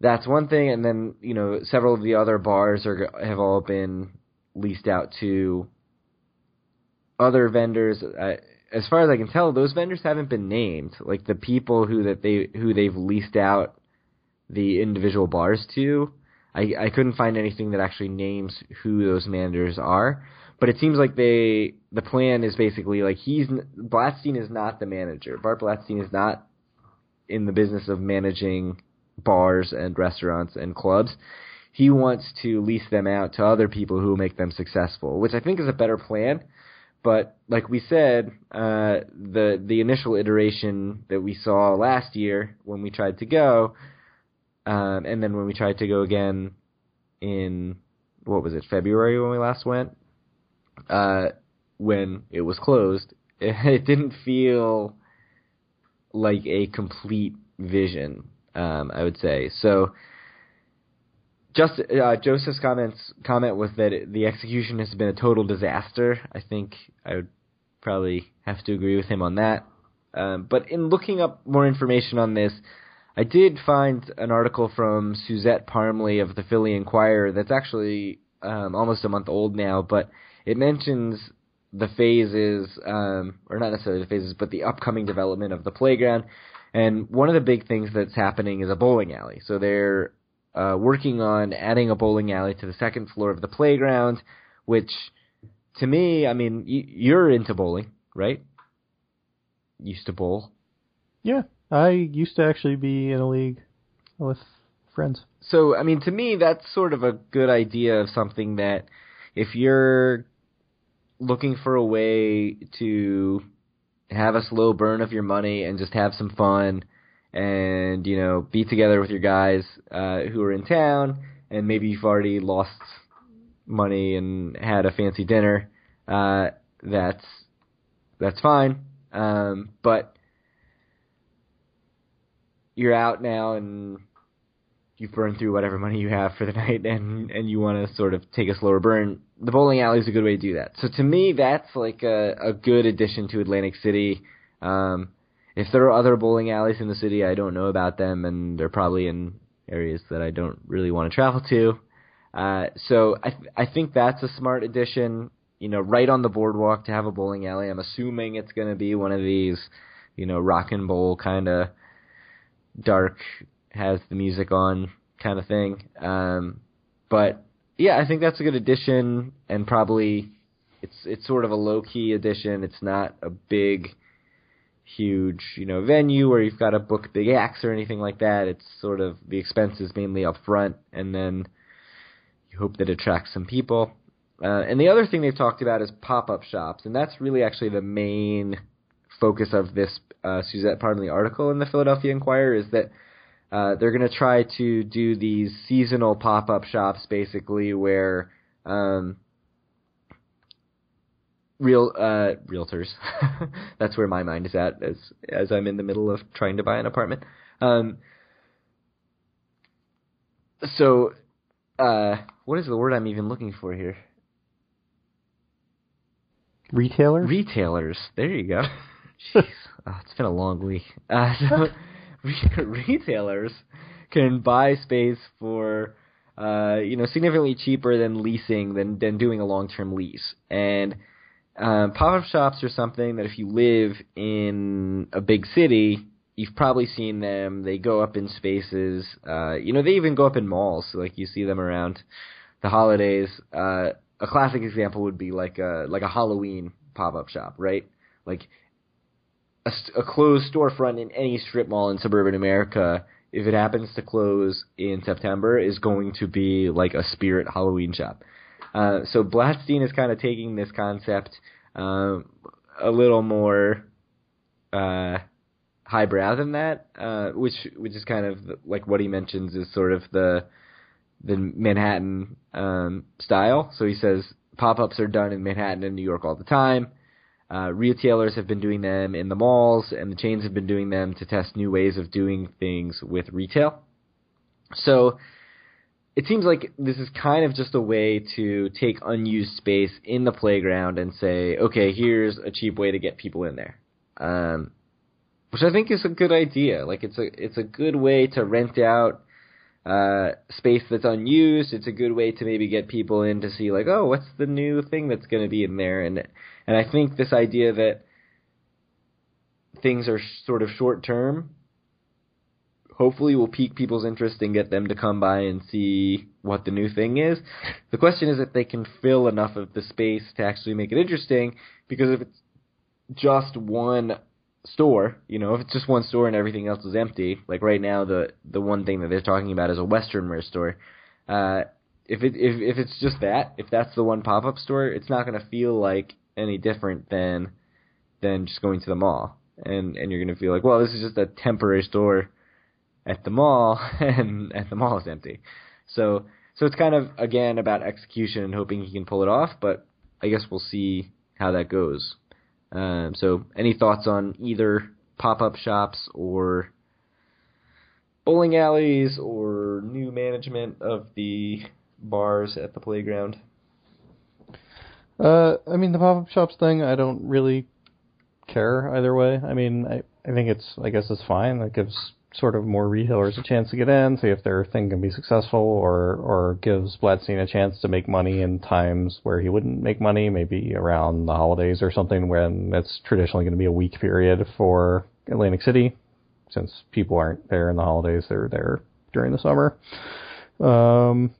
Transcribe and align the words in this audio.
that's 0.00 0.26
one 0.26 0.48
thing, 0.48 0.70
and 0.70 0.84
then 0.84 1.14
you 1.20 1.34
know 1.34 1.60
several 1.62 1.94
of 1.94 2.02
the 2.02 2.16
other 2.16 2.38
bars 2.38 2.84
are 2.84 3.08
have 3.22 3.38
all 3.38 3.60
been 3.60 4.10
leased 4.54 4.88
out 4.88 5.14
to 5.20 5.68
other 7.18 7.48
vendors. 7.48 8.02
Uh, 8.02 8.36
as 8.72 8.86
far 8.88 9.02
as 9.02 9.08
I 9.08 9.16
can 9.16 9.28
tell, 9.28 9.52
those 9.52 9.72
vendors 9.72 10.00
haven't 10.02 10.28
been 10.28 10.48
named. 10.48 10.96
Like 11.00 11.26
the 11.26 11.34
people 11.34 11.86
who 11.86 12.04
that 12.04 12.22
they 12.22 12.48
who 12.58 12.74
they've 12.74 12.94
leased 12.94 13.36
out 13.36 13.77
the 14.50 14.80
individual 14.82 15.26
bars 15.26 15.66
to. 15.74 16.12
I 16.54 16.74
I 16.78 16.90
couldn't 16.90 17.14
find 17.14 17.36
anything 17.36 17.72
that 17.72 17.80
actually 17.80 18.08
names 18.08 18.62
who 18.82 19.04
those 19.04 19.26
managers 19.26 19.78
are. 19.78 20.24
But 20.60 20.68
it 20.68 20.78
seems 20.78 20.98
like 20.98 21.14
they 21.14 21.74
the 21.92 22.02
plan 22.02 22.42
is 22.42 22.56
basically 22.56 23.02
like 23.02 23.16
he's 23.16 23.46
Blatstein 23.48 24.36
is 24.36 24.50
not 24.50 24.80
the 24.80 24.86
manager. 24.86 25.38
Bart 25.38 25.60
Blatstein 25.60 26.04
is 26.04 26.12
not 26.12 26.46
in 27.28 27.46
the 27.46 27.52
business 27.52 27.88
of 27.88 28.00
managing 28.00 28.82
bars 29.16 29.72
and 29.72 29.96
restaurants 29.98 30.56
and 30.56 30.74
clubs. 30.74 31.14
He 31.72 31.90
wants 31.90 32.32
to 32.42 32.60
lease 32.60 32.88
them 32.90 33.06
out 33.06 33.34
to 33.34 33.46
other 33.46 33.68
people 33.68 34.00
who 34.00 34.16
make 34.16 34.36
them 34.36 34.50
successful, 34.50 35.20
which 35.20 35.34
I 35.34 35.40
think 35.40 35.60
is 35.60 35.68
a 35.68 35.72
better 35.72 35.96
plan. 35.96 36.42
But 37.04 37.36
like 37.48 37.68
we 37.68 37.78
said, 37.78 38.32
uh, 38.50 39.00
the 39.14 39.62
the 39.64 39.80
initial 39.80 40.16
iteration 40.16 41.04
that 41.08 41.20
we 41.20 41.34
saw 41.34 41.74
last 41.74 42.16
year 42.16 42.56
when 42.64 42.82
we 42.82 42.90
tried 42.90 43.18
to 43.18 43.26
go, 43.26 43.74
um, 44.68 45.06
and 45.06 45.22
then 45.22 45.34
when 45.34 45.46
we 45.46 45.54
tried 45.54 45.78
to 45.78 45.88
go 45.88 46.02
again 46.02 46.50
in 47.22 47.76
what 48.24 48.42
was 48.42 48.52
it 48.52 48.66
February 48.68 49.18
when 49.18 49.30
we 49.30 49.38
last 49.38 49.64
went, 49.64 49.96
uh, 50.90 51.28
when 51.78 52.24
it 52.30 52.42
was 52.42 52.58
closed, 52.58 53.14
it, 53.40 53.56
it 53.64 53.86
didn't 53.86 54.12
feel 54.26 54.94
like 56.12 56.44
a 56.44 56.66
complete 56.66 57.34
vision. 57.58 58.28
Um, 58.54 58.90
I 58.94 59.04
would 59.04 59.16
say 59.18 59.50
so. 59.60 59.92
Just 61.54 61.80
uh, 61.80 62.16
Joseph's 62.16 62.60
comments 62.60 63.14
comment 63.24 63.56
was 63.56 63.70
that 63.78 63.94
it, 63.94 64.12
the 64.12 64.26
execution 64.26 64.80
has 64.80 64.92
been 64.92 65.08
a 65.08 65.14
total 65.14 65.44
disaster. 65.44 66.20
I 66.30 66.40
think 66.46 66.74
I 67.06 67.16
would 67.16 67.28
probably 67.80 68.30
have 68.42 68.62
to 68.64 68.74
agree 68.74 68.96
with 68.96 69.06
him 69.06 69.22
on 69.22 69.36
that. 69.36 69.64
Um, 70.12 70.46
but 70.48 70.70
in 70.70 70.90
looking 70.90 71.22
up 71.22 71.46
more 71.46 71.66
information 71.66 72.18
on 72.18 72.34
this, 72.34 72.52
I 73.18 73.24
did 73.24 73.58
find 73.66 74.08
an 74.16 74.30
article 74.30 74.70
from 74.76 75.16
Suzette 75.26 75.66
Parmley 75.66 76.20
of 76.20 76.36
the 76.36 76.44
Philly 76.44 76.76
Inquirer 76.76 77.32
that's 77.32 77.50
actually 77.50 78.20
um, 78.42 78.76
almost 78.76 79.04
a 79.04 79.08
month 79.08 79.28
old 79.28 79.56
now, 79.56 79.82
but 79.82 80.08
it 80.46 80.56
mentions 80.56 81.18
the 81.72 81.88
phases, 81.96 82.78
um, 82.86 83.40
or 83.50 83.58
not 83.58 83.72
necessarily 83.72 84.02
the 84.04 84.08
phases, 84.08 84.34
but 84.38 84.52
the 84.52 84.62
upcoming 84.62 85.04
development 85.04 85.52
of 85.52 85.64
the 85.64 85.72
playground. 85.72 86.26
And 86.72 87.10
one 87.10 87.28
of 87.28 87.34
the 87.34 87.40
big 87.40 87.66
things 87.66 87.90
that's 87.92 88.14
happening 88.14 88.60
is 88.60 88.70
a 88.70 88.76
bowling 88.76 89.12
alley. 89.12 89.42
So 89.44 89.58
they're 89.58 90.12
uh, 90.54 90.76
working 90.78 91.20
on 91.20 91.52
adding 91.52 91.90
a 91.90 91.96
bowling 91.96 92.30
alley 92.30 92.54
to 92.54 92.66
the 92.66 92.72
second 92.74 93.10
floor 93.10 93.32
of 93.32 93.40
the 93.40 93.48
playground, 93.48 94.22
which 94.64 94.92
to 95.78 95.88
me, 95.88 96.24
I 96.24 96.34
mean, 96.34 96.58
y- 96.68 96.86
you're 96.86 97.32
into 97.32 97.52
bowling, 97.52 97.90
right? 98.14 98.44
Used 99.80 100.06
to 100.06 100.12
bowl. 100.12 100.52
Yeah, 101.24 101.42
I 101.70 101.90
used 101.90 102.36
to 102.36 102.44
actually 102.44 102.76
be 102.76 103.12
in 103.12 103.20
a 103.20 103.28
league 103.28 103.60
with 104.18 104.38
friends. 104.94 105.22
So, 105.40 105.76
I 105.76 105.82
mean, 105.82 106.00
to 106.02 106.10
me, 106.10 106.36
that's 106.36 106.64
sort 106.74 106.92
of 106.92 107.02
a 107.02 107.12
good 107.12 107.50
idea 107.50 108.00
of 108.00 108.08
something 108.10 108.56
that 108.56 108.86
if 109.34 109.54
you're 109.54 110.26
looking 111.20 111.56
for 111.62 111.74
a 111.74 111.84
way 111.84 112.56
to 112.78 113.42
have 114.10 114.34
a 114.34 114.42
slow 114.42 114.72
burn 114.72 115.00
of 115.00 115.12
your 115.12 115.22
money 115.22 115.64
and 115.64 115.78
just 115.78 115.92
have 115.92 116.14
some 116.14 116.30
fun 116.30 116.82
and 117.32 118.06
you 118.06 118.16
know 118.16 118.46
be 118.50 118.64
together 118.64 119.00
with 119.00 119.10
your 119.10 119.18
guys 119.18 119.64
uh, 119.90 120.20
who 120.22 120.42
are 120.42 120.52
in 120.52 120.64
town 120.64 121.18
and 121.50 121.68
maybe 121.68 121.88
you've 121.88 122.04
already 122.04 122.40
lost 122.40 122.70
money 123.66 124.16
and 124.16 124.56
had 124.56 124.86
a 124.86 124.90
fancy 124.92 125.24
dinner 125.24 125.68
uh, 126.06 126.48
that's 126.82 127.24
that's 128.18 128.40
fine 128.40 128.78
um, 129.12 129.70
but 129.82 130.16
you're 132.78 132.94
out 132.94 133.20
now 133.20 133.54
and 133.54 133.98
you've 134.96 135.12
burned 135.12 135.38
through 135.38 135.52
whatever 135.52 135.78
money 135.78 135.98
you 135.98 136.08
have 136.08 136.32
for 136.38 136.46
the 136.46 136.52
night 136.64 136.86
and 136.86 137.30
and 137.30 137.50
you 137.50 137.60
want 137.60 137.86
to 137.86 137.94
sort 137.94 138.14
of 138.14 138.22
take 138.32 138.48
a 138.48 138.54
slower 138.58 138.80
burn, 138.80 139.20
the 139.40 139.50
bowling 139.50 139.80
alley 139.80 139.98
is 139.98 140.08
a 140.08 140.12
good 140.12 140.24
way 140.24 140.36
to 140.36 140.42
do 140.42 140.54
that. 140.54 140.72
So 140.80 140.88
to 140.96 141.02
me, 141.02 141.34
that's 141.36 141.74
like 141.74 142.02
a 142.02 142.34
a 142.40 142.52
good 142.52 142.86
addition 142.86 143.28
to 143.28 143.40
Atlantic 143.40 143.74
City. 143.82 144.22
Um, 144.62 145.10
if 145.56 145.66
there 145.72 145.84
are 145.84 145.92
other 145.92 146.16
bowling 146.16 146.50
alleys 146.50 146.80
in 146.80 146.88
the 146.88 146.94
city, 146.94 147.24
I 147.24 147.34
don't 147.34 147.54
know 147.54 147.66
about 147.66 147.98
them, 147.98 148.24
and 148.24 148.58
they're 148.58 148.68
probably 148.68 149.08
in 149.08 149.34
areas 149.68 150.00
that 150.10 150.22
I 150.22 150.30
don't 150.30 150.60
really 150.66 150.92
want 150.92 151.10
to 151.10 151.14
travel 151.14 151.42
to. 151.48 151.78
Uh, 152.32 152.66
so 152.86 153.16
I 153.22 153.30
th- 153.30 153.50
I 153.56 153.66
think 153.66 153.92
that's 153.92 154.22
a 154.22 154.28
smart 154.36 154.62
addition. 154.62 155.30
You 155.58 155.68
know, 155.68 155.80
right 155.80 156.08
on 156.08 156.22
the 156.22 156.28
boardwalk 156.28 156.84
to 156.84 156.92
have 156.92 157.06
a 157.06 157.10
bowling 157.10 157.48
alley. 157.48 157.68
I'm 157.68 157.80
assuming 157.80 158.36
it's 158.36 158.52
going 158.52 158.68
to 158.68 158.76
be 158.76 158.94
one 158.94 159.10
of 159.10 159.18
these, 159.18 159.58
you 160.14 160.24
know, 160.24 160.38
rock 160.38 160.70
and 160.70 160.86
bowl 160.86 161.16
kind 161.16 161.48
of 161.48 161.70
dark 162.80 163.18
has 163.70 164.00
the 164.08 164.14
music 164.14 164.52
on 164.52 164.90
kind 165.22 165.38
of 165.38 165.46
thing. 165.46 165.88
Um, 166.00 166.60
but 167.08 167.44
yeah, 167.76 167.98
I 167.98 168.06
think 168.06 168.20
that's 168.20 168.40
a 168.40 168.44
good 168.44 168.54
addition, 168.54 169.32
and 169.48 169.66
probably 169.66 170.32
it's 170.82 170.96
it's 171.04 171.26
sort 171.26 171.44
of 171.44 171.50
a 171.50 171.56
low 171.56 171.82
key 171.82 172.12
addition. 172.12 172.64
It's 172.64 172.82
not 172.82 173.16
a 173.22 173.30
big, 173.30 173.88
huge 174.84 175.42
you 175.56 175.66
know 175.66 175.84
venue 175.84 176.28
where 176.28 176.42
you've 176.42 176.58
got 176.58 176.70
to 176.70 176.78
book 176.78 177.12
big 177.12 177.28
acts 177.28 177.64
or 177.64 177.72
anything 177.72 178.00
like 178.00 178.18
that. 178.18 178.48
It's 178.48 178.64
sort 178.80 179.00
of 179.00 179.16
the 179.26 179.38
expenses 179.38 179.92
mainly 179.94 180.24
up 180.24 180.36
front, 180.44 180.76
and 180.92 181.14
then 181.14 181.46
you 182.50 182.58
hope 182.58 182.76
that 182.78 182.88
it 182.88 183.00
attracts 183.00 183.32
some 183.32 183.46
people. 183.46 183.92
Uh, 184.42 184.62
and 184.62 184.80
the 184.80 184.88
other 184.88 185.04
thing 185.06 185.20
they've 185.20 185.36
talked 185.36 185.62
about 185.62 185.82
is 185.82 185.90
pop 186.00 186.30
up 186.30 186.44
shops, 186.44 186.84
and 186.84 186.94
that's 186.94 187.20
really 187.20 187.42
actually 187.42 187.70
the 187.70 187.82
main 187.82 188.56
focus 189.20 189.48
of 189.52 189.74
this 189.74 189.98
uh, 190.28 190.42
Suzette 190.50 190.80
the 190.80 191.08
article 191.10 191.50
in 191.50 191.58
the 191.58 191.66
Philadelphia 191.66 192.12
Inquirer 192.12 192.54
is 192.54 192.66
that 192.72 192.90
uh, 193.50 193.76
they're 193.76 193.96
going 193.96 194.08
to 194.08 194.14
try 194.14 194.44
to 194.58 194.84
do 194.84 195.16
these 195.16 195.50
seasonal 195.66 196.14
pop-up 196.14 196.64
shops, 196.64 197.06
basically 197.08 197.72
where 197.72 198.30
um, 198.66 199.16
real 201.58 201.92
uh, 201.96 202.34
realtors. 202.46 202.88
that's 203.78 203.96
where 203.96 204.06
my 204.06 204.22
mind 204.22 204.46
is 204.46 204.54
at 204.54 204.82
as 204.82 204.96
as 205.28 205.50
I'm 205.50 205.66
in 205.66 205.76
the 205.76 205.82
middle 205.82 206.10
of 206.10 206.20
trying 206.34 206.58
to 206.58 206.62
buy 206.62 206.78
an 206.78 206.86
apartment. 206.86 207.24
Um, 207.60 207.98
so, 210.76 211.12
uh, 211.78 212.16
what 212.44 212.58
is 212.58 212.66
the 212.66 212.76
word 212.76 212.92
I'm 212.92 213.06
even 213.06 213.28
looking 213.28 213.54
for 213.58 213.72
here? 213.72 213.96
Retailers. 216.72 217.28
Retailers. 217.28 217.98
There 218.16 218.28
you 218.28 218.46
go. 218.46 218.62
Jeez, 219.34 219.44
oh, 219.86 219.98
it's 220.04 220.14
been 220.14 220.26
a 220.26 220.30
long 220.30 220.64
week. 220.64 220.82
Uh, 221.10 221.34
so 221.48 221.66
retailers 222.64 223.52
can 224.10 224.40
buy 224.40 224.74
space 224.76 225.18
for 225.38 225.94
uh, 226.36 226.76
you 226.76 226.96
know 226.96 227.06
significantly 227.06 227.54
cheaper 227.54 227.98
than 227.98 228.22
leasing 228.22 228.74
than 228.74 228.98
than 228.98 229.18
doing 229.18 229.40
a 229.40 229.44
long 229.44 229.68
term 229.68 229.94
lease. 229.94 230.34
And 230.50 230.96
um, 231.58 231.92
pop 231.92 232.22
up 232.22 232.28
shops 232.28 232.62
are 232.62 232.68
something 232.68 233.16
that 233.16 233.26
if 233.26 233.38
you 233.38 233.48
live 233.48 233.96
in 234.14 235.08
a 235.12 235.20
big 235.20 235.46
city, 235.46 235.98
you've 236.36 236.54
probably 236.54 236.86
seen 236.86 237.20
them. 237.20 237.64
They 237.64 237.78
go 237.78 238.00
up 238.00 238.16
in 238.16 238.28
spaces. 238.28 239.04
Uh, 239.28 239.54
you 239.54 239.72
know, 239.72 239.82
they 239.82 239.92
even 239.92 240.14
go 240.14 240.26
up 240.26 240.36
in 240.36 240.46
malls. 240.46 240.86
So, 240.92 240.98
like 240.98 241.18
you 241.18 241.26
see 241.26 241.44
them 241.44 241.58
around 241.58 242.00
the 242.62 242.68
holidays. 242.68 243.28
Uh, 243.52 243.90
a 244.20 244.26
classic 244.26 244.62
example 244.62 245.02
would 245.02 245.18
be 245.18 245.32
like 245.32 245.58
a 245.58 245.86
like 245.88 246.02
a 246.02 246.08
Halloween 246.08 246.72
pop 246.94 247.14
up 247.14 247.28
shop, 247.28 247.54
right? 247.58 247.84
Like 248.24 248.48
a, 249.66 249.72
a 249.96 250.02
closed 250.02 250.52
storefront 250.52 251.00
in 251.00 251.10
any 251.12 251.38
strip 251.38 251.68
mall 251.68 251.90
in 251.90 251.98
suburban 251.98 252.34
America, 252.34 253.04
if 253.32 253.46
it 253.46 253.54
happens 253.54 253.94
to 253.94 254.02
close 254.02 254.64
in 254.76 255.02
September, 255.04 255.58
is 255.58 255.78
going 255.78 256.12
to 256.20 256.26
be 256.26 256.70
like 256.70 256.94
a 256.94 257.04
spirit 257.04 257.46
Halloween 257.52 257.92
shop. 257.92 258.22
Uh, 258.74 259.00
so 259.10 259.22
Blatstein 259.24 259.84
is 259.84 259.92
kind 259.92 260.12
of 260.12 260.18
taking 260.20 260.56
this 260.56 260.70
concept 260.72 261.30
uh, 261.74 262.18
a 262.80 262.90
little 262.90 263.22
more 263.22 263.84
uh, 264.72 265.18
highbrow 265.84 266.36
than 266.36 266.52
that, 266.52 266.86
uh, 266.98 267.30
which 267.30 267.54
which 267.76 267.94
is 267.94 268.04
kind 268.04 268.26
of 268.26 268.38
like 268.64 268.86
what 268.86 269.00
he 269.00 269.08
mentions 269.08 269.54
is 269.54 269.72
sort 269.72 269.92
of 269.92 270.02
the 270.12 270.44
the 271.24 271.36
Manhattan 271.36 272.36
um, 272.54 273.04
style. 273.18 273.72
So 273.76 273.86
he 273.86 273.94
says 273.94 274.24
pop 274.56 274.78
ups 274.78 275.00
are 275.00 275.06
done 275.06 275.32
in 275.32 275.42
Manhattan 275.42 275.82
and 275.82 275.96
New 275.96 276.02
York 276.02 276.24
all 276.24 276.34
the 276.34 276.44
time. 276.44 276.88
Uh, 277.50 277.72
retailers 277.72 278.34
have 278.34 278.46
been 278.46 278.60
doing 278.60 278.82
them 278.82 279.14
in 279.14 279.28
the 279.28 279.34
malls, 279.34 279.92
and 279.92 280.12
the 280.12 280.16
chains 280.16 280.44
have 280.44 280.52
been 280.52 280.66
doing 280.66 280.90
them 280.90 281.14
to 281.14 281.24
test 281.24 281.56
new 281.56 281.70
ways 281.70 281.96
of 281.96 282.10
doing 282.10 282.48
things 282.60 283.00
with 283.02 283.26
retail. 283.30 283.80
So 284.74 285.18
it 286.14 286.26
seems 286.26 286.44
like 286.44 286.72
this 286.78 286.98
is 286.98 287.08
kind 287.10 287.44
of 287.44 287.54
just 287.54 287.74
a 287.74 287.80
way 287.80 288.24
to 288.36 288.68
take 288.70 288.98
unused 289.02 289.56
space 289.56 289.92
in 290.04 290.24
the 290.24 290.32
playground 290.32 290.98
and 290.98 291.14
say, 291.14 291.56
okay, 291.56 291.92
here's 291.92 292.36
a 292.38 292.50
cheap 292.50 292.76
way 292.76 292.90
to 292.90 292.98
get 292.98 293.16
people 293.16 293.44
in 293.44 293.56
there. 293.56 293.78
Um, 294.18 294.72
which 295.50 295.62
I 295.62 295.70
think 295.70 295.90
is 295.90 296.04
a 296.04 296.08
good 296.08 296.32
idea. 296.32 296.84
Like 296.84 297.04
it's 297.04 297.18
a 297.18 297.28
it's 297.42 297.56
a 297.56 297.62
good 297.62 297.96
way 297.96 298.26
to 298.26 298.44
rent 298.44 298.78
out 298.78 299.22
uh, 299.86 300.32
space 300.50 300.82
that's 300.90 301.04
unused. 301.04 301.72
It's 301.72 301.86
a 301.86 301.92
good 301.92 302.12
way 302.12 302.32
to 302.32 302.44
maybe 302.44 302.68
get 302.68 302.88
people 302.88 303.22
in 303.22 303.40
to 303.40 303.50
see 303.50 303.72
like, 303.72 303.86
oh, 303.86 304.04
what's 304.06 304.26
the 304.36 304.46
new 304.46 304.82
thing 304.82 305.08
that's 305.08 305.26
going 305.26 305.42
to 305.42 305.48
be 305.48 305.64
in 305.64 305.76
there? 305.76 306.02
And 306.02 306.26
and 306.68 306.76
I 306.76 306.84
think 306.88 307.16
this 307.16 307.32
idea 307.32 307.72
that 307.72 308.02
things 309.82 310.06
are 310.06 310.20
sort 310.44 310.62
of 310.62 310.68
short 310.68 311.02
term 311.02 311.48
hopefully 312.94 313.34
will 313.34 313.48
pique 313.48 313.74
people's 313.74 314.04
interest 314.04 314.42
and 314.42 314.52
get 314.52 314.70
them 314.70 314.88
to 314.88 314.94
come 314.94 315.18
by 315.18 315.38
and 315.38 315.62
see 315.70 316.26
what 316.42 316.66
the 316.66 316.70
new 316.70 316.90
thing 316.90 317.16
is. 317.16 317.38
The 317.90 317.96
question 317.96 318.28
is 318.28 318.38
if 318.38 318.52
they 318.52 318.64
can 318.64 318.86
fill 319.00 319.28
enough 319.28 319.56
of 319.56 319.72
the 319.72 319.80
space 319.80 320.24
to 320.36 320.42
actually 320.42 320.74
make 320.74 320.92
it 320.92 321.00
interesting 321.00 321.54
because 321.88 322.10
if 322.10 322.20
it's 322.20 322.38
just 323.14 323.56
one 323.56 324.18
store, 324.66 325.16
you 325.26 325.38
know, 325.38 325.54
if 325.54 325.62
it's 325.62 325.72
just 325.72 325.88
one 325.88 326.02
store 326.02 326.26
and 326.26 326.36
everything 326.36 326.68
else 326.68 326.84
is 326.84 326.94
empty, 326.94 327.38
like 327.48 327.62
right 327.62 327.80
now 327.80 328.04
the 328.04 328.32
the 328.44 328.60
one 328.60 328.84
thing 328.84 329.00
that 329.00 329.08
they're 329.08 329.22
talking 329.22 329.52
about 329.52 329.70
is 329.70 329.78
a 329.78 329.84
Western 329.84 330.28
wear 330.28 330.42
store. 330.42 330.76
Uh, 331.26 331.62
if 332.04 332.22
it 332.22 332.34
if 332.36 332.60
if 332.60 332.76
it's 332.76 333.00
just 333.00 333.20
that, 333.22 333.54
if 333.56 333.70
that's 333.70 333.94
the 333.94 334.04
one 334.04 334.20
pop 334.20 334.44
up 334.44 334.58
store, 334.58 334.88
it's 334.88 335.08
not 335.08 335.24
going 335.24 335.40
to 335.40 335.46
feel 335.46 335.80
like 335.80 336.12
any 336.38 336.58
different 336.58 337.10
than 337.10 337.52
than 338.20 338.46
just 338.46 338.62
going 338.62 338.80
to 338.80 338.86
the 338.86 338.94
mall, 338.94 339.38
and 339.64 339.96
and 339.96 340.10
you're 340.10 340.24
going 340.24 340.34
to 340.34 340.40
feel 340.40 340.52
like, 340.52 340.64
well, 340.64 340.80
this 340.80 340.94
is 340.94 341.02
just 341.02 341.18
a 341.18 341.26
temporary 341.26 341.82
store 341.82 342.30
at 343.06 343.24
the 343.24 343.30
mall, 343.30 343.80
and 344.00 344.52
at 344.54 344.70
the 344.70 344.76
mall 344.76 344.98
is 344.98 345.06
empty. 345.06 345.40
So 345.86 346.26
so 346.54 346.66
it's 346.66 346.76
kind 346.76 346.94
of 346.94 347.10
again 347.18 347.58
about 347.58 347.82
execution 347.82 348.44
and 348.44 348.54
hoping 348.54 348.84
he 348.84 348.92
can 348.92 349.04
pull 349.04 349.22
it 349.22 349.28
off, 349.28 349.50
but 349.60 349.86
I 350.22 350.28
guess 350.28 350.46
we'll 350.50 350.60
see 350.60 351.10
how 351.38 351.52
that 351.52 351.68
goes. 351.68 352.16
Um, 352.72 353.14
so, 353.16 353.44
any 353.56 353.74
thoughts 353.74 354.06
on 354.06 354.34
either 354.40 354.90
pop 355.16 355.40
up 355.40 355.56
shops 355.56 356.08
or 356.14 356.72
bowling 358.24 358.56
alleys 358.56 359.18
or 359.18 359.80
new 359.84 360.12
management 360.12 360.82
of 360.82 361.06
the 361.14 361.62
bars 361.98 362.58
at 362.58 362.74
the 362.74 362.80
playground? 362.80 363.36
Uh, 365.18 365.56
I 365.70 365.76
mean, 365.76 365.92
the 365.92 365.98
pop 365.98 366.24
up 366.24 366.28
shops 366.30 366.56
thing, 366.58 366.82
I 366.82 366.94
don't 366.94 367.28
really 367.28 367.66
care 368.46 368.94
either 368.94 369.14
way. 369.14 369.40
I 369.42 369.54
mean, 369.54 369.86
I, 369.86 370.02
I 370.28 370.32
think 370.32 370.48
it's, 370.48 370.74
I 370.82 370.90
guess 370.90 371.10
it's 371.10 371.22
fine. 371.26 371.60
It 371.60 371.74
gives 371.74 372.12
sort 372.34 372.54
of 372.54 372.64
more 372.64 372.88
retailers 372.88 373.38
a 373.38 373.42
chance 373.42 373.70
to 373.70 373.76
get 373.76 373.88
in, 373.88 374.18
see 374.18 374.28
if 374.28 374.44
their 374.44 374.64
thing 374.64 374.90
can 374.90 375.00
be 375.00 375.10
successful, 375.10 375.60
or 375.60 376.14
or 376.16 376.58
gives 376.60 376.96
Blatstein 376.98 377.42
a 377.42 377.46
chance 377.46 377.80
to 377.80 377.88
make 377.88 378.06
money 378.06 378.42
in 378.42 378.58
times 378.58 379.20
where 379.22 379.40
he 379.40 379.48
wouldn't 379.48 379.82
make 379.82 380.00
money, 380.00 380.28
maybe 380.28 380.74
around 380.76 381.26
the 381.26 381.34
holidays 381.34 381.80
or 381.80 381.90
something 381.90 382.28
when 382.28 382.72
it's 382.74 383.00
traditionally 383.04 383.44
going 383.44 383.54
to 383.54 383.58
be 383.58 383.64
a 383.64 383.72
weak 383.72 383.98
period 383.98 384.46
for 384.56 385.06
Atlantic 385.26 385.62
City, 385.62 385.96
since 386.50 386.82
people 386.92 387.16
aren't 387.16 387.48
there 387.48 387.70
in 387.70 387.76
the 387.76 387.82
holidays, 387.82 388.26
they're 388.28 388.48
there 388.50 388.80
during 389.12 389.32
the 389.32 389.38
summer. 389.38 389.76
Um, 390.60 391.30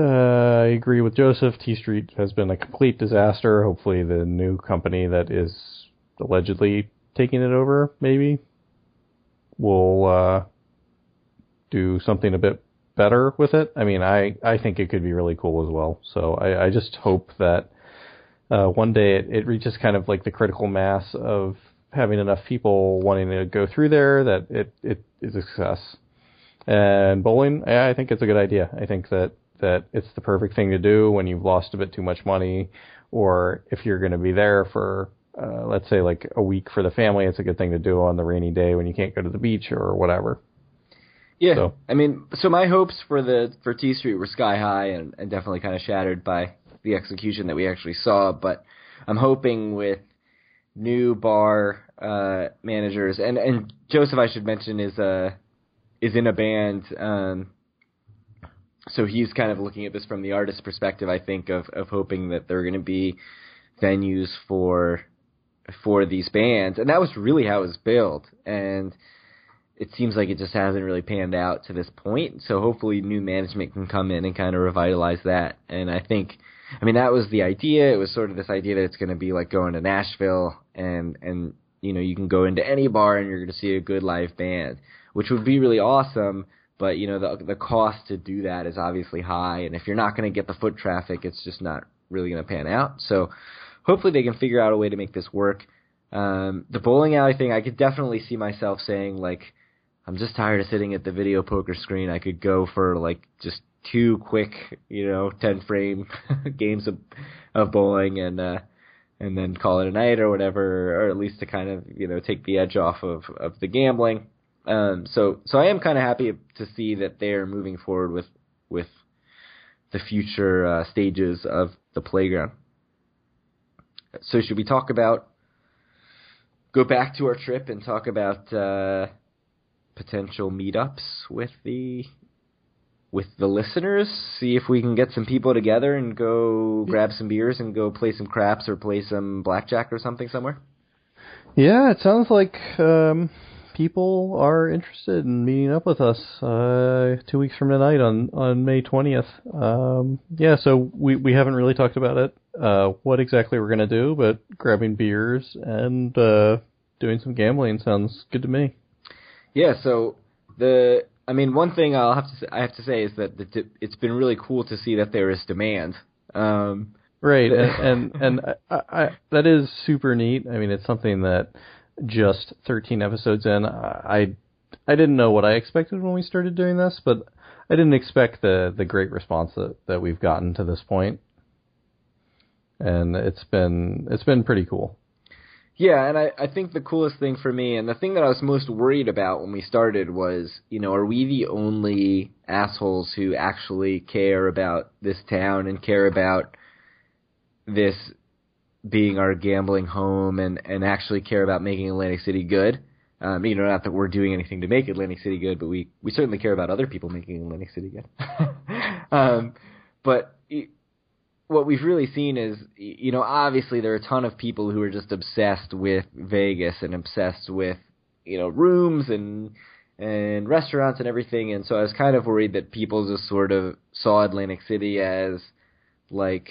uh, 0.00 0.62
I 0.62 0.66
agree 0.68 1.00
with 1.00 1.14
Joseph. 1.14 1.58
T 1.58 1.74
Street 1.74 2.12
has 2.16 2.32
been 2.32 2.50
a 2.50 2.56
complete 2.56 2.98
disaster. 2.98 3.62
Hopefully, 3.62 4.02
the 4.02 4.24
new 4.24 4.56
company 4.58 5.06
that 5.06 5.30
is 5.30 5.86
allegedly 6.20 6.88
taking 7.14 7.42
it 7.42 7.52
over, 7.52 7.92
maybe 8.00 8.38
will 9.58 10.06
uh, 10.06 10.44
do 11.70 12.00
something 12.00 12.34
a 12.34 12.38
bit 12.38 12.62
better 12.96 13.34
with 13.38 13.54
it. 13.54 13.72
I 13.76 13.84
mean, 13.84 14.02
I 14.02 14.36
I 14.42 14.58
think 14.58 14.78
it 14.78 14.90
could 14.90 15.02
be 15.02 15.12
really 15.12 15.34
cool 15.34 15.66
as 15.66 15.72
well. 15.72 16.00
So 16.12 16.34
I, 16.34 16.66
I 16.66 16.70
just 16.70 16.96
hope 16.96 17.30
that 17.38 17.70
uh, 18.50 18.66
one 18.66 18.92
day 18.92 19.16
it, 19.16 19.26
it 19.30 19.46
reaches 19.46 19.76
kind 19.76 19.96
of 19.96 20.08
like 20.08 20.24
the 20.24 20.30
critical 20.30 20.66
mass 20.66 21.14
of 21.14 21.56
having 21.92 22.18
enough 22.18 22.40
people 22.48 23.00
wanting 23.00 23.30
to 23.30 23.44
go 23.44 23.66
through 23.66 23.90
there 23.90 24.24
that 24.24 24.46
it 24.50 24.74
it 24.82 25.04
is 25.20 25.34
a 25.36 25.42
success. 25.42 25.96
And 26.66 27.24
bowling, 27.24 27.64
I 27.64 27.94
think 27.94 28.10
it's 28.10 28.22
a 28.22 28.26
good 28.26 28.36
idea. 28.36 28.68
I 28.78 28.86
think 28.86 29.08
that 29.08 29.32
that 29.60 29.84
it's 29.92 30.08
the 30.14 30.20
perfect 30.20 30.54
thing 30.54 30.70
to 30.70 30.78
do 30.78 31.10
when 31.10 31.26
you've 31.26 31.44
lost 31.44 31.74
a 31.74 31.76
bit 31.76 31.92
too 31.92 32.02
much 32.02 32.24
money, 32.24 32.70
or 33.10 33.64
if 33.70 33.84
you're 33.84 33.98
going 33.98 34.12
to 34.12 34.18
be 34.18 34.32
there 34.32 34.66
for 34.72 35.10
uh, 35.40 35.66
let's 35.66 35.88
say 35.88 36.00
like 36.00 36.30
a 36.36 36.42
week 36.42 36.68
for 36.72 36.82
the 36.82 36.90
family, 36.90 37.24
it's 37.24 37.38
a 37.38 37.42
good 37.42 37.56
thing 37.56 37.70
to 37.70 37.78
do 37.78 38.02
on 38.02 38.16
the 38.16 38.24
rainy 38.24 38.50
day 38.50 38.74
when 38.74 38.86
you 38.86 38.94
can't 38.94 39.14
go 39.14 39.22
to 39.22 39.30
the 39.30 39.38
beach 39.38 39.70
or 39.70 39.94
whatever. 39.94 40.40
Yeah, 41.38 41.54
so. 41.54 41.74
I 41.88 41.94
mean, 41.94 42.26
so 42.34 42.50
my 42.50 42.66
hopes 42.66 43.02
for 43.08 43.22
the 43.22 43.54
for 43.62 43.72
T 43.72 43.94
Street 43.94 44.14
were 44.14 44.26
sky 44.26 44.58
high 44.58 44.90
and, 44.90 45.14
and 45.16 45.30
definitely 45.30 45.60
kind 45.60 45.74
of 45.74 45.80
shattered 45.80 46.22
by 46.22 46.54
the 46.82 46.94
execution 46.94 47.46
that 47.46 47.56
we 47.56 47.66
actually 47.66 47.94
saw. 47.94 48.32
But 48.32 48.64
I'm 49.06 49.16
hoping 49.16 49.74
with 49.74 50.00
new 50.76 51.14
bar 51.14 51.84
uh, 52.00 52.54
managers 52.62 53.18
and 53.18 53.38
and 53.38 53.72
Joseph, 53.90 54.18
I 54.18 54.28
should 54.30 54.44
mention, 54.44 54.80
is 54.80 54.98
uh 54.98 55.30
is 56.02 56.14
in 56.14 56.26
a 56.26 56.32
band. 56.32 56.84
Um, 56.98 57.50
so 58.94 59.06
he's 59.06 59.32
kind 59.32 59.50
of 59.50 59.58
looking 59.58 59.86
at 59.86 59.92
this 59.92 60.04
from 60.04 60.22
the 60.22 60.32
artist 60.32 60.64
perspective. 60.64 61.08
I 61.08 61.18
think 61.18 61.48
of 61.48 61.68
of 61.70 61.88
hoping 61.88 62.30
that 62.30 62.48
there 62.48 62.58
are 62.58 62.62
going 62.62 62.74
to 62.74 62.80
be 62.80 63.16
venues 63.82 64.28
for 64.46 65.02
for 65.82 66.06
these 66.06 66.28
bands, 66.28 66.78
and 66.78 66.88
that 66.88 67.00
was 67.00 67.16
really 67.16 67.46
how 67.46 67.58
it 67.58 67.66
was 67.66 67.76
built. 67.76 68.26
And 68.44 68.94
it 69.76 69.88
seems 69.96 70.14
like 70.14 70.28
it 70.28 70.38
just 70.38 70.52
hasn't 70.52 70.84
really 70.84 71.02
panned 71.02 71.34
out 71.34 71.64
to 71.64 71.72
this 71.72 71.88
point. 71.96 72.42
So 72.46 72.60
hopefully, 72.60 73.00
new 73.00 73.20
management 73.20 73.72
can 73.72 73.86
come 73.86 74.10
in 74.10 74.24
and 74.24 74.36
kind 74.36 74.54
of 74.54 74.62
revitalize 74.62 75.20
that. 75.24 75.56
And 75.68 75.90
I 75.90 76.00
think, 76.00 76.38
I 76.80 76.84
mean, 76.84 76.96
that 76.96 77.12
was 77.12 77.30
the 77.30 77.42
idea. 77.42 77.92
It 77.92 77.96
was 77.96 78.12
sort 78.12 78.30
of 78.30 78.36
this 78.36 78.50
idea 78.50 78.74
that 78.74 78.84
it's 78.84 78.96
going 78.96 79.08
to 79.08 79.14
be 79.14 79.32
like 79.32 79.50
going 79.50 79.72
to 79.72 79.80
Nashville, 79.80 80.58
and 80.74 81.16
and 81.22 81.54
you 81.80 81.92
know 81.92 82.00
you 82.00 82.14
can 82.14 82.28
go 82.28 82.44
into 82.44 82.66
any 82.66 82.88
bar 82.88 83.16
and 83.16 83.28
you're 83.28 83.38
going 83.38 83.52
to 83.52 83.58
see 83.58 83.74
a 83.74 83.80
good 83.80 84.02
live 84.02 84.36
band, 84.36 84.78
which 85.12 85.30
would 85.30 85.44
be 85.44 85.58
really 85.58 85.78
awesome. 85.78 86.46
But 86.80 86.96
you 86.96 87.06
know 87.06 87.18
the 87.18 87.44
the 87.44 87.54
cost 87.54 88.08
to 88.08 88.16
do 88.16 88.42
that 88.42 88.66
is 88.66 88.78
obviously 88.78 89.20
high, 89.20 89.60
and 89.60 89.76
if 89.76 89.86
you're 89.86 89.94
not 89.94 90.16
going 90.16 90.32
to 90.32 90.34
get 90.34 90.46
the 90.46 90.54
foot 90.54 90.78
traffic, 90.78 91.24
it's 91.24 91.44
just 91.44 91.60
not 91.60 91.84
really 92.08 92.30
going 92.30 92.42
to 92.42 92.48
pan 92.48 92.66
out. 92.66 92.94
So 92.98 93.28
hopefully 93.82 94.12
they 94.12 94.22
can 94.22 94.34
figure 94.34 94.60
out 94.60 94.72
a 94.72 94.76
way 94.76 94.88
to 94.88 94.96
make 94.96 95.12
this 95.12 95.28
work. 95.32 95.66
Um, 96.10 96.64
the 96.70 96.80
bowling 96.80 97.14
alley 97.14 97.34
thing, 97.34 97.52
I 97.52 97.60
could 97.60 97.76
definitely 97.76 98.20
see 98.20 98.36
myself 98.36 98.80
saying 98.80 99.18
like, 99.18 99.42
I'm 100.06 100.16
just 100.16 100.34
tired 100.34 100.60
of 100.60 100.66
sitting 100.68 100.94
at 100.94 101.04
the 101.04 101.12
video 101.12 101.42
poker 101.42 101.74
screen. 101.74 102.10
I 102.10 102.18
could 102.18 102.40
go 102.40 102.66
for 102.74 102.96
like 102.96 103.20
just 103.42 103.60
two 103.92 104.18
quick, 104.18 104.52
you 104.88 105.06
know, 105.06 105.30
ten 105.30 105.60
frame 105.60 106.06
games 106.56 106.88
of 106.88 106.98
of 107.54 107.72
bowling 107.72 108.18
and 108.20 108.40
uh 108.40 108.58
and 109.20 109.36
then 109.36 109.54
call 109.54 109.80
it 109.80 109.88
a 109.88 109.90
night 109.90 110.18
or 110.18 110.30
whatever, 110.30 111.04
or 111.04 111.10
at 111.10 111.16
least 111.18 111.40
to 111.40 111.46
kind 111.46 111.68
of 111.68 111.84
you 111.94 112.08
know 112.08 112.20
take 112.20 112.44
the 112.44 112.58
edge 112.58 112.76
off 112.76 113.02
of 113.02 113.24
of 113.38 113.60
the 113.60 113.68
gambling. 113.68 114.26
Um, 114.70 115.06
so 115.06 115.40
so 115.46 115.58
I 115.58 115.66
am 115.66 115.80
kind 115.80 115.98
of 115.98 116.04
happy 116.04 116.32
to 116.54 116.66
see 116.76 116.94
that 116.96 117.18
they're 117.18 117.44
moving 117.44 117.76
forward 117.76 118.12
with 118.12 118.26
with 118.68 118.86
the 119.92 119.98
future 119.98 120.64
uh, 120.64 120.84
stages 120.84 121.44
of 121.44 121.72
the 121.94 122.00
playground. 122.00 122.52
So 124.22 124.40
should 124.40 124.56
we 124.56 124.62
talk 124.62 124.88
about 124.88 125.26
go 126.72 126.84
back 126.84 127.16
to 127.16 127.26
our 127.26 127.34
trip 127.34 127.68
and 127.68 127.84
talk 127.84 128.06
about 128.06 128.52
uh, 128.52 129.08
potential 129.96 130.52
meetups 130.52 131.02
with 131.28 131.50
the 131.64 132.04
with 133.10 133.26
the 133.40 133.48
listeners? 133.48 134.08
See 134.38 134.54
if 134.54 134.68
we 134.68 134.80
can 134.80 134.94
get 134.94 135.10
some 135.10 135.26
people 135.26 135.52
together 135.52 135.96
and 135.96 136.16
go 136.16 136.86
grab 136.88 137.10
some 137.10 137.26
beers 137.26 137.58
and 137.58 137.74
go 137.74 137.90
play 137.90 138.12
some 138.12 138.28
craps 138.28 138.68
or 138.68 138.76
play 138.76 139.02
some 139.02 139.42
blackjack 139.42 139.92
or 139.92 139.98
something 139.98 140.28
somewhere. 140.28 140.58
Yeah, 141.56 141.90
it 141.90 141.98
sounds 141.98 142.30
like 142.30 142.54
um, 142.78 143.30
people 143.74 144.36
are 144.38 144.68
interested 144.68 145.24
in 145.24 145.44
meeting 145.44 145.70
up 145.70 145.86
with 145.86 146.00
us 146.00 146.18
uh, 146.42 147.16
two 147.30 147.38
weeks 147.38 147.56
from 147.56 147.70
tonight 147.70 148.00
on 148.00 148.30
on 148.32 148.64
May 148.64 148.80
twentieth. 148.80 149.26
Um, 149.52 150.18
yeah, 150.36 150.56
so 150.56 150.90
we 150.94 151.16
we 151.16 151.32
haven't 151.32 151.54
really 151.54 151.74
talked 151.74 151.96
about 151.96 152.16
it, 152.16 152.36
uh, 152.60 152.92
what 153.02 153.20
exactly 153.20 153.58
we're 153.58 153.68
gonna 153.68 153.86
do, 153.86 154.14
but 154.16 154.38
grabbing 154.56 154.94
beers 154.94 155.56
and 155.62 156.16
uh, 156.16 156.58
doing 156.98 157.20
some 157.20 157.34
gambling 157.34 157.78
sounds 157.78 158.24
good 158.30 158.42
to 158.42 158.48
me. 158.48 158.76
Yeah, 159.54 159.74
so 159.82 160.16
the 160.58 161.04
I 161.26 161.32
mean, 161.32 161.54
one 161.54 161.74
thing 161.74 161.94
I'll 161.94 162.14
have 162.14 162.28
to 162.28 162.36
say, 162.40 162.46
I 162.50 162.60
have 162.60 162.74
to 162.76 162.82
say 162.82 163.04
is 163.04 163.12
that 163.16 163.38
the, 163.38 163.66
it's 163.80 163.96
been 163.96 164.12
really 164.12 164.36
cool 164.36 164.64
to 164.64 164.76
see 164.76 164.96
that 164.96 165.12
there 165.12 165.30
is 165.30 165.38
demand. 165.46 165.94
Um, 166.34 166.94
right, 167.20 167.52
and 167.52 168.12
and, 168.12 168.22
and 168.22 168.40
I, 168.70 168.80
I, 168.88 169.08
that 169.30 169.46
is 169.46 169.70
super 169.86 170.14
neat. 170.14 170.46
I 170.50 170.58
mean, 170.58 170.70
it's 170.70 170.86
something 170.86 171.22
that 171.22 171.50
just 172.06 172.52
13 172.66 173.02
episodes 173.02 173.46
in, 173.46 173.64
I 173.64 174.36
I 174.86 174.94
didn't 174.94 175.16
know 175.16 175.30
what 175.30 175.44
I 175.44 175.52
expected 175.52 176.00
when 176.00 176.12
we 176.12 176.22
started 176.22 176.54
doing 176.54 176.76
this, 176.76 177.00
but 177.04 177.26
I 177.68 177.74
didn't 177.74 177.94
expect 177.94 178.42
the 178.42 178.72
the 178.76 178.84
great 178.84 179.10
response 179.10 179.52
that, 179.54 179.76
that 179.86 180.02
we've 180.02 180.20
gotten 180.20 180.54
to 180.54 180.64
this 180.64 180.82
point. 180.86 181.20
And 182.78 183.14
it's 183.14 183.44
been 183.44 184.08
it's 184.10 184.24
been 184.24 184.44
pretty 184.44 184.64
cool. 184.64 184.96
Yeah, 185.76 186.06
and 186.06 186.18
I, 186.18 186.32
I 186.38 186.46
think 186.46 186.72
the 186.72 186.82
coolest 186.82 187.18
thing 187.18 187.36
for 187.36 187.50
me, 187.50 187.78
and 187.78 187.88
the 187.88 187.94
thing 187.94 188.12
that 188.12 188.22
I 188.22 188.28
was 188.28 188.42
most 188.42 188.68
worried 188.68 189.08
about 189.08 189.40
when 189.40 189.50
we 189.50 189.62
started 189.62 190.10
was, 190.10 190.60
you 190.68 190.78
know, 190.78 190.92
are 190.92 191.06
we 191.06 191.24
the 191.24 191.46
only 191.46 192.32
assholes 192.46 193.14
who 193.16 193.34
actually 193.34 194.00
care 194.00 194.46
about 194.46 194.92
this 195.00 195.16
town 195.30 195.66
and 195.66 195.80
care 195.80 196.06
about 196.06 196.54
this 197.66 197.94
being 198.88 199.18
our 199.18 199.34
gambling 199.34 199.86
home 199.86 200.38
and, 200.38 200.60
and 200.64 200.84
actually 200.84 201.20
care 201.20 201.42
about 201.42 201.62
making 201.62 201.88
Atlantic 201.90 202.20
City 202.20 202.44
good? 202.44 202.80
Um, 203.20 203.44
you 203.44 203.54
know, 203.54 203.66
not 203.66 203.84
that 203.84 203.90
we're 203.90 204.08
doing 204.08 204.32
anything 204.32 204.62
to 204.62 204.66
make 204.66 204.88
Atlantic 204.88 205.18
City 205.18 205.38
good, 205.38 205.58
but 205.58 205.68
we, 205.68 205.88
we 206.02 206.10
certainly 206.10 206.38
care 206.38 206.52
about 206.52 206.70
other 206.70 206.86
people 206.86 207.10
making 207.10 207.42
Atlantic 207.42 207.70
City 207.70 207.90
good. 207.90 208.06
um, 209.12 209.54
but 210.02 210.38
what 211.50 211.66
we've 211.66 211.82
really 211.82 212.06
seen 212.06 212.36
is, 212.36 212.56
you 212.76 213.10
know, 213.10 213.22
obviously 213.22 213.80
there 213.80 213.92
are 213.92 213.96
a 213.96 214.02
ton 214.02 214.24
of 214.24 214.38
people 214.38 214.70
who 214.70 214.80
are 214.82 214.90
just 214.90 215.10
obsessed 215.10 215.74
with 215.74 216.06
Vegas 216.14 216.76
and 216.80 216.94
obsessed 216.94 217.50
with, 217.50 217.76
you 218.24 218.38
know, 218.38 218.46
rooms 218.48 219.08
and 219.08 219.50
and 219.98 220.48
restaurants 220.48 221.00
and 221.00 221.08
everything. 221.08 221.52
And 221.52 221.66
so 221.66 221.74
I 221.74 221.82
was 221.82 221.92
kind 221.92 222.14
of 222.14 222.24
worried 222.24 222.54
that 222.54 222.70
people 222.70 223.06
just 223.06 223.28
sort 223.28 223.50
of 223.50 223.76
saw 223.92 224.24
Atlantic 224.24 224.60
City 224.62 225.00
as 225.00 225.40
like 226.08 226.48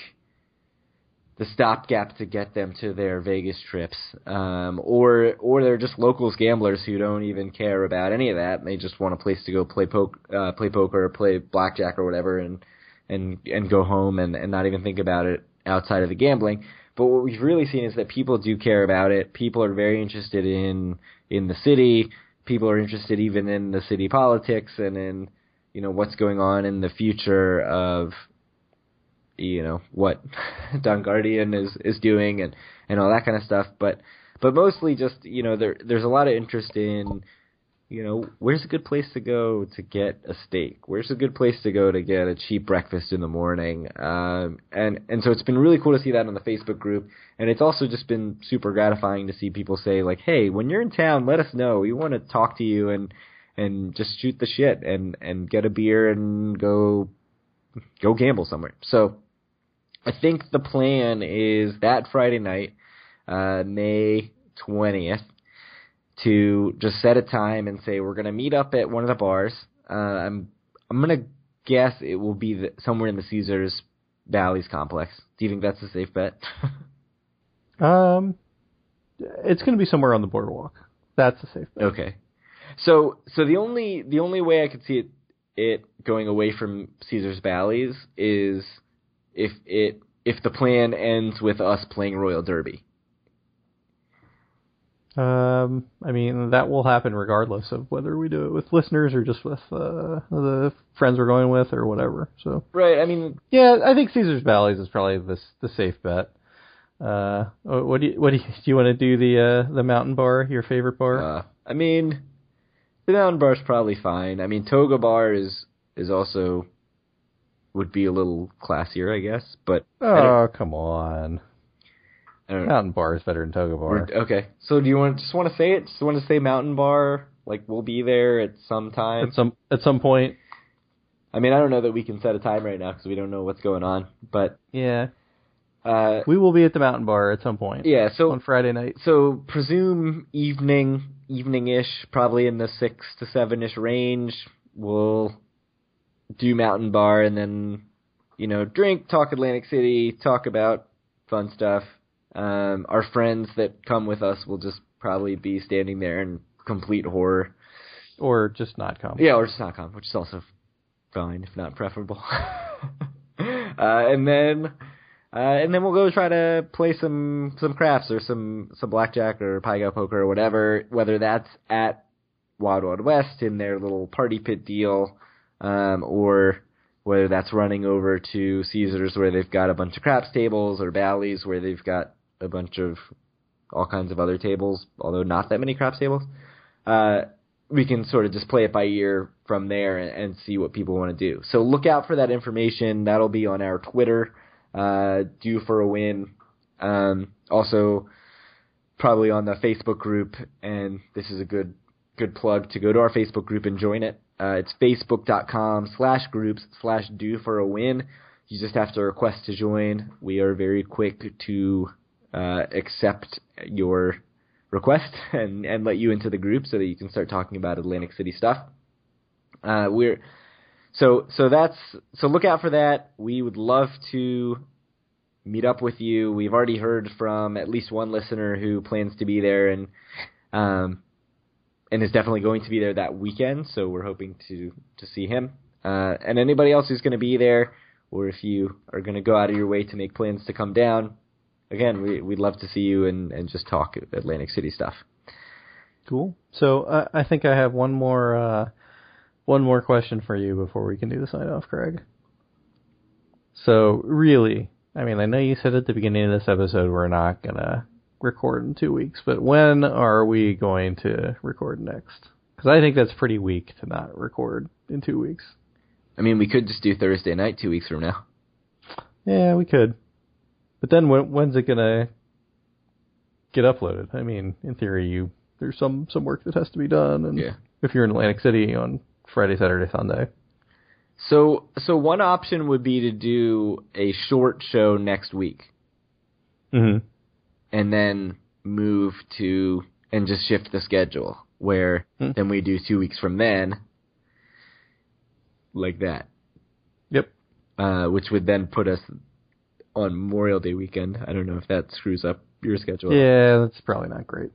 the 1.39 1.45
stopgap 1.53 2.17
to 2.17 2.25
get 2.25 2.53
them 2.53 2.73
to 2.81 2.93
their 2.93 3.21
Vegas 3.21 3.57
trips, 3.71 3.95
um, 4.27 4.79
or 4.83 5.35
or 5.39 5.63
they're 5.63 5.77
just 5.77 5.97
locals 5.97 6.35
gamblers 6.35 6.83
who 6.85 6.97
don't 6.97 7.23
even 7.23 7.49
care 7.49 7.85
about 7.85 8.11
any 8.11 8.29
of 8.29 8.35
that. 8.35 8.63
They 8.65 8.75
just 8.75 8.99
want 8.99 9.13
a 9.13 9.17
place 9.17 9.41
to 9.45 9.53
go 9.53 9.63
play 9.63 9.85
poke, 9.85 10.19
uh, 10.35 10.51
play 10.51 10.69
poker, 10.69 11.05
or 11.05 11.09
play 11.09 11.37
blackjack 11.37 11.97
or 11.97 12.03
whatever, 12.03 12.39
and 12.39 12.63
and 13.07 13.37
and 13.45 13.69
go 13.69 13.85
home 13.85 14.19
and, 14.19 14.35
and 14.35 14.51
not 14.51 14.65
even 14.65 14.83
think 14.83 14.99
about 14.99 15.25
it 15.27 15.41
outside 15.65 16.03
of 16.03 16.09
the 16.09 16.15
gambling. 16.15 16.65
But 16.97 17.05
what 17.05 17.23
we've 17.23 17.41
really 17.41 17.65
seen 17.65 17.85
is 17.85 17.95
that 17.95 18.09
people 18.09 18.37
do 18.37 18.57
care 18.57 18.83
about 18.83 19.11
it. 19.11 19.31
People 19.31 19.63
are 19.63 19.73
very 19.73 20.01
interested 20.01 20.45
in 20.45 20.99
in 21.29 21.47
the 21.47 21.55
city. 21.63 22.09
People 22.43 22.69
are 22.69 22.77
interested 22.77 23.17
even 23.17 23.47
in 23.47 23.71
the 23.71 23.81
city 23.81 24.09
politics 24.09 24.73
and 24.77 24.97
in 24.97 25.29
you 25.73 25.79
know 25.79 25.91
what's 25.91 26.15
going 26.15 26.41
on 26.41 26.65
in 26.65 26.81
the 26.81 26.89
future 26.89 27.61
of 27.61 28.11
you 29.39 29.63
know 29.63 29.81
what 29.91 30.23
Don 30.81 31.03
Guardian 31.03 31.53
is 31.53 31.75
is 31.83 31.99
doing 31.99 32.41
and 32.41 32.55
and 32.87 32.99
all 32.99 33.09
that 33.09 33.25
kind 33.25 33.37
of 33.37 33.43
stuff. 33.43 33.67
But 33.79 34.01
but 34.41 34.53
mostly 34.53 34.95
just 34.95 35.23
you 35.23 35.43
know 35.43 35.55
there 35.55 35.75
there's 35.83 36.03
a 36.03 36.09
lot 36.09 36.27
of 36.27 36.33
interest 36.33 36.75
in 36.75 37.23
you 37.89 38.03
know, 38.03 38.23
where's 38.37 38.63
a 38.63 38.67
good 38.67 38.85
place 38.85 39.07
to 39.13 39.19
go 39.19 39.65
to 39.75 39.81
get 39.81 40.21
a 40.27 40.35
steak? 40.47 40.87
Where's 40.87 41.09
a 41.09 41.15
good 41.15 41.33
place 41.33 41.55
to 41.63 41.71
go 41.71 41.91
to 41.91 42.03
get 42.03 42.27
a 42.27 42.35
cheap 42.35 42.67
breakfast 42.67 43.11
in 43.11 43.19
the 43.19 43.27
morning? 43.27 43.87
Um, 43.97 44.59
and 44.71 44.99
and 45.09 45.23
so 45.23 45.31
it's 45.31 45.41
been 45.41 45.57
really 45.57 45.79
cool 45.79 45.97
to 45.97 46.03
see 46.03 46.11
that 46.11 46.27
on 46.27 46.35
the 46.35 46.39
Facebook 46.39 46.77
group, 46.77 47.09
and 47.39 47.49
it's 47.49 47.61
also 47.61 47.87
just 47.87 48.07
been 48.07 48.37
super 48.47 48.71
gratifying 48.73 49.25
to 49.25 49.33
see 49.33 49.49
people 49.49 49.75
say 49.75 50.03
like, 50.03 50.19
hey, 50.19 50.51
when 50.51 50.69
you're 50.69 50.83
in 50.83 50.91
town, 50.91 51.25
let 51.25 51.39
us 51.39 51.51
know. 51.51 51.79
We 51.79 51.91
want 51.91 52.13
to 52.13 52.19
talk 52.19 52.59
to 52.59 52.63
you 52.63 52.89
and 52.89 53.11
and 53.57 53.95
just 53.95 54.19
shoot 54.19 54.37
the 54.37 54.45
shit 54.45 54.83
and 54.83 55.17
and 55.19 55.49
get 55.49 55.65
a 55.65 55.69
beer 55.71 56.09
and 56.09 56.59
go 56.59 57.09
go 58.03 58.13
gamble 58.13 58.45
somewhere. 58.45 58.75
So 58.83 59.15
I 60.06 60.14
think 60.20 60.43
the 60.52 60.60
plan 60.60 61.22
is 61.22 61.74
that 61.82 62.08
Friday 62.12 62.39
night, 62.39 62.74
uh, 63.28 63.64
May 63.66 64.32
twentieth 64.56 65.22
to 66.24 66.76
just 66.80 67.02
set 67.02 67.18
a 67.18 67.22
time 67.22 67.68
and 67.68 67.80
say 67.86 68.00
we're 68.00 68.14
going 68.14 68.26
to 68.26 68.32
meet 68.32 68.54
up 68.54 68.74
at 68.74 68.89
one 68.89 69.04
of 69.04 69.08
the 69.08 69.16
bars. 69.16 69.54
Uh, 69.89 69.93
I'm 69.93 70.52
I'm 70.89 71.02
going 71.02 71.20
to 71.20 71.26
guess 71.66 71.93
it 72.02 72.16
will 72.16 72.34
be 72.34 72.56
the, 72.56 72.74
somewhere 72.80 73.10
in 73.10 73.16
the 73.16 73.24
Caesars 73.24 73.82
Bally's 74.26 74.68
complex. 74.68 75.12
Do 75.38 75.45
you 75.45 75.52
think 75.52 75.62
that's 75.62 75.82
a 75.82 75.89
safe 75.89 76.14
bet? 76.14 76.39
um, 77.80 78.36
it's 79.20 79.62
going 79.62 79.78
to 79.78 79.82
be 79.82 79.86
somewhere 79.86 80.14
on 80.14 80.22
the 80.22 80.28
boardwalk. 80.28 80.74
That's 81.16 81.41
a 81.43 81.47
safe 81.47 81.68
bet. 81.76 81.86
Okay. 81.86 82.16
So 82.78 83.20
so 83.36 83.45
the 83.45 83.58
only 83.58 84.02
the 84.02 84.20
only 84.20 84.41
way 84.41 84.64
I 84.64 84.68
could 84.68 84.84
see 84.84 85.00
it 85.00 85.08
it 85.56 85.86
going 86.04 86.28
away 86.28 86.54
from 86.58 86.89
Caesars 87.10 87.39
Bally's 87.41 87.95
is 88.16 88.64
if 89.34 89.51
it 89.65 90.01
if 90.25 90.41
the 90.43 90.49
plan 90.49 90.93
ends 90.93 91.41
with 91.41 91.61
us 91.61 91.86
playing 91.89 92.15
Royal 92.15 92.41
Derby. 92.41 92.84
Um, 95.17 95.86
I 96.03 96.11
mean, 96.11 96.51
that 96.51 96.69
will 96.69 96.84
happen 96.84 97.15
regardless 97.15 97.71
of 97.71 97.88
whether 97.89 98.17
we 98.17 98.30
do 98.30 98.45
it 98.45 98.51
with 98.51 98.71
listeners 98.71 99.13
or 99.13 99.23
just 99.23 99.43
with 99.43 99.59
uh, 99.71 100.21
the 100.30 100.71
friends 100.97 101.17
we're 101.17 101.25
going 101.25 101.49
with 101.49 101.73
or 101.73 101.86
whatever. 101.86 102.30
So 102.43 102.63
right. 102.73 102.99
I 102.99 103.05
mean, 103.05 103.39
yeah, 103.49 103.77
I 103.84 103.95
think 103.95 104.11
Caesar's 104.11 104.43
Bally's 104.43 104.80
is 104.80 104.88
probably 104.88 105.17
the 105.17 105.39
the 105.61 105.69
safe 105.69 105.95
bet. 106.03 106.30
Uh, 107.01 107.45
what 107.63 108.01
do 108.01 108.07
you 108.07 108.21
what 108.21 108.32
do 108.32 108.38
you, 108.38 108.43
do 108.47 108.61
you 108.65 108.75
want 108.75 108.86
to 108.86 108.93
do 108.93 109.17
the 109.17 109.67
uh, 109.67 109.73
the 109.73 109.84
mountain 109.84 110.15
bar? 110.15 110.47
Your 110.49 110.63
favorite 110.63 110.97
bar? 110.97 111.38
Uh, 111.38 111.43
I 111.65 111.73
mean, 111.73 112.21
the 113.05 113.13
mountain 113.13 113.39
bar 113.39 113.53
is 113.53 113.59
probably 113.65 113.95
fine. 113.95 114.39
I 114.39 114.47
mean, 114.47 114.65
Toga 114.65 114.97
Bar 114.97 115.34
is 115.34 115.65
is 115.97 116.09
also 116.09 116.67
would 117.80 117.91
be 117.93 118.05
a 118.05 118.11
little 118.11 118.51
classier, 118.61 119.15
I 119.15 119.19
guess. 119.19 119.55
But 119.65 119.86
oh, 120.01 120.49
come 120.53 120.73
on. 120.73 121.39
Mountain 122.49 122.91
Bar 122.91 123.15
is 123.15 123.23
better 123.23 123.39
than 123.39 123.53
Toga 123.53 123.77
Bar. 123.77 124.07
Okay, 124.23 124.47
so 124.59 124.82
do 124.82 124.89
you 124.89 124.97
want 124.97 125.17
just 125.17 125.34
want 125.34 125.49
to 125.49 125.55
say 125.55 125.71
it? 125.71 125.86
Just 125.86 126.01
want 126.01 126.19
to 126.19 126.27
say 126.27 126.39
Mountain 126.39 126.75
Bar? 126.75 127.27
Like 127.45 127.63
we'll 127.67 127.84
be 127.84 128.01
there 128.01 128.41
at 128.41 128.53
some 128.67 128.91
time. 128.91 129.30
At 129.30 129.34
some 129.34 129.53
at 129.71 129.82
some 129.82 129.99
point. 129.99 130.36
I 131.34 131.39
mean, 131.39 131.53
I 131.53 131.59
don't 131.59 131.69
know 131.69 131.82
that 131.82 131.93
we 131.93 132.03
can 132.03 132.19
set 132.21 132.36
a 132.36 132.39
time 132.39 132.63
right 132.63 132.80
now 132.80 132.91
because 132.91 133.05
we 133.05 133.15
don't 133.15 133.32
know 133.32 133.43
what's 133.43 133.61
going 133.61 133.84
on. 133.84 134.07
But 134.30 134.59
yeah, 134.71 135.07
uh, 135.86 136.21
we 136.27 136.38
will 136.38 136.51
be 136.51 136.65
at 136.65 136.73
the 136.73 136.80
Mountain 136.80 137.05
Bar 137.05 137.32
at 137.32 137.41
some 137.41 137.57
point. 137.57 137.86
Yeah, 137.86 138.09
so 138.13 138.32
on 138.32 138.41
Friday 138.41 138.73
night. 138.73 138.97
So 139.05 139.43
presume 139.47 140.27
evening, 140.34 141.03
evening 141.30 141.69
ish, 141.69 142.07
probably 142.11 142.47
in 142.47 142.57
the 142.57 142.67
six 142.67 143.05
to 143.19 143.25
seven 143.27 143.63
ish 143.63 143.77
range. 143.77 144.34
We'll 144.75 145.39
do 146.38 146.55
Mountain 146.55 146.91
Bar 146.91 147.23
and 147.23 147.38
then 147.38 147.84
you 148.38 148.47
know 148.47 148.65
drink, 148.65 149.07
talk 149.07 149.32
Atlantic 149.32 149.65
City, 149.65 150.17
talk 150.21 150.45
about 150.45 150.88
fun 151.30 151.51
stuff 151.53 151.84
um, 152.36 152.86
our 152.89 153.03
friends 153.11 153.49
that 153.57 153.86
come 153.86 154.05
with 154.05 154.21
us 154.21 154.45
will 154.45 154.57
just 154.57 154.80
probably 154.99 155.36
be 155.36 155.59
standing 155.59 155.99
there 155.99 156.21
in 156.21 156.39
complete 156.65 157.05
horror. 157.05 157.55
Or 158.19 158.49
just 158.49 158.77
not 158.77 158.99
come. 158.99 159.17
Yeah, 159.19 159.36
or 159.36 159.45
just 159.45 159.59
not 159.59 159.75
come, 159.75 159.93
which 159.93 160.05
is 160.05 160.15
also 160.15 160.43
fine, 161.13 161.43
if 161.43 161.55
not 161.55 161.75
preferable. 161.75 162.21
uh, 162.32 163.03
and 163.38 164.27
then, 164.27 164.73
uh, 165.34 165.39
and 165.39 165.73
then 165.73 165.84
we'll 165.84 165.93
go 165.93 166.11
try 166.11 166.27
to 166.27 166.65
play 166.73 166.93
some 166.99 167.55
some 167.61 167.73
craps 167.73 168.11
or 168.11 168.19
some 168.19 168.71
some 168.77 168.89
blackjack 168.89 169.41
or 169.41 169.61
pai 169.61 169.80
gow 169.80 169.91
poker 169.91 170.19
or 170.19 170.27
whatever. 170.27 170.84
Whether 170.89 171.17
that's 171.19 171.47
at 171.69 172.03
Wild 172.59 172.84
Wild 172.84 172.99
West 172.99 173.41
in 173.41 173.57
their 173.57 173.80
little 173.80 174.07
party 174.07 174.38
pit 174.38 174.65
deal, 174.65 175.17
um, 175.62 176.03
or 176.03 176.64
whether 177.03 177.28
that's 177.28 177.53
running 177.53 177.86
over 177.86 178.20
to 178.34 178.64
Caesars 178.64 179.14
where 179.16 179.32
they've 179.32 179.49
got 179.49 179.70
a 179.70 179.74
bunch 179.74 179.97
of 179.97 180.03
craps 180.03 180.28
tables 180.34 180.82
or 180.82 180.91
Bally's 180.91 181.45
where 181.45 181.60
they've 181.60 181.84
got 181.84 182.14
a 182.41 182.47
bunch 182.47 182.78
of 182.78 182.97
all 183.72 183.86
kinds 183.86 184.12
of 184.12 184.20
other 184.20 184.38
tables, 184.38 184.86
although 184.99 185.24
not 185.24 185.49
that 185.49 185.60
many 185.60 185.74
craps 185.76 185.99
tables. 185.99 186.24
Uh, 186.86 187.22
we 187.70 187.86
can 187.86 188.03
sort 188.05 188.26
of 188.26 188.32
just 188.32 188.47
play 188.47 188.64
it 188.64 188.74
by 188.74 188.84
ear 188.84 189.30
from 189.47 189.68
there 189.68 189.99
and, 189.99 190.24
and 190.24 190.36
see 190.45 190.57
what 190.57 190.74
people 190.74 190.95
want 190.95 191.18
to 191.18 191.34
do. 191.34 191.41
So 191.51 191.62
look 191.62 191.86
out 191.86 192.07
for 192.07 192.16
that 192.16 192.32
information. 192.32 193.05
That'll 193.05 193.30
be 193.30 193.45
on 193.45 193.62
our 193.62 193.78
Twitter. 193.78 194.34
Uh, 194.74 195.24
due 195.41 195.60
for 195.62 195.80
a 195.80 195.88
win. 195.88 196.30
Um, 196.80 197.30
also, 197.49 198.07
probably 198.99 199.32
on 199.32 199.45
the 199.45 199.55
Facebook 199.55 199.97
group, 199.97 200.36
and 200.62 200.99
this 201.16 201.30
is 201.32 201.41
a 201.41 201.45
good 201.45 201.74
good 202.18 202.36
plug 202.36 202.70
to 202.72 202.80
go 202.80 202.93
to 202.93 202.99
our 202.99 203.10
Facebook 203.10 203.45
group 203.45 203.66
and 203.66 203.80
join 203.80 204.03
it. 204.03 204.22
Uh, 204.39 204.55
it's 204.55 204.73
facebook.com 204.81 205.89
slash 205.97 206.27
groups 206.31 206.63
slash 206.81 207.07
due 207.17 207.39
for 207.39 207.59
a 207.59 207.67
win. 207.67 208.03
You 208.47 208.59
just 208.59 208.75
have 208.75 208.93
to 208.93 209.01
request 209.01 209.45
to 209.45 209.55
join. 209.55 210.11
We 210.21 210.39
are 210.39 210.53
very 210.55 210.83
quick 210.83 211.21
to 211.45 211.89
uh, 212.33 212.63
accept 212.71 213.39
your 213.65 214.15
request 214.71 215.13
and, 215.33 215.65
and 215.65 215.83
let 215.83 215.97
you 215.97 216.11
into 216.11 216.29
the 216.29 216.37
group 216.37 216.65
so 216.65 216.77
that 216.77 216.85
you 216.85 216.95
can 216.95 217.09
start 217.09 217.29
talking 217.29 217.57
about 217.57 217.77
Atlantic 217.77 218.13
City 218.13 218.31
stuff. 218.31 218.57
Uh, 219.63 219.87
we're 219.89 220.21
so 220.93 221.27
so 221.35 221.49
that's 221.49 221.75
so 222.15 222.27
look 222.27 222.45
out 222.45 222.61
for 222.61 222.71
that. 222.71 223.11
We 223.17 223.41
would 223.41 223.57
love 223.57 223.89
to 224.11 224.57
meet 225.45 225.65
up 225.65 225.81
with 225.81 225.99
you. 225.99 226.31
We've 226.31 226.53
already 226.53 226.77
heard 226.77 227.09
from 227.17 227.57
at 227.57 227.69
least 227.69 227.91
one 227.91 228.11
listener 228.11 228.55
who 228.55 228.81
plans 228.81 229.15
to 229.17 229.25
be 229.25 229.41
there 229.41 229.69
and 229.69 229.87
um 230.51 231.03
and 231.91 232.03
is 232.03 232.11
definitely 232.11 232.41
going 232.41 232.63
to 232.63 232.69
be 232.69 232.79
there 232.79 232.93
that 232.93 233.17
weekend. 233.17 233.67
So 233.73 233.87
we're 233.87 234.03
hoping 234.03 234.35
to 234.47 234.71
to 234.97 235.05
see 235.07 235.27
him. 235.27 235.51
Uh, 235.83 236.15
and 236.25 236.37
anybody 236.37 236.71
else 236.71 236.87
who's 236.89 237.01
going 237.01 237.11
to 237.11 237.17
be 237.17 237.37
there, 237.37 237.73
or 238.11 238.27
if 238.27 238.43
you 238.43 238.75
are 238.91 239.01
going 239.01 239.15
to 239.15 239.21
go 239.21 239.37
out 239.37 239.49
of 239.49 239.55
your 239.55 239.67
way 239.67 239.83
to 239.83 239.95
make 239.95 240.13
plans 240.13 240.45
to 240.45 240.53
come 240.53 240.73
down, 240.73 241.13
again, 241.71 242.01
we, 242.01 242.21
we'd 242.21 242.39
love 242.39 242.59
to 242.59 242.67
see 242.67 242.81
you 242.81 243.05
and, 243.05 243.31
and 243.31 243.49
just 243.49 243.67
talk 243.67 243.95
Atlantic 244.13 244.49
City 244.49 244.69
stuff. 244.69 244.93
Cool. 246.07 246.35
So 246.51 246.83
uh, 246.83 247.07
I 247.13 247.23
think 247.23 247.45
I 247.45 247.55
have 247.55 247.73
one 247.73 247.93
more 247.93 248.35
uh, 248.35 248.69
one 249.45 249.61
more 249.61 249.81
question 249.81 250.21
for 250.21 250.35
you 250.35 250.55
before 250.55 250.85
we 250.85 250.97
can 250.97 251.09
do 251.09 251.19
the 251.19 251.27
sign 251.27 251.47
off, 251.47 251.67
Craig. 251.67 252.01
So 253.65 254.01
really, 254.03 254.69
I 254.95 255.03
mean, 255.03 255.19
I 255.19 255.25
know 255.25 255.37
you 255.37 255.55
said 255.55 255.75
at 255.75 255.85
the 255.85 255.93
beginning 255.93 256.31
of 256.31 256.39
this 256.39 256.49
episode 256.49 256.91
we're 256.91 257.07
not 257.07 257.41
gonna 257.41 257.87
record 258.22 258.65
in 258.65 258.76
two 258.76 258.91
weeks, 258.93 259.22
but 259.26 259.41
when 259.41 259.84
are 259.84 260.26
we 260.26 260.53
going 260.53 260.95
to 260.97 261.36
record 261.41 261.80
next? 261.80 262.28
Because 262.55 262.70
I 262.70 262.80
think 262.82 262.95
that's 262.95 263.13
pretty 263.17 263.38
weak 263.39 263.74
to 263.80 263.86
not 263.88 264.17
record 264.17 264.70
in 264.89 265.01
two 265.01 265.20
weeks. 265.20 265.43
I 266.17 266.22
mean, 266.22 266.38
we 266.38 266.49
could 266.49 266.67
just 266.67 266.84
do 266.84 266.95
Thursday 266.95 267.34
night 267.36 267.57
two 267.61 267.70
weeks 267.70 267.88
from 267.88 268.01
now. 268.01 268.26
Yeah, 269.26 269.55
we 269.55 269.65
could. 269.65 269.93
But 270.82 270.89
then 270.89 271.07
when, 271.09 271.32
when's 271.32 271.55
it 271.55 271.67
gonna 271.67 272.09
get 273.53 273.63
uploaded? 273.65 274.13
I 274.13 274.24
mean, 274.24 274.55
in 274.63 274.76
theory, 274.76 275.07
you 275.07 275.32
there's 275.59 275.78
some 275.78 276.07
some 276.09 276.24
work 276.26 276.43
that 276.45 276.55
has 276.55 276.70
to 276.72 276.78
be 276.80 276.88
done, 276.88 277.26
and 277.26 277.38
Yeah. 277.38 277.53
if 277.82 277.93
you're 277.93 278.03
in 278.05 278.11
Atlantic 278.11 278.39
City 278.41 278.76
on 278.76 278.99
Friday, 279.34 279.55
Saturday, 279.57 279.89
Sunday. 279.91 280.28
So, 281.30 281.65
so 281.80 281.97
one 281.97 282.22
option 282.22 282.70
would 282.70 282.82
be 282.82 283.01
to 283.01 283.11
do 283.11 283.84
a 283.93 284.13
short 284.30 284.63
show 284.72 284.95
next 284.97 285.34
week, 285.34 285.63
Mm-hmm. 286.74 287.05
And 287.72 287.91
then 287.93 288.38
move 288.63 289.13
to 289.38 289.84
and 290.11 290.28
just 290.28 290.47
shift 290.47 290.72
the 290.72 290.82
schedule 290.82 291.38
where 291.59 292.05
Hmm. 292.20 292.32
then 292.36 292.49
we 292.49 292.61
do 292.61 292.78
two 292.86 292.97
weeks 292.99 293.20
from 293.20 293.38
then, 293.38 293.76
like 295.74 295.99
that, 295.99 296.28
Yep. 297.11 297.30
uh, 297.78 298.07
which 298.07 298.30
would 298.32 298.45
then 298.45 298.67
put 298.67 298.88
us 298.88 298.99
on 299.95 300.11
Memorial 300.17 300.59
Day 300.59 300.74
weekend. 300.74 301.17
I 301.28 301.34
don't 301.34 301.45
know 301.45 301.57
if 301.57 301.67
that 301.67 301.91
screws 301.91 302.24
up 302.26 302.39
your 302.61 302.78
schedule, 302.78 303.13
Yeah, 303.13 303.59
that's 303.59 303.82
probably 303.82 304.09
not 304.09 304.26
great. 304.28 304.51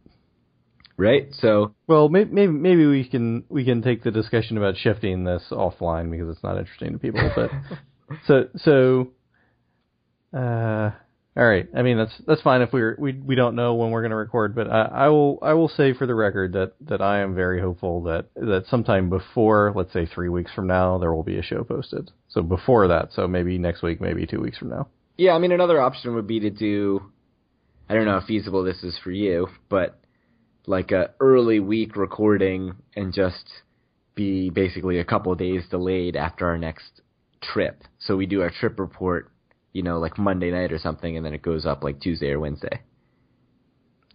right? 0.96 1.28
So, 1.34 1.74
Well, 1.86 2.08
maybe, 2.08 2.30
maybe 2.30 2.52
maybe 2.52 2.86
we 2.86 3.04
can 3.08 3.44
we 3.48 3.64
can 3.64 3.82
take 3.82 4.02
the 4.02 4.10
discussion 4.10 4.56
about 4.58 4.76
shifting 4.76 5.24
this 5.24 5.44
offline 5.50 6.10
because 6.10 6.28
it's 6.30 6.42
not 6.42 6.58
interesting 6.58 6.92
to 6.92 6.98
people. 6.98 7.30
But 7.34 7.50
so 8.26 8.48
so, 8.56 10.38
uh, 10.38 10.90
all 11.36 11.44
right. 11.44 11.66
I 11.74 11.82
mean 11.82 11.98
that's 11.98 12.12
that's 12.26 12.42
fine 12.42 12.62
if 12.62 12.72
we're 12.72 12.96
we 12.98 13.12
we 13.12 13.34
don't 13.34 13.56
know 13.56 13.74
when 13.74 13.90
we're 13.90 14.02
going 14.02 14.10
to 14.10 14.16
record. 14.16 14.54
But 14.54 14.70
I, 14.70 14.82
I 14.82 15.08
will 15.08 15.38
I 15.42 15.54
will 15.54 15.68
say 15.68 15.92
for 15.92 16.06
the 16.06 16.14
record 16.14 16.52
that 16.52 16.74
that 16.82 17.00
I 17.02 17.20
am 17.20 17.34
very 17.34 17.60
hopeful 17.60 18.02
that 18.04 18.26
that 18.36 18.66
sometime 18.68 19.10
before 19.10 19.72
let's 19.74 19.92
say 19.92 20.06
three 20.06 20.28
weeks 20.28 20.52
from 20.54 20.66
now 20.66 20.98
there 20.98 21.12
will 21.12 21.24
be 21.24 21.38
a 21.38 21.42
show 21.42 21.64
posted. 21.64 22.10
So 22.28 22.42
before 22.42 22.88
that, 22.88 23.12
so 23.12 23.26
maybe 23.26 23.58
next 23.58 23.82
week, 23.82 24.00
maybe 24.00 24.26
two 24.26 24.40
weeks 24.40 24.58
from 24.58 24.70
now. 24.70 24.88
yeah, 25.16 25.32
I 25.32 25.38
mean, 25.38 25.52
another 25.52 25.80
option 25.80 26.14
would 26.14 26.26
be 26.26 26.40
to 26.40 26.50
do. 26.50 27.10
I 27.88 27.94
don't 27.94 28.06
know 28.06 28.18
how 28.20 28.26
feasible 28.26 28.64
this 28.64 28.82
is 28.82 28.98
for 29.02 29.10
you, 29.10 29.48
but 29.68 30.00
like 30.66 30.90
a 30.92 31.10
early 31.20 31.60
week 31.60 31.96
recording 31.96 32.74
and 32.96 33.12
just 33.12 33.44
be 34.14 34.50
basically 34.50 34.98
a 34.98 35.04
couple 35.04 35.34
days 35.34 35.62
delayed 35.68 36.16
after 36.16 36.46
our 36.46 36.58
next 36.58 37.02
trip. 37.42 37.82
So 37.98 38.16
we 38.16 38.26
do 38.26 38.40
our 38.42 38.50
trip 38.50 38.78
report, 38.78 39.30
you 39.74 39.82
know, 39.82 39.98
like 39.98 40.16
Monday 40.16 40.50
night 40.50 40.72
or 40.72 40.78
something, 40.78 41.14
and 41.18 41.26
then 41.26 41.34
it 41.34 41.42
goes 41.42 41.66
up 41.66 41.84
like 41.84 42.00
Tuesday 42.00 42.30
or 42.30 42.40
Wednesday. 42.40 42.80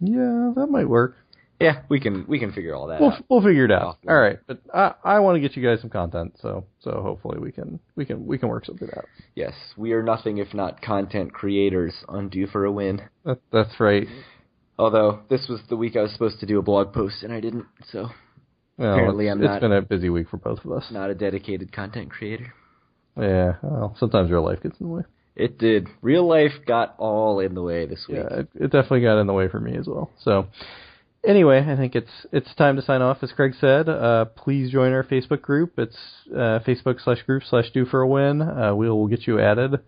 Yeah, 0.00 0.52
that 0.56 0.66
might 0.68 0.88
work. 0.88 1.16
Yeah, 1.60 1.82
we 1.90 2.00
can 2.00 2.24
we 2.26 2.38
can 2.38 2.52
figure 2.52 2.74
all 2.74 2.86
that 2.86 3.02
We'll 3.02 3.12
out. 3.12 3.24
we'll 3.28 3.42
figure 3.42 3.66
it 3.66 3.70
out. 3.70 3.98
All 4.08 4.16
right, 4.18 4.38
but 4.46 4.60
I 4.74 4.94
I 5.04 5.18
want 5.20 5.36
to 5.36 5.40
get 5.40 5.56
you 5.58 5.62
guys 5.62 5.82
some 5.82 5.90
content, 5.90 6.36
so 6.40 6.64
so 6.80 7.02
hopefully 7.02 7.38
we 7.38 7.52
can 7.52 7.78
we 7.96 8.06
can 8.06 8.24
we 8.26 8.38
can 8.38 8.48
work 8.48 8.64
something 8.64 8.88
out. 8.96 9.04
Yes, 9.34 9.52
we 9.76 9.92
are 9.92 10.02
nothing 10.02 10.38
if 10.38 10.54
not 10.54 10.80
content 10.80 11.34
creators 11.34 11.92
on 12.08 12.30
Due 12.30 12.46
for 12.46 12.64
a 12.64 12.72
Win. 12.72 13.02
That, 13.26 13.40
that's 13.52 13.78
right. 13.78 14.06
Although 14.78 15.20
this 15.28 15.46
was 15.50 15.60
the 15.68 15.76
week 15.76 15.96
I 15.96 16.00
was 16.02 16.12
supposed 16.12 16.40
to 16.40 16.46
do 16.46 16.58
a 16.58 16.62
blog 16.62 16.94
post 16.94 17.22
and 17.22 17.30
I 17.34 17.40
didn't, 17.40 17.66
so 17.92 18.08
Well, 18.78 18.92
Apparently 18.94 19.28
I'm 19.28 19.42
it's 19.42 19.48
not- 19.48 19.60
been 19.60 19.72
a 19.72 19.82
busy 19.82 20.08
week 20.08 20.30
for 20.30 20.38
both 20.38 20.64
of 20.64 20.72
us. 20.72 20.86
not 20.90 21.10
a 21.10 21.14
dedicated 21.14 21.70
content 21.72 22.10
creator. 22.10 22.54
Yeah, 23.18 23.56
well, 23.62 23.94
sometimes 24.00 24.30
real 24.30 24.42
life 24.42 24.62
gets 24.62 24.80
in 24.80 24.86
the 24.86 24.92
way. 24.94 25.02
It 25.36 25.58
did. 25.58 25.88
Real 26.02 26.26
life 26.26 26.52
got 26.66 26.94
all 26.98 27.40
in 27.40 27.54
the 27.54 27.62
way 27.62 27.86
this 27.86 28.04
week. 28.08 28.18
Yeah, 28.18 28.40
it, 28.40 28.48
it 28.54 28.72
definitely 28.72 29.02
got 29.02 29.20
in 29.20 29.26
the 29.26 29.32
way 29.32 29.48
for 29.48 29.60
me 29.60 29.76
as 29.76 29.86
well. 29.86 30.10
So, 30.22 30.48
anyway, 31.24 31.64
I 31.66 31.76
think 31.76 31.94
it's 31.94 32.10
it's 32.32 32.54
time 32.56 32.76
to 32.76 32.82
sign 32.82 33.00
off. 33.02 33.18
As 33.22 33.32
Craig 33.32 33.54
said, 33.60 33.88
uh, 33.88 34.26
please 34.26 34.70
join 34.70 34.92
our 34.92 35.04
Facebook 35.04 35.40
group. 35.40 35.78
It's 35.78 35.96
uh, 36.32 36.60
Facebook 36.66 37.02
slash 37.02 37.22
group 37.22 37.42
slash 37.48 37.70
Due 37.70 37.86
for 37.86 38.02
a 38.02 38.08
Win. 38.08 38.42
Uh, 38.42 38.74
we 38.74 38.90
will 38.90 39.06
get 39.06 39.26
you 39.26 39.40
added. 39.40 39.80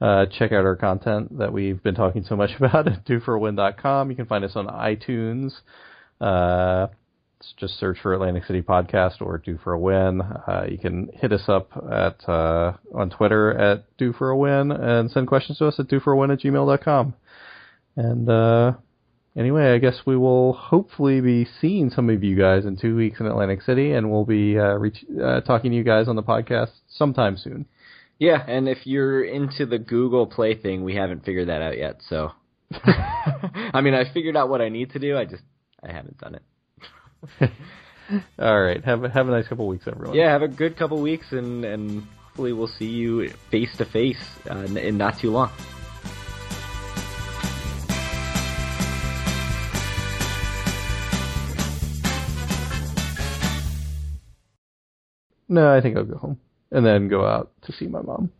Uh, 0.00 0.26
check 0.26 0.52
out 0.52 0.64
our 0.64 0.76
content 0.76 1.38
that 1.38 1.52
we've 1.52 1.82
been 1.82 1.94
talking 1.94 2.24
so 2.24 2.36
much 2.36 2.50
about 2.58 2.86
at 2.86 3.04
DueForAWin.com. 3.04 4.10
You 4.10 4.16
can 4.16 4.26
find 4.26 4.44
us 4.44 4.52
on 4.54 4.66
iTunes. 4.66 5.52
Just 7.56 7.78
search 7.78 7.98
for 8.02 8.12
Atlantic 8.12 8.44
City 8.44 8.62
Podcast 8.62 9.20
or 9.20 9.38
Due 9.38 9.58
for 9.62 9.72
a 9.72 9.78
Win. 9.78 10.20
Uh, 10.20 10.66
you 10.68 10.78
can 10.78 11.08
hit 11.14 11.32
us 11.32 11.48
up 11.48 11.70
at 11.90 12.28
uh, 12.28 12.74
on 12.94 13.10
Twitter 13.10 13.56
at 13.56 13.84
Due 13.96 14.12
for 14.12 14.30
a 14.30 14.36
Win 14.36 14.70
and 14.70 15.10
send 15.10 15.26
questions 15.26 15.58
to 15.58 15.66
us 15.66 15.78
at 15.78 15.88
dueforawin 15.88 16.32
at 16.32 16.40
gmail.com. 16.40 17.14
And 17.96 18.28
uh, 18.28 18.72
anyway, 19.36 19.72
I 19.72 19.78
guess 19.78 20.00
we 20.06 20.16
will 20.16 20.52
hopefully 20.52 21.20
be 21.20 21.46
seeing 21.60 21.90
some 21.90 22.10
of 22.10 22.22
you 22.22 22.36
guys 22.36 22.66
in 22.66 22.76
two 22.76 22.96
weeks 22.96 23.20
in 23.20 23.26
Atlantic 23.26 23.62
City, 23.62 23.92
and 23.92 24.10
we'll 24.10 24.24
be 24.24 24.58
uh, 24.58 24.74
reach, 24.74 25.04
uh, 25.22 25.40
talking 25.40 25.70
to 25.70 25.76
you 25.76 25.84
guys 25.84 26.08
on 26.08 26.16
the 26.16 26.22
podcast 26.22 26.70
sometime 26.88 27.36
soon. 27.36 27.66
Yeah, 28.18 28.44
and 28.46 28.68
if 28.68 28.86
you're 28.86 29.24
into 29.24 29.64
the 29.64 29.78
Google 29.78 30.26
Play 30.26 30.54
thing, 30.54 30.84
we 30.84 30.94
haven't 30.94 31.24
figured 31.24 31.48
that 31.48 31.62
out 31.62 31.78
yet. 31.78 32.00
So, 32.06 32.32
I 32.72 33.80
mean, 33.80 33.94
I 33.94 34.12
figured 34.12 34.36
out 34.36 34.50
what 34.50 34.60
I 34.60 34.68
need 34.68 34.90
to 34.90 34.98
do. 34.98 35.16
I 35.16 35.24
just 35.24 35.42
I 35.82 35.92
haven't 35.92 36.18
done 36.18 36.34
it. 36.34 36.42
All 38.38 38.60
right, 38.60 38.84
have 38.84 39.04
a, 39.04 39.08
have 39.10 39.28
a 39.28 39.30
nice 39.30 39.46
couple 39.48 39.66
weeks, 39.68 39.84
everyone. 39.86 40.16
Yeah, 40.16 40.30
have 40.32 40.42
a 40.42 40.48
good 40.48 40.76
couple 40.76 41.00
weeks, 41.00 41.26
and 41.32 41.64
and 41.64 42.02
hopefully 42.26 42.52
we'll 42.52 42.68
see 42.78 42.86
you 42.86 43.30
face 43.50 43.76
to 43.78 43.84
face 43.84 44.22
in- 44.50 44.76
in 44.76 44.98
not 44.98 45.18
too 45.20 45.30
long. 45.30 45.50
No, 55.48 55.74
I 55.74 55.80
think 55.80 55.96
I'll 55.96 56.04
go 56.04 56.16
home 56.16 56.38
and 56.70 56.86
then 56.86 57.08
go 57.08 57.26
out 57.26 57.50
to 57.62 57.72
see 57.72 57.86
my 57.88 58.02
mom 58.02 58.30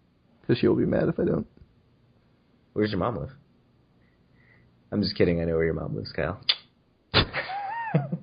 because 0.41 0.59
she'll 0.59 0.77
be 0.77 0.87
mad 0.87 1.09
if 1.09 1.19
I 1.19 1.25
don't. 1.25 1.47
Where's 2.73 2.91
your 2.91 3.01
mom 3.01 3.17
live? 3.19 3.31
I'm 4.93 5.03
just 5.03 5.17
kidding. 5.17 5.41
I 5.41 5.45
know 5.45 5.55
where 5.57 5.65
your 5.65 5.75
mom 5.75 5.97
lives, 5.97 6.13
Kyle. 6.13 6.41